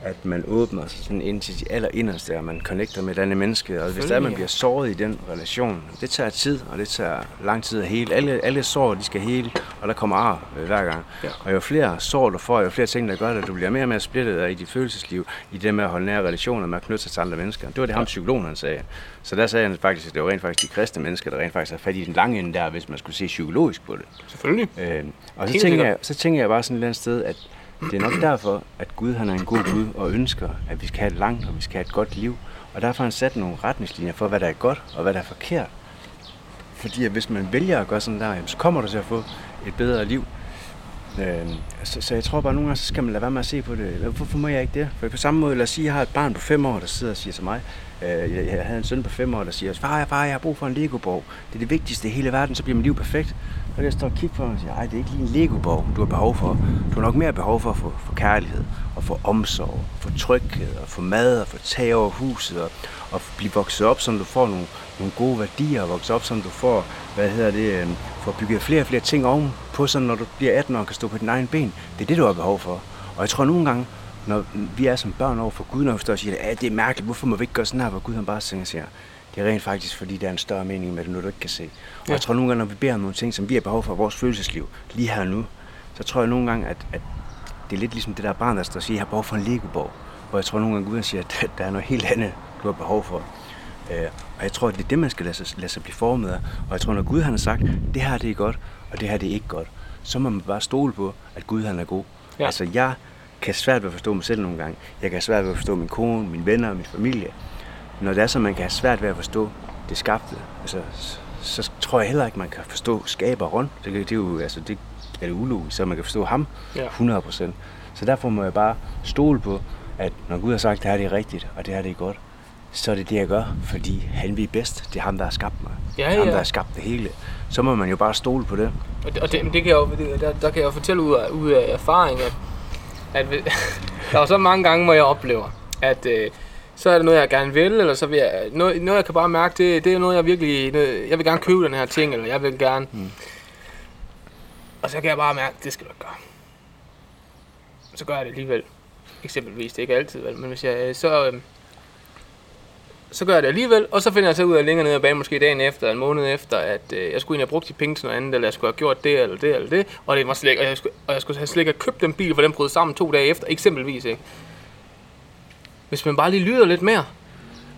at 0.03 0.25
man 0.25 0.43
åbner 0.47 0.87
sig 0.87 1.05
sådan 1.05 1.21
ind 1.21 1.41
til 1.41 1.59
de 1.59 1.71
allerinderste, 1.71 2.37
og 2.37 2.43
man 2.43 2.61
connecter 2.61 3.01
med 3.01 3.17
et 3.17 3.21
andet 3.21 3.37
menneske. 3.37 3.83
Og 3.83 3.91
hvis 3.91 4.05
der 4.05 4.19
man 4.19 4.33
bliver 4.33 4.47
såret 4.47 4.89
i 4.89 4.93
den 4.93 5.19
relation, 5.29 5.83
det 6.01 6.09
tager 6.09 6.29
tid, 6.29 6.59
og 6.71 6.77
det 6.77 6.87
tager 6.87 7.19
lang 7.43 7.63
tid 7.63 7.81
at 7.81 7.87
hele. 7.87 8.15
Alle, 8.15 8.45
alle 8.45 8.63
sår, 8.63 8.93
de 8.93 9.03
skal 9.03 9.21
hele, 9.21 9.51
og 9.81 9.87
der 9.87 9.93
kommer 9.93 10.15
ar 10.15 10.47
øh, 10.59 10.65
hver 10.65 10.83
gang. 10.83 11.05
Ja. 11.23 11.29
Og 11.45 11.53
jo 11.53 11.59
flere 11.59 11.99
sår 11.99 12.29
du 12.29 12.37
får, 12.37 12.61
jo 12.61 12.69
flere 12.69 12.87
ting, 12.87 13.09
der 13.09 13.15
gør 13.15 13.33
det, 13.33 13.41
at 13.41 13.47
du 13.47 13.53
bliver 13.53 13.69
mere 13.69 13.83
og 13.83 13.89
mere 13.89 13.99
splittet 13.99 14.51
i 14.51 14.53
dit 14.53 14.69
følelsesliv, 14.69 15.27
i 15.51 15.57
det 15.57 15.73
med 15.73 15.83
at 15.83 15.89
holde 15.89 16.05
nære 16.05 16.23
relationer, 16.23 16.67
med 16.67 16.77
at 16.77 16.83
knytte 16.83 17.03
sig 17.03 17.11
til 17.11 17.21
andre 17.21 17.37
mennesker. 17.37 17.67
Det 17.67 17.77
var 17.77 17.85
det 17.85 17.95
ham 17.95 18.05
psykologen, 18.05 18.45
han 18.45 18.55
sagde. 18.55 18.81
Så 19.23 19.35
der 19.35 19.47
sagde 19.47 19.67
han 19.67 19.77
faktisk, 19.77 20.07
at 20.07 20.13
det 20.13 20.23
var 20.23 20.29
rent 20.29 20.41
faktisk 20.41 20.69
de 20.69 20.75
kristne 20.75 21.03
mennesker, 21.03 21.31
der 21.31 21.37
rent 21.37 21.53
faktisk 21.53 21.71
har 21.71 21.77
fat 21.77 21.95
i 21.95 22.03
den 22.03 22.13
lange 22.13 22.39
ende 22.39 22.53
der, 22.53 22.69
hvis 22.69 22.89
man 22.89 22.97
skulle 22.97 23.15
se 23.15 23.27
psykologisk 23.27 23.85
på 23.85 23.95
det. 23.95 24.05
Selvfølgelig. 24.27 24.69
Øh, 24.79 25.03
og 25.35 25.49
så 25.49 25.59
tænker, 25.59 25.85
jeg, 25.85 25.97
så 26.01 26.13
tænker 26.13 26.39
jeg 26.39 26.49
bare 26.49 26.63
sådan 26.63 26.75
et 26.75 26.77
eller 26.77 26.87
andet 26.87 26.95
sted, 27.01 27.23
at 27.23 27.49
det 27.81 27.93
er 27.93 27.99
nok 27.99 28.21
derfor, 28.21 28.63
at 28.79 28.95
Gud 28.95 29.13
han 29.13 29.29
er 29.29 29.33
en 29.33 29.45
god 29.45 29.73
Gud 29.73 29.87
og 29.95 30.11
ønsker, 30.11 30.49
at 30.69 30.81
vi 30.81 30.87
skal 30.87 30.99
have 30.99 31.11
et 31.11 31.17
langt 31.17 31.47
og 31.47 31.55
vi 31.55 31.61
skal 31.61 31.73
have 31.73 31.85
et 31.85 31.91
godt 31.91 32.15
liv. 32.15 32.37
Og 32.73 32.81
derfor 32.81 32.97
har 32.97 33.05
han 33.05 33.11
sat 33.11 33.35
nogle 33.35 33.55
retningslinjer 33.63 34.13
for, 34.13 34.27
hvad 34.27 34.39
der 34.39 34.47
er 34.47 34.53
godt 34.53 34.83
og 34.95 35.03
hvad 35.03 35.13
der 35.13 35.19
er 35.19 35.23
forkert. 35.23 35.69
Fordi 36.75 37.05
at 37.05 37.11
hvis 37.11 37.29
man 37.29 37.47
vælger 37.51 37.79
at 37.79 37.87
gøre 37.87 38.01
sådan 38.01 38.19
der, 38.19 38.35
så 38.45 38.57
kommer 38.57 38.81
du 38.81 38.87
til 38.87 38.97
at 38.97 39.05
få 39.05 39.23
et 39.67 39.73
bedre 39.77 40.05
liv. 40.05 40.25
Øh, 41.19 41.49
så, 41.83 42.01
så 42.01 42.13
jeg 42.13 42.23
tror 42.23 42.41
bare, 42.41 42.49
at 42.49 42.55
nogle 42.55 42.67
gange 42.67 42.77
så 42.77 42.85
skal 42.85 43.03
man 43.03 43.13
lade 43.13 43.21
være 43.21 43.31
med 43.31 43.39
at 43.39 43.45
se 43.45 43.61
på 43.61 43.75
det. 43.75 43.87
Hvorfor 43.87 44.37
må 44.37 44.47
jeg 44.47 44.61
ikke 44.61 44.79
det? 44.79 44.89
For 44.99 45.09
på 45.09 45.17
samme 45.17 45.39
måde, 45.39 45.55
lad 45.55 45.63
os 45.63 45.69
sige, 45.69 45.83
at 45.83 45.85
jeg 45.85 45.93
har 45.93 46.01
et 46.01 46.09
barn 46.13 46.33
på 46.33 46.41
fem 46.41 46.65
år, 46.65 46.79
der 46.79 46.87
sidder 46.87 47.13
og 47.13 47.17
siger 47.17 47.33
til 47.33 47.43
mig, 47.43 47.61
øh, 48.01 48.09
jeg, 48.09 48.45
jeg 48.45 48.65
havde 48.65 48.77
en 48.77 48.83
søn 48.83 49.03
på 49.03 49.09
fem 49.09 49.33
år, 49.33 49.43
der 49.43 49.51
siger, 49.51 49.73
far, 49.73 50.05
far, 50.05 50.23
jeg 50.23 50.33
har 50.33 50.39
brug 50.39 50.57
for 50.57 50.67
en 50.67 50.73
Lego-borg. 50.73 51.23
Det 51.49 51.55
er 51.55 51.59
det 51.59 51.69
vigtigste 51.69 52.07
i 52.07 52.11
hele 52.11 52.31
verden, 52.31 52.55
så 52.55 52.63
bliver 52.63 52.75
mit 52.75 52.83
liv 52.83 52.95
perfekt. 52.95 53.35
Og 53.77 53.83
jeg 53.83 53.93
står 53.93 54.07
og 54.07 54.13
kigger 54.13 54.35
på 54.35 54.43
ham 54.43 54.53
og 54.53 54.59
siger, 54.59 54.75
ej, 54.75 54.85
det 54.85 54.93
er 54.93 54.97
ikke 54.97 55.09
lige 55.09 55.21
en 55.21 55.27
legoborg, 55.27 55.85
du 55.95 56.01
har 56.01 56.05
behov 56.05 56.35
for. 56.35 56.57
Du 56.89 56.93
har 56.93 57.01
nok 57.01 57.15
mere 57.15 57.33
behov 57.33 57.59
for 57.59 57.69
at 57.69 57.77
få 57.77 57.93
for 58.05 58.13
kærlighed, 58.13 58.63
og 58.95 59.03
få 59.03 59.19
omsorg, 59.23 59.79
for 59.99 60.11
tryghed, 60.17 60.75
og 60.81 60.87
få 60.87 61.01
mad, 61.01 61.41
og 61.41 61.47
få 61.47 61.57
tag 61.57 61.95
over 61.95 62.09
huset, 62.09 62.61
og, 62.61 62.71
og 63.11 63.21
blive 63.37 63.51
vokset 63.51 63.87
op, 63.87 64.01
så 64.01 64.11
du 64.11 64.23
får 64.23 64.47
nogle, 64.47 64.65
nogle 64.99 65.13
gode 65.17 65.39
værdier, 65.39 65.81
og 65.81 65.89
vokse 65.89 66.13
op, 66.13 66.23
så 66.23 66.33
du 66.33 66.49
får, 66.49 66.85
hvad 67.15 67.29
hedder 67.29 67.51
det, 67.51 67.81
øh, 67.81 67.87
får 68.21 68.35
bygget 68.39 68.61
flere 68.61 68.81
og 68.81 68.87
flere 68.87 69.01
ting 69.01 69.25
oven 69.25 69.53
på, 69.73 69.87
så 69.87 69.99
når 69.99 70.15
du 70.15 70.25
bliver 70.37 70.59
18 70.59 70.75
år 70.75 70.79
og 70.79 70.85
kan 70.85 70.95
stå 70.95 71.07
på 71.07 71.17
dine 71.17 71.31
egne 71.31 71.47
ben. 71.47 71.73
Det 71.97 72.03
er 72.03 72.07
det, 72.07 72.17
du 72.17 72.25
har 72.25 72.33
behov 72.33 72.59
for. 72.59 72.81
Og 73.15 73.21
jeg 73.21 73.29
tror 73.29 73.45
nogle 73.45 73.65
gange, 73.65 73.87
når 74.27 74.43
vi 74.77 74.85
er 74.85 74.95
som 74.95 75.13
børn 75.19 75.39
over 75.39 75.51
for 75.51 75.65
Gud, 75.71 75.83
når 75.83 75.93
vi 75.93 75.99
står 75.99 76.13
og 76.13 76.19
siger, 76.19 76.35
at 76.39 76.61
det 76.61 76.67
er 76.67 76.71
mærkeligt, 76.71 77.05
hvorfor 77.05 77.27
må 77.27 77.35
vi 77.35 77.43
ikke 77.43 77.53
gøre 77.53 77.65
sådan 77.65 77.81
her, 77.81 77.89
hvor 77.89 77.99
Gud 77.99 78.13
han 78.13 78.25
bare 78.25 78.41
siger, 78.41 78.83
det 79.35 79.43
er 79.43 79.51
rent 79.51 79.61
faktisk, 79.61 79.97
fordi 79.97 80.17
der 80.17 80.27
er 80.27 80.31
en 80.31 80.37
større 80.37 80.65
mening 80.65 80.93
med 80.93 81.03
det, 81.03 81.11
nu 81.11 81.21
du 81.21 81.27
ikke 81.27 81.39
kan 81.39 81.49
se. 81.49 81.63
Og 81.63 82.07
ja. 82.07 82.13
jeg 82.13 82.21
tror 82.21 82.33
nogle 82.33 82.49
gange, 82.49 82.59
når 82.59 82.65
vi 82.65 82.75
beder 82.75 82.93
om 82.93 82.99
nogle 82.99 83.13
ting, 83.13 83.33
som 83.33 83.49
vi 83.49 83.53
har 83.53 83.61
behov 83.61 83.83
for 83.83 83.93
i 83.93 83.97
vores 83.97 84.15
følelsesliv, 84.15 84.69
lige 84.93 85.09
her 85.09 85.23
nu, 85.23 85.45
så 85.93 86.03
tror 86.03 86.21
jeg 86.21 86.29
nogle 86.29 86.47
gange, 86.47 86.67
at, 86.67 86.77
at 86.93 87.01
det 87.69 87.75
er 87.75 87.79
lidt 87.79 87.93
ligesom 87.93 88.13
det 88.13 88.23
der 88.23 88.33
barn, 88.33 88.57
der 88.57 88.63
står 88.63 88.75
og 88.75 88.83
siger, 88.83 88.95
jeg 88.95 89.01
har 89.01 89.09
behov 89.09 89.23
for 89.23 89.35
en 89.35 89.43
Lego-borg. 89.43 89.91
Hvor 90.29 90.39
jeg 90.39 90.45
tror 90.45 90.59
nogle 90.59 90.75
gange, 90.75 90.89
Gud 90.89 91.03
siger, 91.03 91.23
at 91.41 91.51
der 91.57 91.65
er 91.65 91.71
noget 91.71 91.85
helt 91.85 92.05
andet, 92.05 92.33
du 92.63 92.67
har 92.67 92.73
behov 92.73 93.03
for. 93.03 93.23
Øh, 93.91 94.05
og 94.37 94.43
jeg 94.43 94.51
tror, 94.51 94.67
at 94.67 94.75
det 94.77 94.83
er 94.83 94.87
det, 94.87 94.99
man 94.99 95.09
skal 95.09 95.25
lade 95.25 95.35
sig, 95.35 95.59
lade 95.59 95.71
sig 95.71 95.83
blive 95.83 95.95
formet 95.95 96.29
af. 96.29 96.35
Og 96.37 96.71
jeg 96.71 96.81
tror, 96.81 96.93
når 96.93 97.01
Gud 97.01 97.21
han 97.21 97.33
har 97.33 97.37
sagt, 97.37 97.61
det 97.93 98.01
her 98.01 98.17
det 98.17 98.29
er 98.29 98.33
godt, 98.33 98.59
og 98.91 98.99
det 98.99 99.09
her 99.09 99.17
det 99.17 99.29
er 99.29 99.33
ikke 99.33 99.47
godt, 99.47 99.67
så 100.03 100.19
må 100.19 100.29
man 100.29 100.41
bare 100.41 100.61
stole 100.61 100.93
på, 100.93 101.13
at 101.35 101.47
Gud 101.47 101.63
han 101.63 101.79
er 101.79 101.83
god. 101.83 102.03
Ja. 102.39 102.45
Altså 102.45 102.67
jeg 102.73 102.93
kan 103.41 103.53
svært 103.53 103.81
ved 103.81 103.89
at 103.89 103.93
forstå 103.93 104.13
mig 104.13 104.23
selv 104.23 104.41
nogle 104.41 104.57
gange. 104.57 104.77
Jeg 105.01 105.11
kan 105.11 105.21
svært 105.21 105.43
ved 105.43 105.51
at 105.51 105.57
forstå 105.57 105.75
min 105.75 105.87
kone, 105.87 106.27
mine 106.27 106.45
venner 106.45 106.69
og 106.69 106.75
min 106.75 106.85
familie 106.85 107.31
når 108.01 108.13
det 108.13 108.23
er 108.23 108.27
så, 108.27 108.39
man 108.39 108.53
kan 108.53 108.63
have 108.63 108.69
svært 108.69 109.01
ved 109.01 109.09
at 109.09 109.15
forstå 109.15 109.49
det 109.89 109.97
skabte, 109.97 110.35
altså, 110.61 110.81
så 111.41 111.71
tror 111.79 111.99
jeg 111.99 112.09
heller 112.09 112.25
ikke, 112.25 112.39
man 112.39 112.49
kan 112.49 112.63
forstå 112.67 113.03
skaberen. 113.05 113.69
Det, 113.85 113.93
det 113.93 114.11
er 114.11 114.15
jo 114.15 114.39
altså, 114.39 114.59
det 114.59 114.77
er 115.21 115.25
det 115.25 115.33
ulogisk, 115.33 115.77
så 115.77 115.85
man 115.85 115.97
kan 115.97 116.03
forstå 116.03 116.25
ham 116.25 116.47
100%. 116.75 117.45
Så 117.93 118.05
derfor 118.05 118.29
må 118.29 118.43
jeg 118.43 118.53
bare 118.53 118.75
stole 119.03 119.39
på, 119.39 119.61
at 119.97 120.13
når 120.29 120.37
Gud 120.37 120.51
har 120.51 120.57
sagt, 120.57 120.77
at 120.77 120.83
det 120.83 120.91
her 120.91 120.97
det 120.97 121.05
er 121.05 121.11
rigtigt, 121.11 121.47
og 121.57 121.65
det 121.65 121.73
her 121.73 121.81
det 121.81 121.91
er 121.91 121.95
godt, 121.95 122.17
så 122.71 122.91
er 122.91 122.95
det 122.95 123.09
det, 123.09 123.15
jeg 123.15 123.27
gør, 123.27 123.43
fordi 123.63 124.09
han 124.13 124.37
ved 124.37 124.47
bedst. 124.47 124.93
Det 124.93 124.99
er 124.99 125.03
ham, 125.03 125.17
der 125.17 125.23
har 125.23 125.31
skabt 125.31 125.63
mig. 125.63 125.71
Ja, 125.97 126.03
ja. 126.03 126.09
Det 126.09 126.15
er 126.15 126.19
ham, 126.19 126.27
der 126.27 126.37
har 126.37 126.43
skabt 126.43 126.67
det 126.75 126.83
hele. 126.83 127.09
Så 127.49 127.61
må 127.61 127.75
man 127.75 127.89
jo 127.89 127.95
bare 127.95 128.13
stole 128.13 128.45
på 128.45 128.55
det. 128.55 128.71
Og 129.05 129.13
det, 129.13 129.23
og 129.23 129.31
det, 129.31 129.43
det 129.43 129.63
kan 129.63 129.65
jeg 129.65 129.75
jo, 129.75 129.89
der, 130.19 130.33
der 130.33 130.49
kan 130.49 130.55
jeg 130.55 130.65
jo 130.65 130.71
fortælle 130.71 131.01
ud 131.01 131.13
af, 131.15 131.29
ud 131.29 131.51
af 131.51 131.73
erfaring, 131.73 132.19
at, 132.21 132.33
at 133.13 133.25
der 134.11 134.19
er 134.19 134.25
så 134.25 134.37
mange 134.37 134.63
gange, 134.63 134.85
hvor 134.85 134.93
jeg 134.93 135.03
oplever, 135.03 135.49
at 135.81 136.05
øh, 136.05 136.31
så 136.75 136.89
er 136.89 136.95
det 136.95 137.05
noget, 137.05 137.19
jeg 137.19 137.29
gerne 137.29 137.53
vil, 137.53 137.73
eller 137.73 137.93
så 137.93 138.05
vil 138.05 138.17
jeg, 138.17 138.49
noget, 138.51 138.81
noget 138.81 138.97
jeg 138.97 139.05
kan 139.05 139.13
bare 139.13 139.29
mærke, 139.29 139.53
det, 139.57 139.83
det 139.83 139.93
er 139.93 139.99
noget, 139.99 140.15
jeg 140.15 140.25
virkelig, 140.25 140.71
noget, 140.71 141.09
jeg 141.09 141.17
vil 141.17 141.25
gerne 141.25 141.39
købe 141.39 141.63
den 141.63 141.73
her 141.73 141.85
ting, 141.85 142.13
eller 142.13 142.25
jeg 142.25 142.43
vil 142.43 142.57
gerne, 142.57 142.87
mm. 142.91 143.11
og 144.81 144.89
så 144.89 145.01
kan 145.01 145.09
jeg 145.09 145.17
bare 145.17 145.33
mærke, 145.33 145.55
det 145.63 145.73
skal 145.73 145.85
du 145.85 145.91
ikke 145.91 145.99
gøre. 145.99 146.15
Så 147.95 148.05
gør 148.05 148.15
jeg 148.15 148.25
det 148.25 148.31
alligevel. 148.31 148.63
Eksempelvis, 149.23 149.73
det 149.73 149.79
er 149.79 149.83
ikke 149.83 149.95
altid, 149.95 150.21
vel, 150.21 150.37
men 150.37 150.47
hvis 150.47 150.63
jeg, 150.63 150.95
så, 150.95 151.27
øhm, 151.27 151.41
så 153.11 153.25
gør 153.25 153.33
jeg 153.33 153.43
det 153.43 153.47
alligevel, 153.47 153.87
og 153.91 154.01
så 154.01 154.11
finder 154.11 154.29
jeg 154.29 154.35
så 154.35 154.43
ud 154.43 154.55
af 154.55 154.65
længere 154.65 154.83
ned 154.83 154.93
ad 154.93 154.99
banen, 154.99 155.17
måske 155.17 155.39
dagen 155.39 155.61
efter, 155.61 155.91
en 155.91 155.97
måned 155.97 156.33
efter, 156.33 156.57
at 156.57 156.81
øh, 156.93 157.11
jeg 157.11 157.21
skulle 157.21 157.35
egentlig 157.35 157.41
have 157.41 157.49
brugt 157.49 157.67
de 157.67 157.73
penge 157.73 157.95
til 157.95 158.05
noget 158.05 158.17
andet, 158.17 158.35
eller 158.35 158.47
jeg 158.47 158.53
skulle 158.53 158.71
have 158.71 158.77
gjort 158.77 159.03
det, 159.03 159.19
eller 159.19 159.37
det, 159.37 159.55
eller 159.55 159.69
det, 159.69 159.87
og, 160.05 160.17
det 160.17 160.27
var 160.27 160.33
slet, 160.33 160.59
og, 160.59 160.65
jeg 160.65 160.77
skulle, 160.77 160.93
og 161.07 161.13
jeg 161.13 161.21
skulle 161.21 161.37
have 161.37 161.47
slet 161.47 161.61
ikke 161.61 161.71
have 161.71 161.79
købt 161.79 162.01
den 162.01 162.13
bil, 162.13 162.35
for 162.35 162.41
den 162.41 162.51
brød 162.51 162.69
sammen 162.69 162.95
to 162.95 163.11
dage 163.11 163.27
efter, 163.27 163.47
eksempelvis, 163.49 164.05
ikke? 164.05 164.21
Hvis 165.95 166.05
man 166.05 166.15
bare 166.15 166.31
lige 166.31 166.43
lyder 166.43 166.65
lidt 166.65 166.81
mere. 166.81 167.05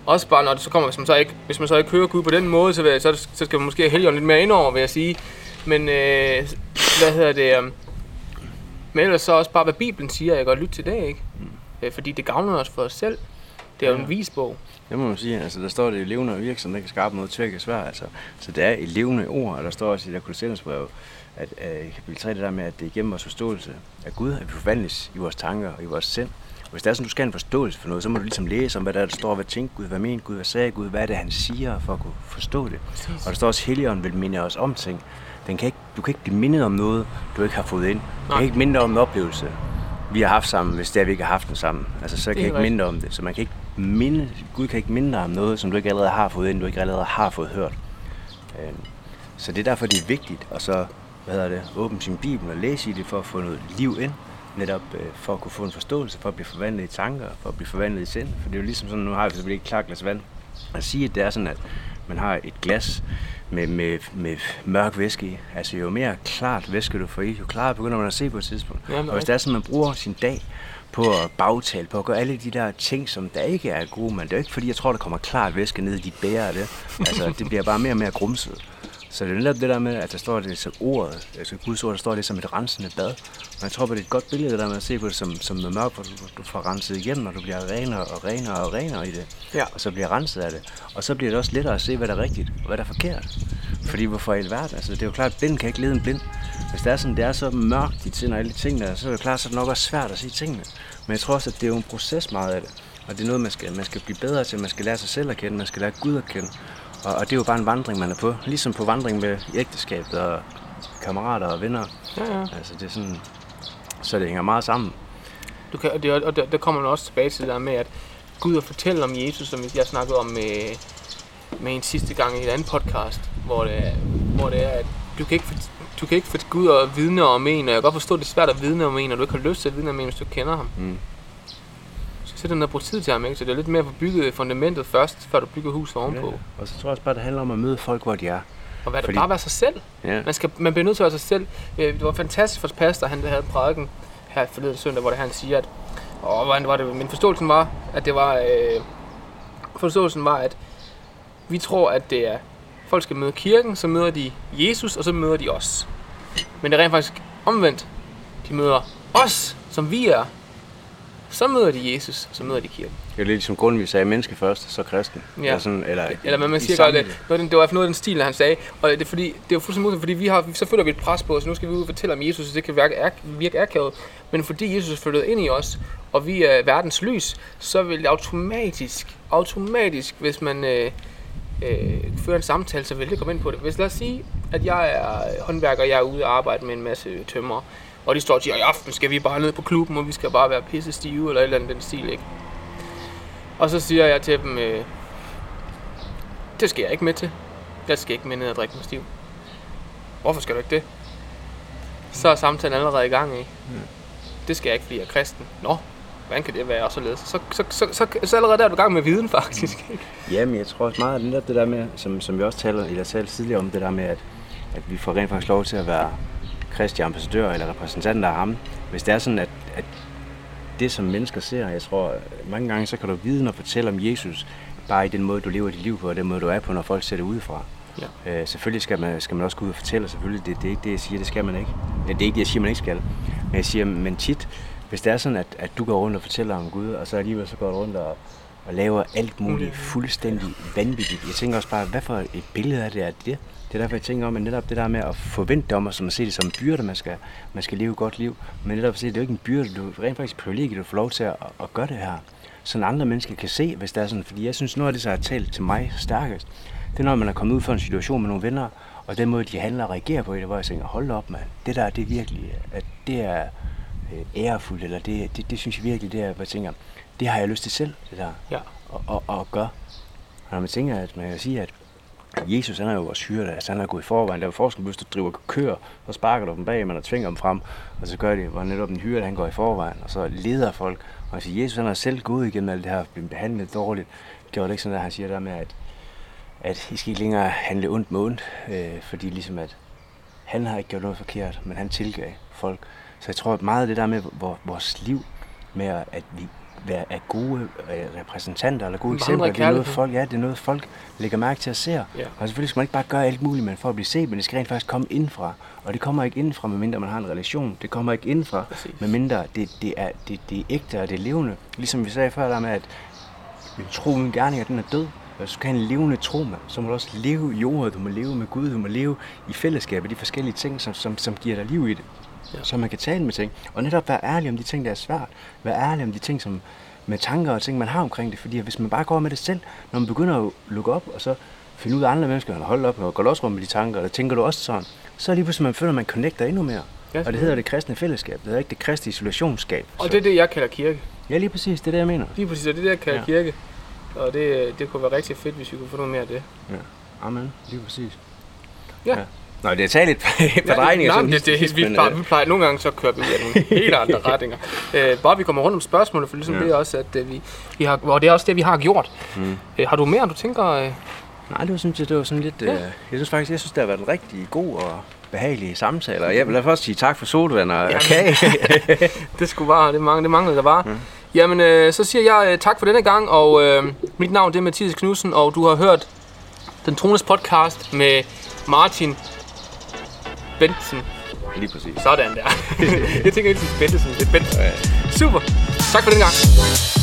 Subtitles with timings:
[0.06, 2.08] Også bare når det så kommer, hvis man så ikke, hvis man så ikke hører
[2.08, 4.72] Gud på den måde, så, vil, så, så skal man måske have lidt mere indover,
[4.72, 5.16] vil jeg sige.
[5.66, 6.50] Men øh,
[7.02, 7.58] hvad hedder det?
[7.58, 7.72] Øh,
[8.94, 11.20] men ellers så også bare, hvad Bibelen siger, jeg godt lytte til det, ikke?
[11.40, 11.50] Mm.
[11.82, 13.18] Øh, fordi det gavner os for os selv.
[13.80, 14.04] Det er jo ja.
[14.04, 14.58] en visbog.
[14.90, 15.40] Det må man sige.
[15.40, 17.88] Altså, der står det i levende og virksom, der kan skabe noget tvæk og svært.
[17.88, 18.06] Altså,
[18.40, 20.90] så det er i levende ord, og der står også i der Kolossensbrev,
[21.36, 23.74] at uh, i kapitel 3, det der med, at det er igennem vores forståelse
[24.06, 26.30] af Gud, at vi forvandles i vores tanker og i vores sind.
[26.72, 28.46] Hvis det er sådan, du skal have en forståelse for noget, så må du ligesom
[28.46, 30.72] læse om, hvad der, er, der står, hvad tænker Gud, hvad mener Gud, hvad sagde
[30.72, 32.80] Gud, hvad er det, han siger, for at kunne forstå det.
[32.90, 33.26] Præcis.
[33.26, 35.04] Og der står også, Helligånden vil minde os om ting.
[35.48, 37.08] Den kan ikke, du kan ikke blive mindet om noget,
[37.38, 38.00] du ikke har fået ind.
[38.30, 39.52] Du kan ikke minde om en oplevelse,
[40.12, 41.88] vi har haft sammen, hvis det er, vi ikke har haft den sammen.
[42.02, 43.14] Altså, så kan jeg ikke minde om det.
[43.14, 45.90] Så man kan ikke minde, Gud kan ikke minde dig om noget, som du ikke
[45.90, 47.74] allerede har fået ind, du ikke allerede har fået hørt.
[48.60, 48.78] Øhm,
[49.38, 50.86] så det er derfor, det er vigtigt at så,
[51.26, 53.98] hvad hedder det, åbne sin bibel og læse i det, for at få noget liv
[54.00, 54.12] ind
[54.58, 57.50] netop øh, for at kunne få en forståelse, for at blive forvandlet i tanker, for
[57.50, 58.28] at blive forvandlet i sind.
[58.42, 60.22] For det er jo ligesom sådan, nu har vi selvfølgelig ikke klart glas vand.
[60.74, 61.58] At sige, at det er sådan, at
[62.08, 63.04] man har et glas
[63.50, 65.38] med, med, med mørk væske i.
[65.56, 68.38] Altså jo mere klart væske du får i, jo klarere begynder man at se på
[68.38, 68.82] et tidspunkt.
[68.90, 70.44] Jamen, og hvis det er sådan, at man bruger sin dag
[70.92, 74.16] på at bagtale, på at gøre alle de der ting, som der ikke er gode,
[74.16, 76.48] men det er ikke fordi, jeg tror, der kommer klart væske ned i dit bære
[76.48, 76.62] af det.
[77.00, 78.66] Altså, det bliver bare mere og mere grumset.
[79.10, 81.84] Så det er netop det der med, at der står det som ordet, altså Guds
[81.84, 83.10] ord, der står det som et rensende bad.
[83.58, 85.08] Og jeg tror på, det er et godt billede, det der med at se på
[85.08, 88.06] det som, som noget mørkt, hvor du, du får renset igennem, og du bliver renere
[88.06, 89.28] og renere og renere i det.
[89.54, 89.64] Ja.
[89.74, 90.62] Og så bliver renset af det.
[90.96, 92.84] Og så bliver det også lettere at se, hvad der er rigtigt og hvad der
[92.84, 93.38] er forkert.
[93.84, 94.76] Fordi hvorfor i verden?
[94.76, 96.20] Altså, det er jo klart, at blind kan ikke lede en blind.
[96.72, 99.08] Hvis det er sådan, det er så mørkt, de tænder alle de ting der, så
[99.08, 100.64] er det klart, så er det nok også svært at se tingene.
[101.08, 102.70] Men jeg tror også, at det er jo en proces meget af det.
[103.08, 104.60] Og det er noget, man skal, man skal blive bedre til.
[104.60, 106.50] Man skal lære sig selv at kende, man skal lære Gud at kende.
[107.08, 108.36] Og, og det er jo bare en vandring, man er på.
[108.46, 110.40] Ligesom på vandring med ægteskabet og
[111.04, 111.86] kammerater og venner.
[112.18, 112.42] Ja, ja.
[112.58, 113.18] Altså det er sådan,
[114.02, 114.94] så det hænger meget sammen.
[115.74, 117.74] Du kan, og, det, og der, der kommer man også tilbage til det der med,
[117.74, 117.88] at
[118.40, 120.78] Gud og fortælle om Jesus, som jeg snakkede om med,
[121.60, 123.94] med en sidste gang i et andet podcast, hvor det
[124.36, 124.86] hvor det er at
[125.20, 125.46] du kan ikke,
[126.02, 128.20] du kan ikke få Gud og vidne om en, og jeg kan godt forstå, at
[128.20, 129.90] det er svært at vidne om en, og du ikke har lyst til at vidne
[129.90, 130.70] om en, hvis du kender ham.
[130.78, 130.98] Mm.
[132.38, 133.36] Du skal sætte den der bruge tid til ham, ikke?
[133.38, 136.28] Så det er lidt mere at få bygget fundamentet først, før du bygger huset ovenpå.
[136.28, 136.62] Ja.
[136.62, 138.40] Og så tror jeg også bare, det handler om at møde folk, hvor de er.
[138.86, 139.82] Og hvad, Fordi- bare være sig selv.
[140.04, 140.22] Ja.
[140.26, 141.48] Man, skal, man bliver nødt til at være sig selv.
[141.78, 143.90] Øh, Det var fantastisk for pastor, han havde en prædiken
[144.28, 145.70] her forleden søndag, hvor det, han siger, at
[146.24, 148.82] åh, hvordan var det, min forståelsen var, at det var, øh,
[149.76, 150.58] forståelsen var, at
[151.50, 152.38] vi tror, at det er,
[152.88, 155.88] folk skal møde kirken, så møder de Jesus, og så møder de os.
[156.62, 157.88] Men det er rent faktisk omvendt.
[158.50, 158.82] De møder
[159.14, 160.26] os, som vi er.
[161.30, 162.94] Så møder de Jesus, så møder de kirken.
[163.16, 165.24] Det er lidt ligesom grunden, vi sagde, menneske først, så kristen.
[165.38, 165.44] Ja.
[165.44, 167.94] Eller, sådan, eller, Eller man siger godt, det, noget den- det var noget af den
[167.94, 168.56] stil, han sagde.
[168.82, 170.90] Og det er, fordi, det er jo fuldstændig modsat, fordi vi har, så føler vi
[170.90, 171.46] et pres på os.
[171.46, 173.94] Nu skal vi ud og fortælle om Jesus, så det kan virke, er, virke akavet.
[174.32, 175.80] Men fordi Jesus er flyttet ind i os,
[176.14, 180.92] og vi er verdens lys, så vil det automatisk, automatisk, hvis man øh,
[181.64, 181.78] øh,
[182.26, 183.60] fører en samtale, så vil det komme ind på det.
[183.60, 184.24] Hvis lad os sige,
[184.54, 187.62] at jeg er håndværker, og jeg er ude og arbejde med en masse tømmer,
[188.08, 190.12] og de står og siger, i aften skal vi bare ned på klubben, og vi
[190.12, 192.24] skal bare være pisse stive, eller et eller andet den stil, ikke?
[193.60, 194.84] Og så siger jeg til dem, øh,
[196.60, 197.32] det skal jeg ikke med til.
[197.88, 199.04] Jeg skal ikke med ned og drikke mig stiv.
[200.22, 200.84] Hvorfor skal du ikke det?
[202.12, 203.50] Så er samtalen allerede i gang, ikke?
[204.48, 205.46] Det skal jeg ikke, fordi jeg er kristen.
[205.64, 205.78] Nå,
[206.28, 207.20] hvordan kan det være og således?
[207.20, 209.86] Så, så, så, så, så allerede der er du i gang med viden, faktisk.
[209.92, 210.04] Ikke?
[210.32, 213.04] Jamen, jeg tror også meget, at det der med, som, som vi også taler, eller
[213.04, 214.20] talte tidligere om, det der med, at,
[214.76, 216.12] at vi får rent faktisk lov til at være
[216.78, 218.58] kristi ambassadør eller repræsentanter af ham.
[218.92, 219.86] Hvis det er sådan, at, at
[220.80, 222.14] det som mennesker ser, jeg tror,
[222.50, 224.48] mange gange så kan du vide og fortælle om Jesus,
[224.88, 226.74] bare i den måde, du lever dit liv på, og den måde, du er på,
[226.74, 227.64] når folk ser det udefra.
[228.26, 228.42] Ja.
[228.42, 230.70] Øh, selvfølgelig skal man, skal man også gå ud og fortælle, selvfølgelig, det, det er
[230.70, 231.70] ikke det, jeg siger, det skal man ikke.
[232.08, 233.02] Det er ikke det, jeg siger, man ikke skal.
[233.46, 234.48] Men jeg siger, men tit,
[234.90, 237.18] hvis det er sådan, at, at du går rundt og fortæller om Gud, og så
[237.18, 238.18] alligevel så går du rundt og,
[238.66, 241.24] og laver alt muligt fuldstændig vanvittigt.
[241.28, 243.38] Jeg tænker også bare, hvad for et billede af det er det?
[243.68, 246.08] Det er derfor, jeg tænker om, at netop det der med at forvente om, som
[246.08, 247.16] at se det som en byrde, man skal,
[247.54, 248.38] man skal leve et godt liv.
[248.66, 250.44] Men netop at se, det er jo ikke en byrde, du er rent faktisk et
[250.44, 252.14] privilegie, du får lov til at, at gøre det her.
[252.64, 254.24] Sådan andre mennesker kan se, hvis det er sådan.
[254.24, 256.48] Fordi jeg synes, noget af det, der har talt til mig stærkest,
[256.92, 258.70] det er, når man er kommet ud for en situation med nogle venner,
[259.08, 261.44] og den måde, de handler og reagerer på det, hvor jeg tænker, hold op, mand.
[261.66, 263.46] Det der, det er virkelig, at det er
[264.14, 266.72] øh, ærefuldt, eller det, det, det, synes jeg virkelig, det er, hvor jeg tænker,
[267.20, 268.60] det har jeg lyst til selv, det der, Ja.
[268.90, 269.70] og, og, og gøre.
[270.46, 271.70] Og når man tænker, at man kan sige, at
[272.46, 274.42] Jesus han er jo vores hyrde, altså han er gået i forvejen.
[274.42, 275.76] Der er forskel, hvis du driver køer,
[276.06, 277.62] så sparker du dem bag, man og tvinger dem frem,
[278.02, 280.72] og så gør det, hvor netop en hyrde, han går i forvejen, og så leder
[280.72, 281.00] folk.
[281.00, 284.08] Og han siger, Jesus han har selv gået igennem alt det her, blevet behandlet dårligt.
[284.54, 285.76] Det var det ikke sådan, at han siger der med, at,
[286.62, 289.78] at I skal ikke længere handle ondt med ondt, øh, fordi ligesom at
[290.46, 292.80] han har ikke gjort noget forkert, men han tilgav folk.
[293.20, 294.22] Så jeg tror, at meget af det der med
[294.66, 295.26] vores liv,
[295.74, 296.48] med at vi
[296.86, 300.34] være, er gode øh, repræsentanter eller gode Vandre eksempler, det er noget folk, ja, det
[300.34, 301.92] er noget folk lægger mærke til at se.
[301.92, 302.04] Ja.
[302.40, 304.38] Og selvfølgelig skal man ikke bare gøre alt muligt, men for at blive set, men
[304.38, 305.54] det skal rent faktisk komme indfra.
[305.84, 307.78] Og det kommer ikke indfra, medmindre man har en relation.
[307.82, 309.02] Det kommer ikke indfra, Præcis.
[309.02, 311.56] medmindre det, det, er, det, det er ægte og det er levende.
[311.78, 312.82] Ligesom vi sagde før der med, at
[313.92, 315.08] tro uden gerninger, den er død.
[315.38, 318.00] Hvis du have en levende tro, med, så må du også leve i ordet, du
[318.00, 319.16] må leve med Gud, du må leve
[319.50, 322.04] i fællesskab af de forskellige ting, som, som, som giver dig liv i det.
[322.54, 322.58] Ja.
[322.58, 322.64] Ja.
[322.64, 323.52] Så man kan tale med ting.
[323.74, 325.28] Og netop være ærlig om de ting, der er svært.
[325.64, 326.62] Være ærlig om de ting, som
[327.06, 328.40] med tanker og ting, man har omkring det.
[328.40, 329.60] Fordi hvis man bare går med det selv,
[329.92, 331.36] når man begynder at lukke op, og så
[331.76, 334.02] finde ud af andre mennesker, og holde op og gå los rum med de tanker,
[334.02, 334.84] og tænker du også sådan,
[335.18, 336.82] så er lige pludselig, man føler, at man connecter endnu mere.
[337.14, 338.34] Ja, og det hedder det kristne fællesskab.
[338.34, 339.86] Det hedder ikke det kristne isolationsskab.
[339.98, 341.00] Og Så- det er det, jeg kalder kirke.
[341.30, 341.82] Ja, lige præcis.
[341.82, 342.26] Det er det, jeg mener.
[342.36, 343.34] Lige præcis, og det er det, jeg kalder ja.
[343.38, 343.44] Ja.
[343.44, 343.58] kirke.
[344.16, 346.44] Og det, det kunne være rigtig fedt, hvis vi kunne få noget mere af det.
[346.70, 346.76] Ja.
[347.22, 347.54] Amen.
[347.70, 348.18] Lige præcis.
[349.06, 349.16] Ja.
[349.64, 350.20] Nå, det er taget lidt
[350.68, 351.22] på drejninger.
[351.22, 353.94] nej, det, det, vi, plejer, vi plejer, nogle gange så kører vi af nogle helt
[353.94, 354.58] andre retninger.
[354.94, 356.60] Øh, bare vi kommer rundt om spørgsmålet, for ligesom ja.
[356.64, 357.42] Det er også, at øh, vi,
[357.78, 359.12] vi har, og det er også det, vi har gjort.
[359.36, 359.58] Mm.
[359.78, 360.66] Øh, har du mere, du tænker?
[360.66, 360.92] Øh,
[361.50, 362.56] Nej, det var, synes jeg, det var sådan lidt...
[362.62, 362.74] Ja.
[362.74, 365.00] Øh, jeg synes faktisk, jeg synes, det har været en rigtig god og
[365.32, 366.26] behagelig samtale.
[366.26, 368.02] Og jeg vil først sige tak for sodavand og Jamen.
[368.02, 368.36] kage.
[369.40, 370.84] det skulle bare, det, manglede, det manglede der bare.
[370.86, 370.98] Mm.
[371.36, 373.84] Jamen, øh, så siger jeg øh, tak for denne gang, og øh,
[374.18, 376.08] mit navn det er Mathias Knudsen, og du har hørt
[376.86, 378.24] Den Trones podcast med
[378.68, 379.18] Martin
[380.60, 381.00] Bentsen.
[381.58, 381.94] Lige præcis.
[382.04, 382.44] Sådan der.
[383.26, 384.62] jeg tænker er Bentsen, det er Bentsen.
[385.12, 385.40] Super.
[385.92, 386.97] Tak for den gang.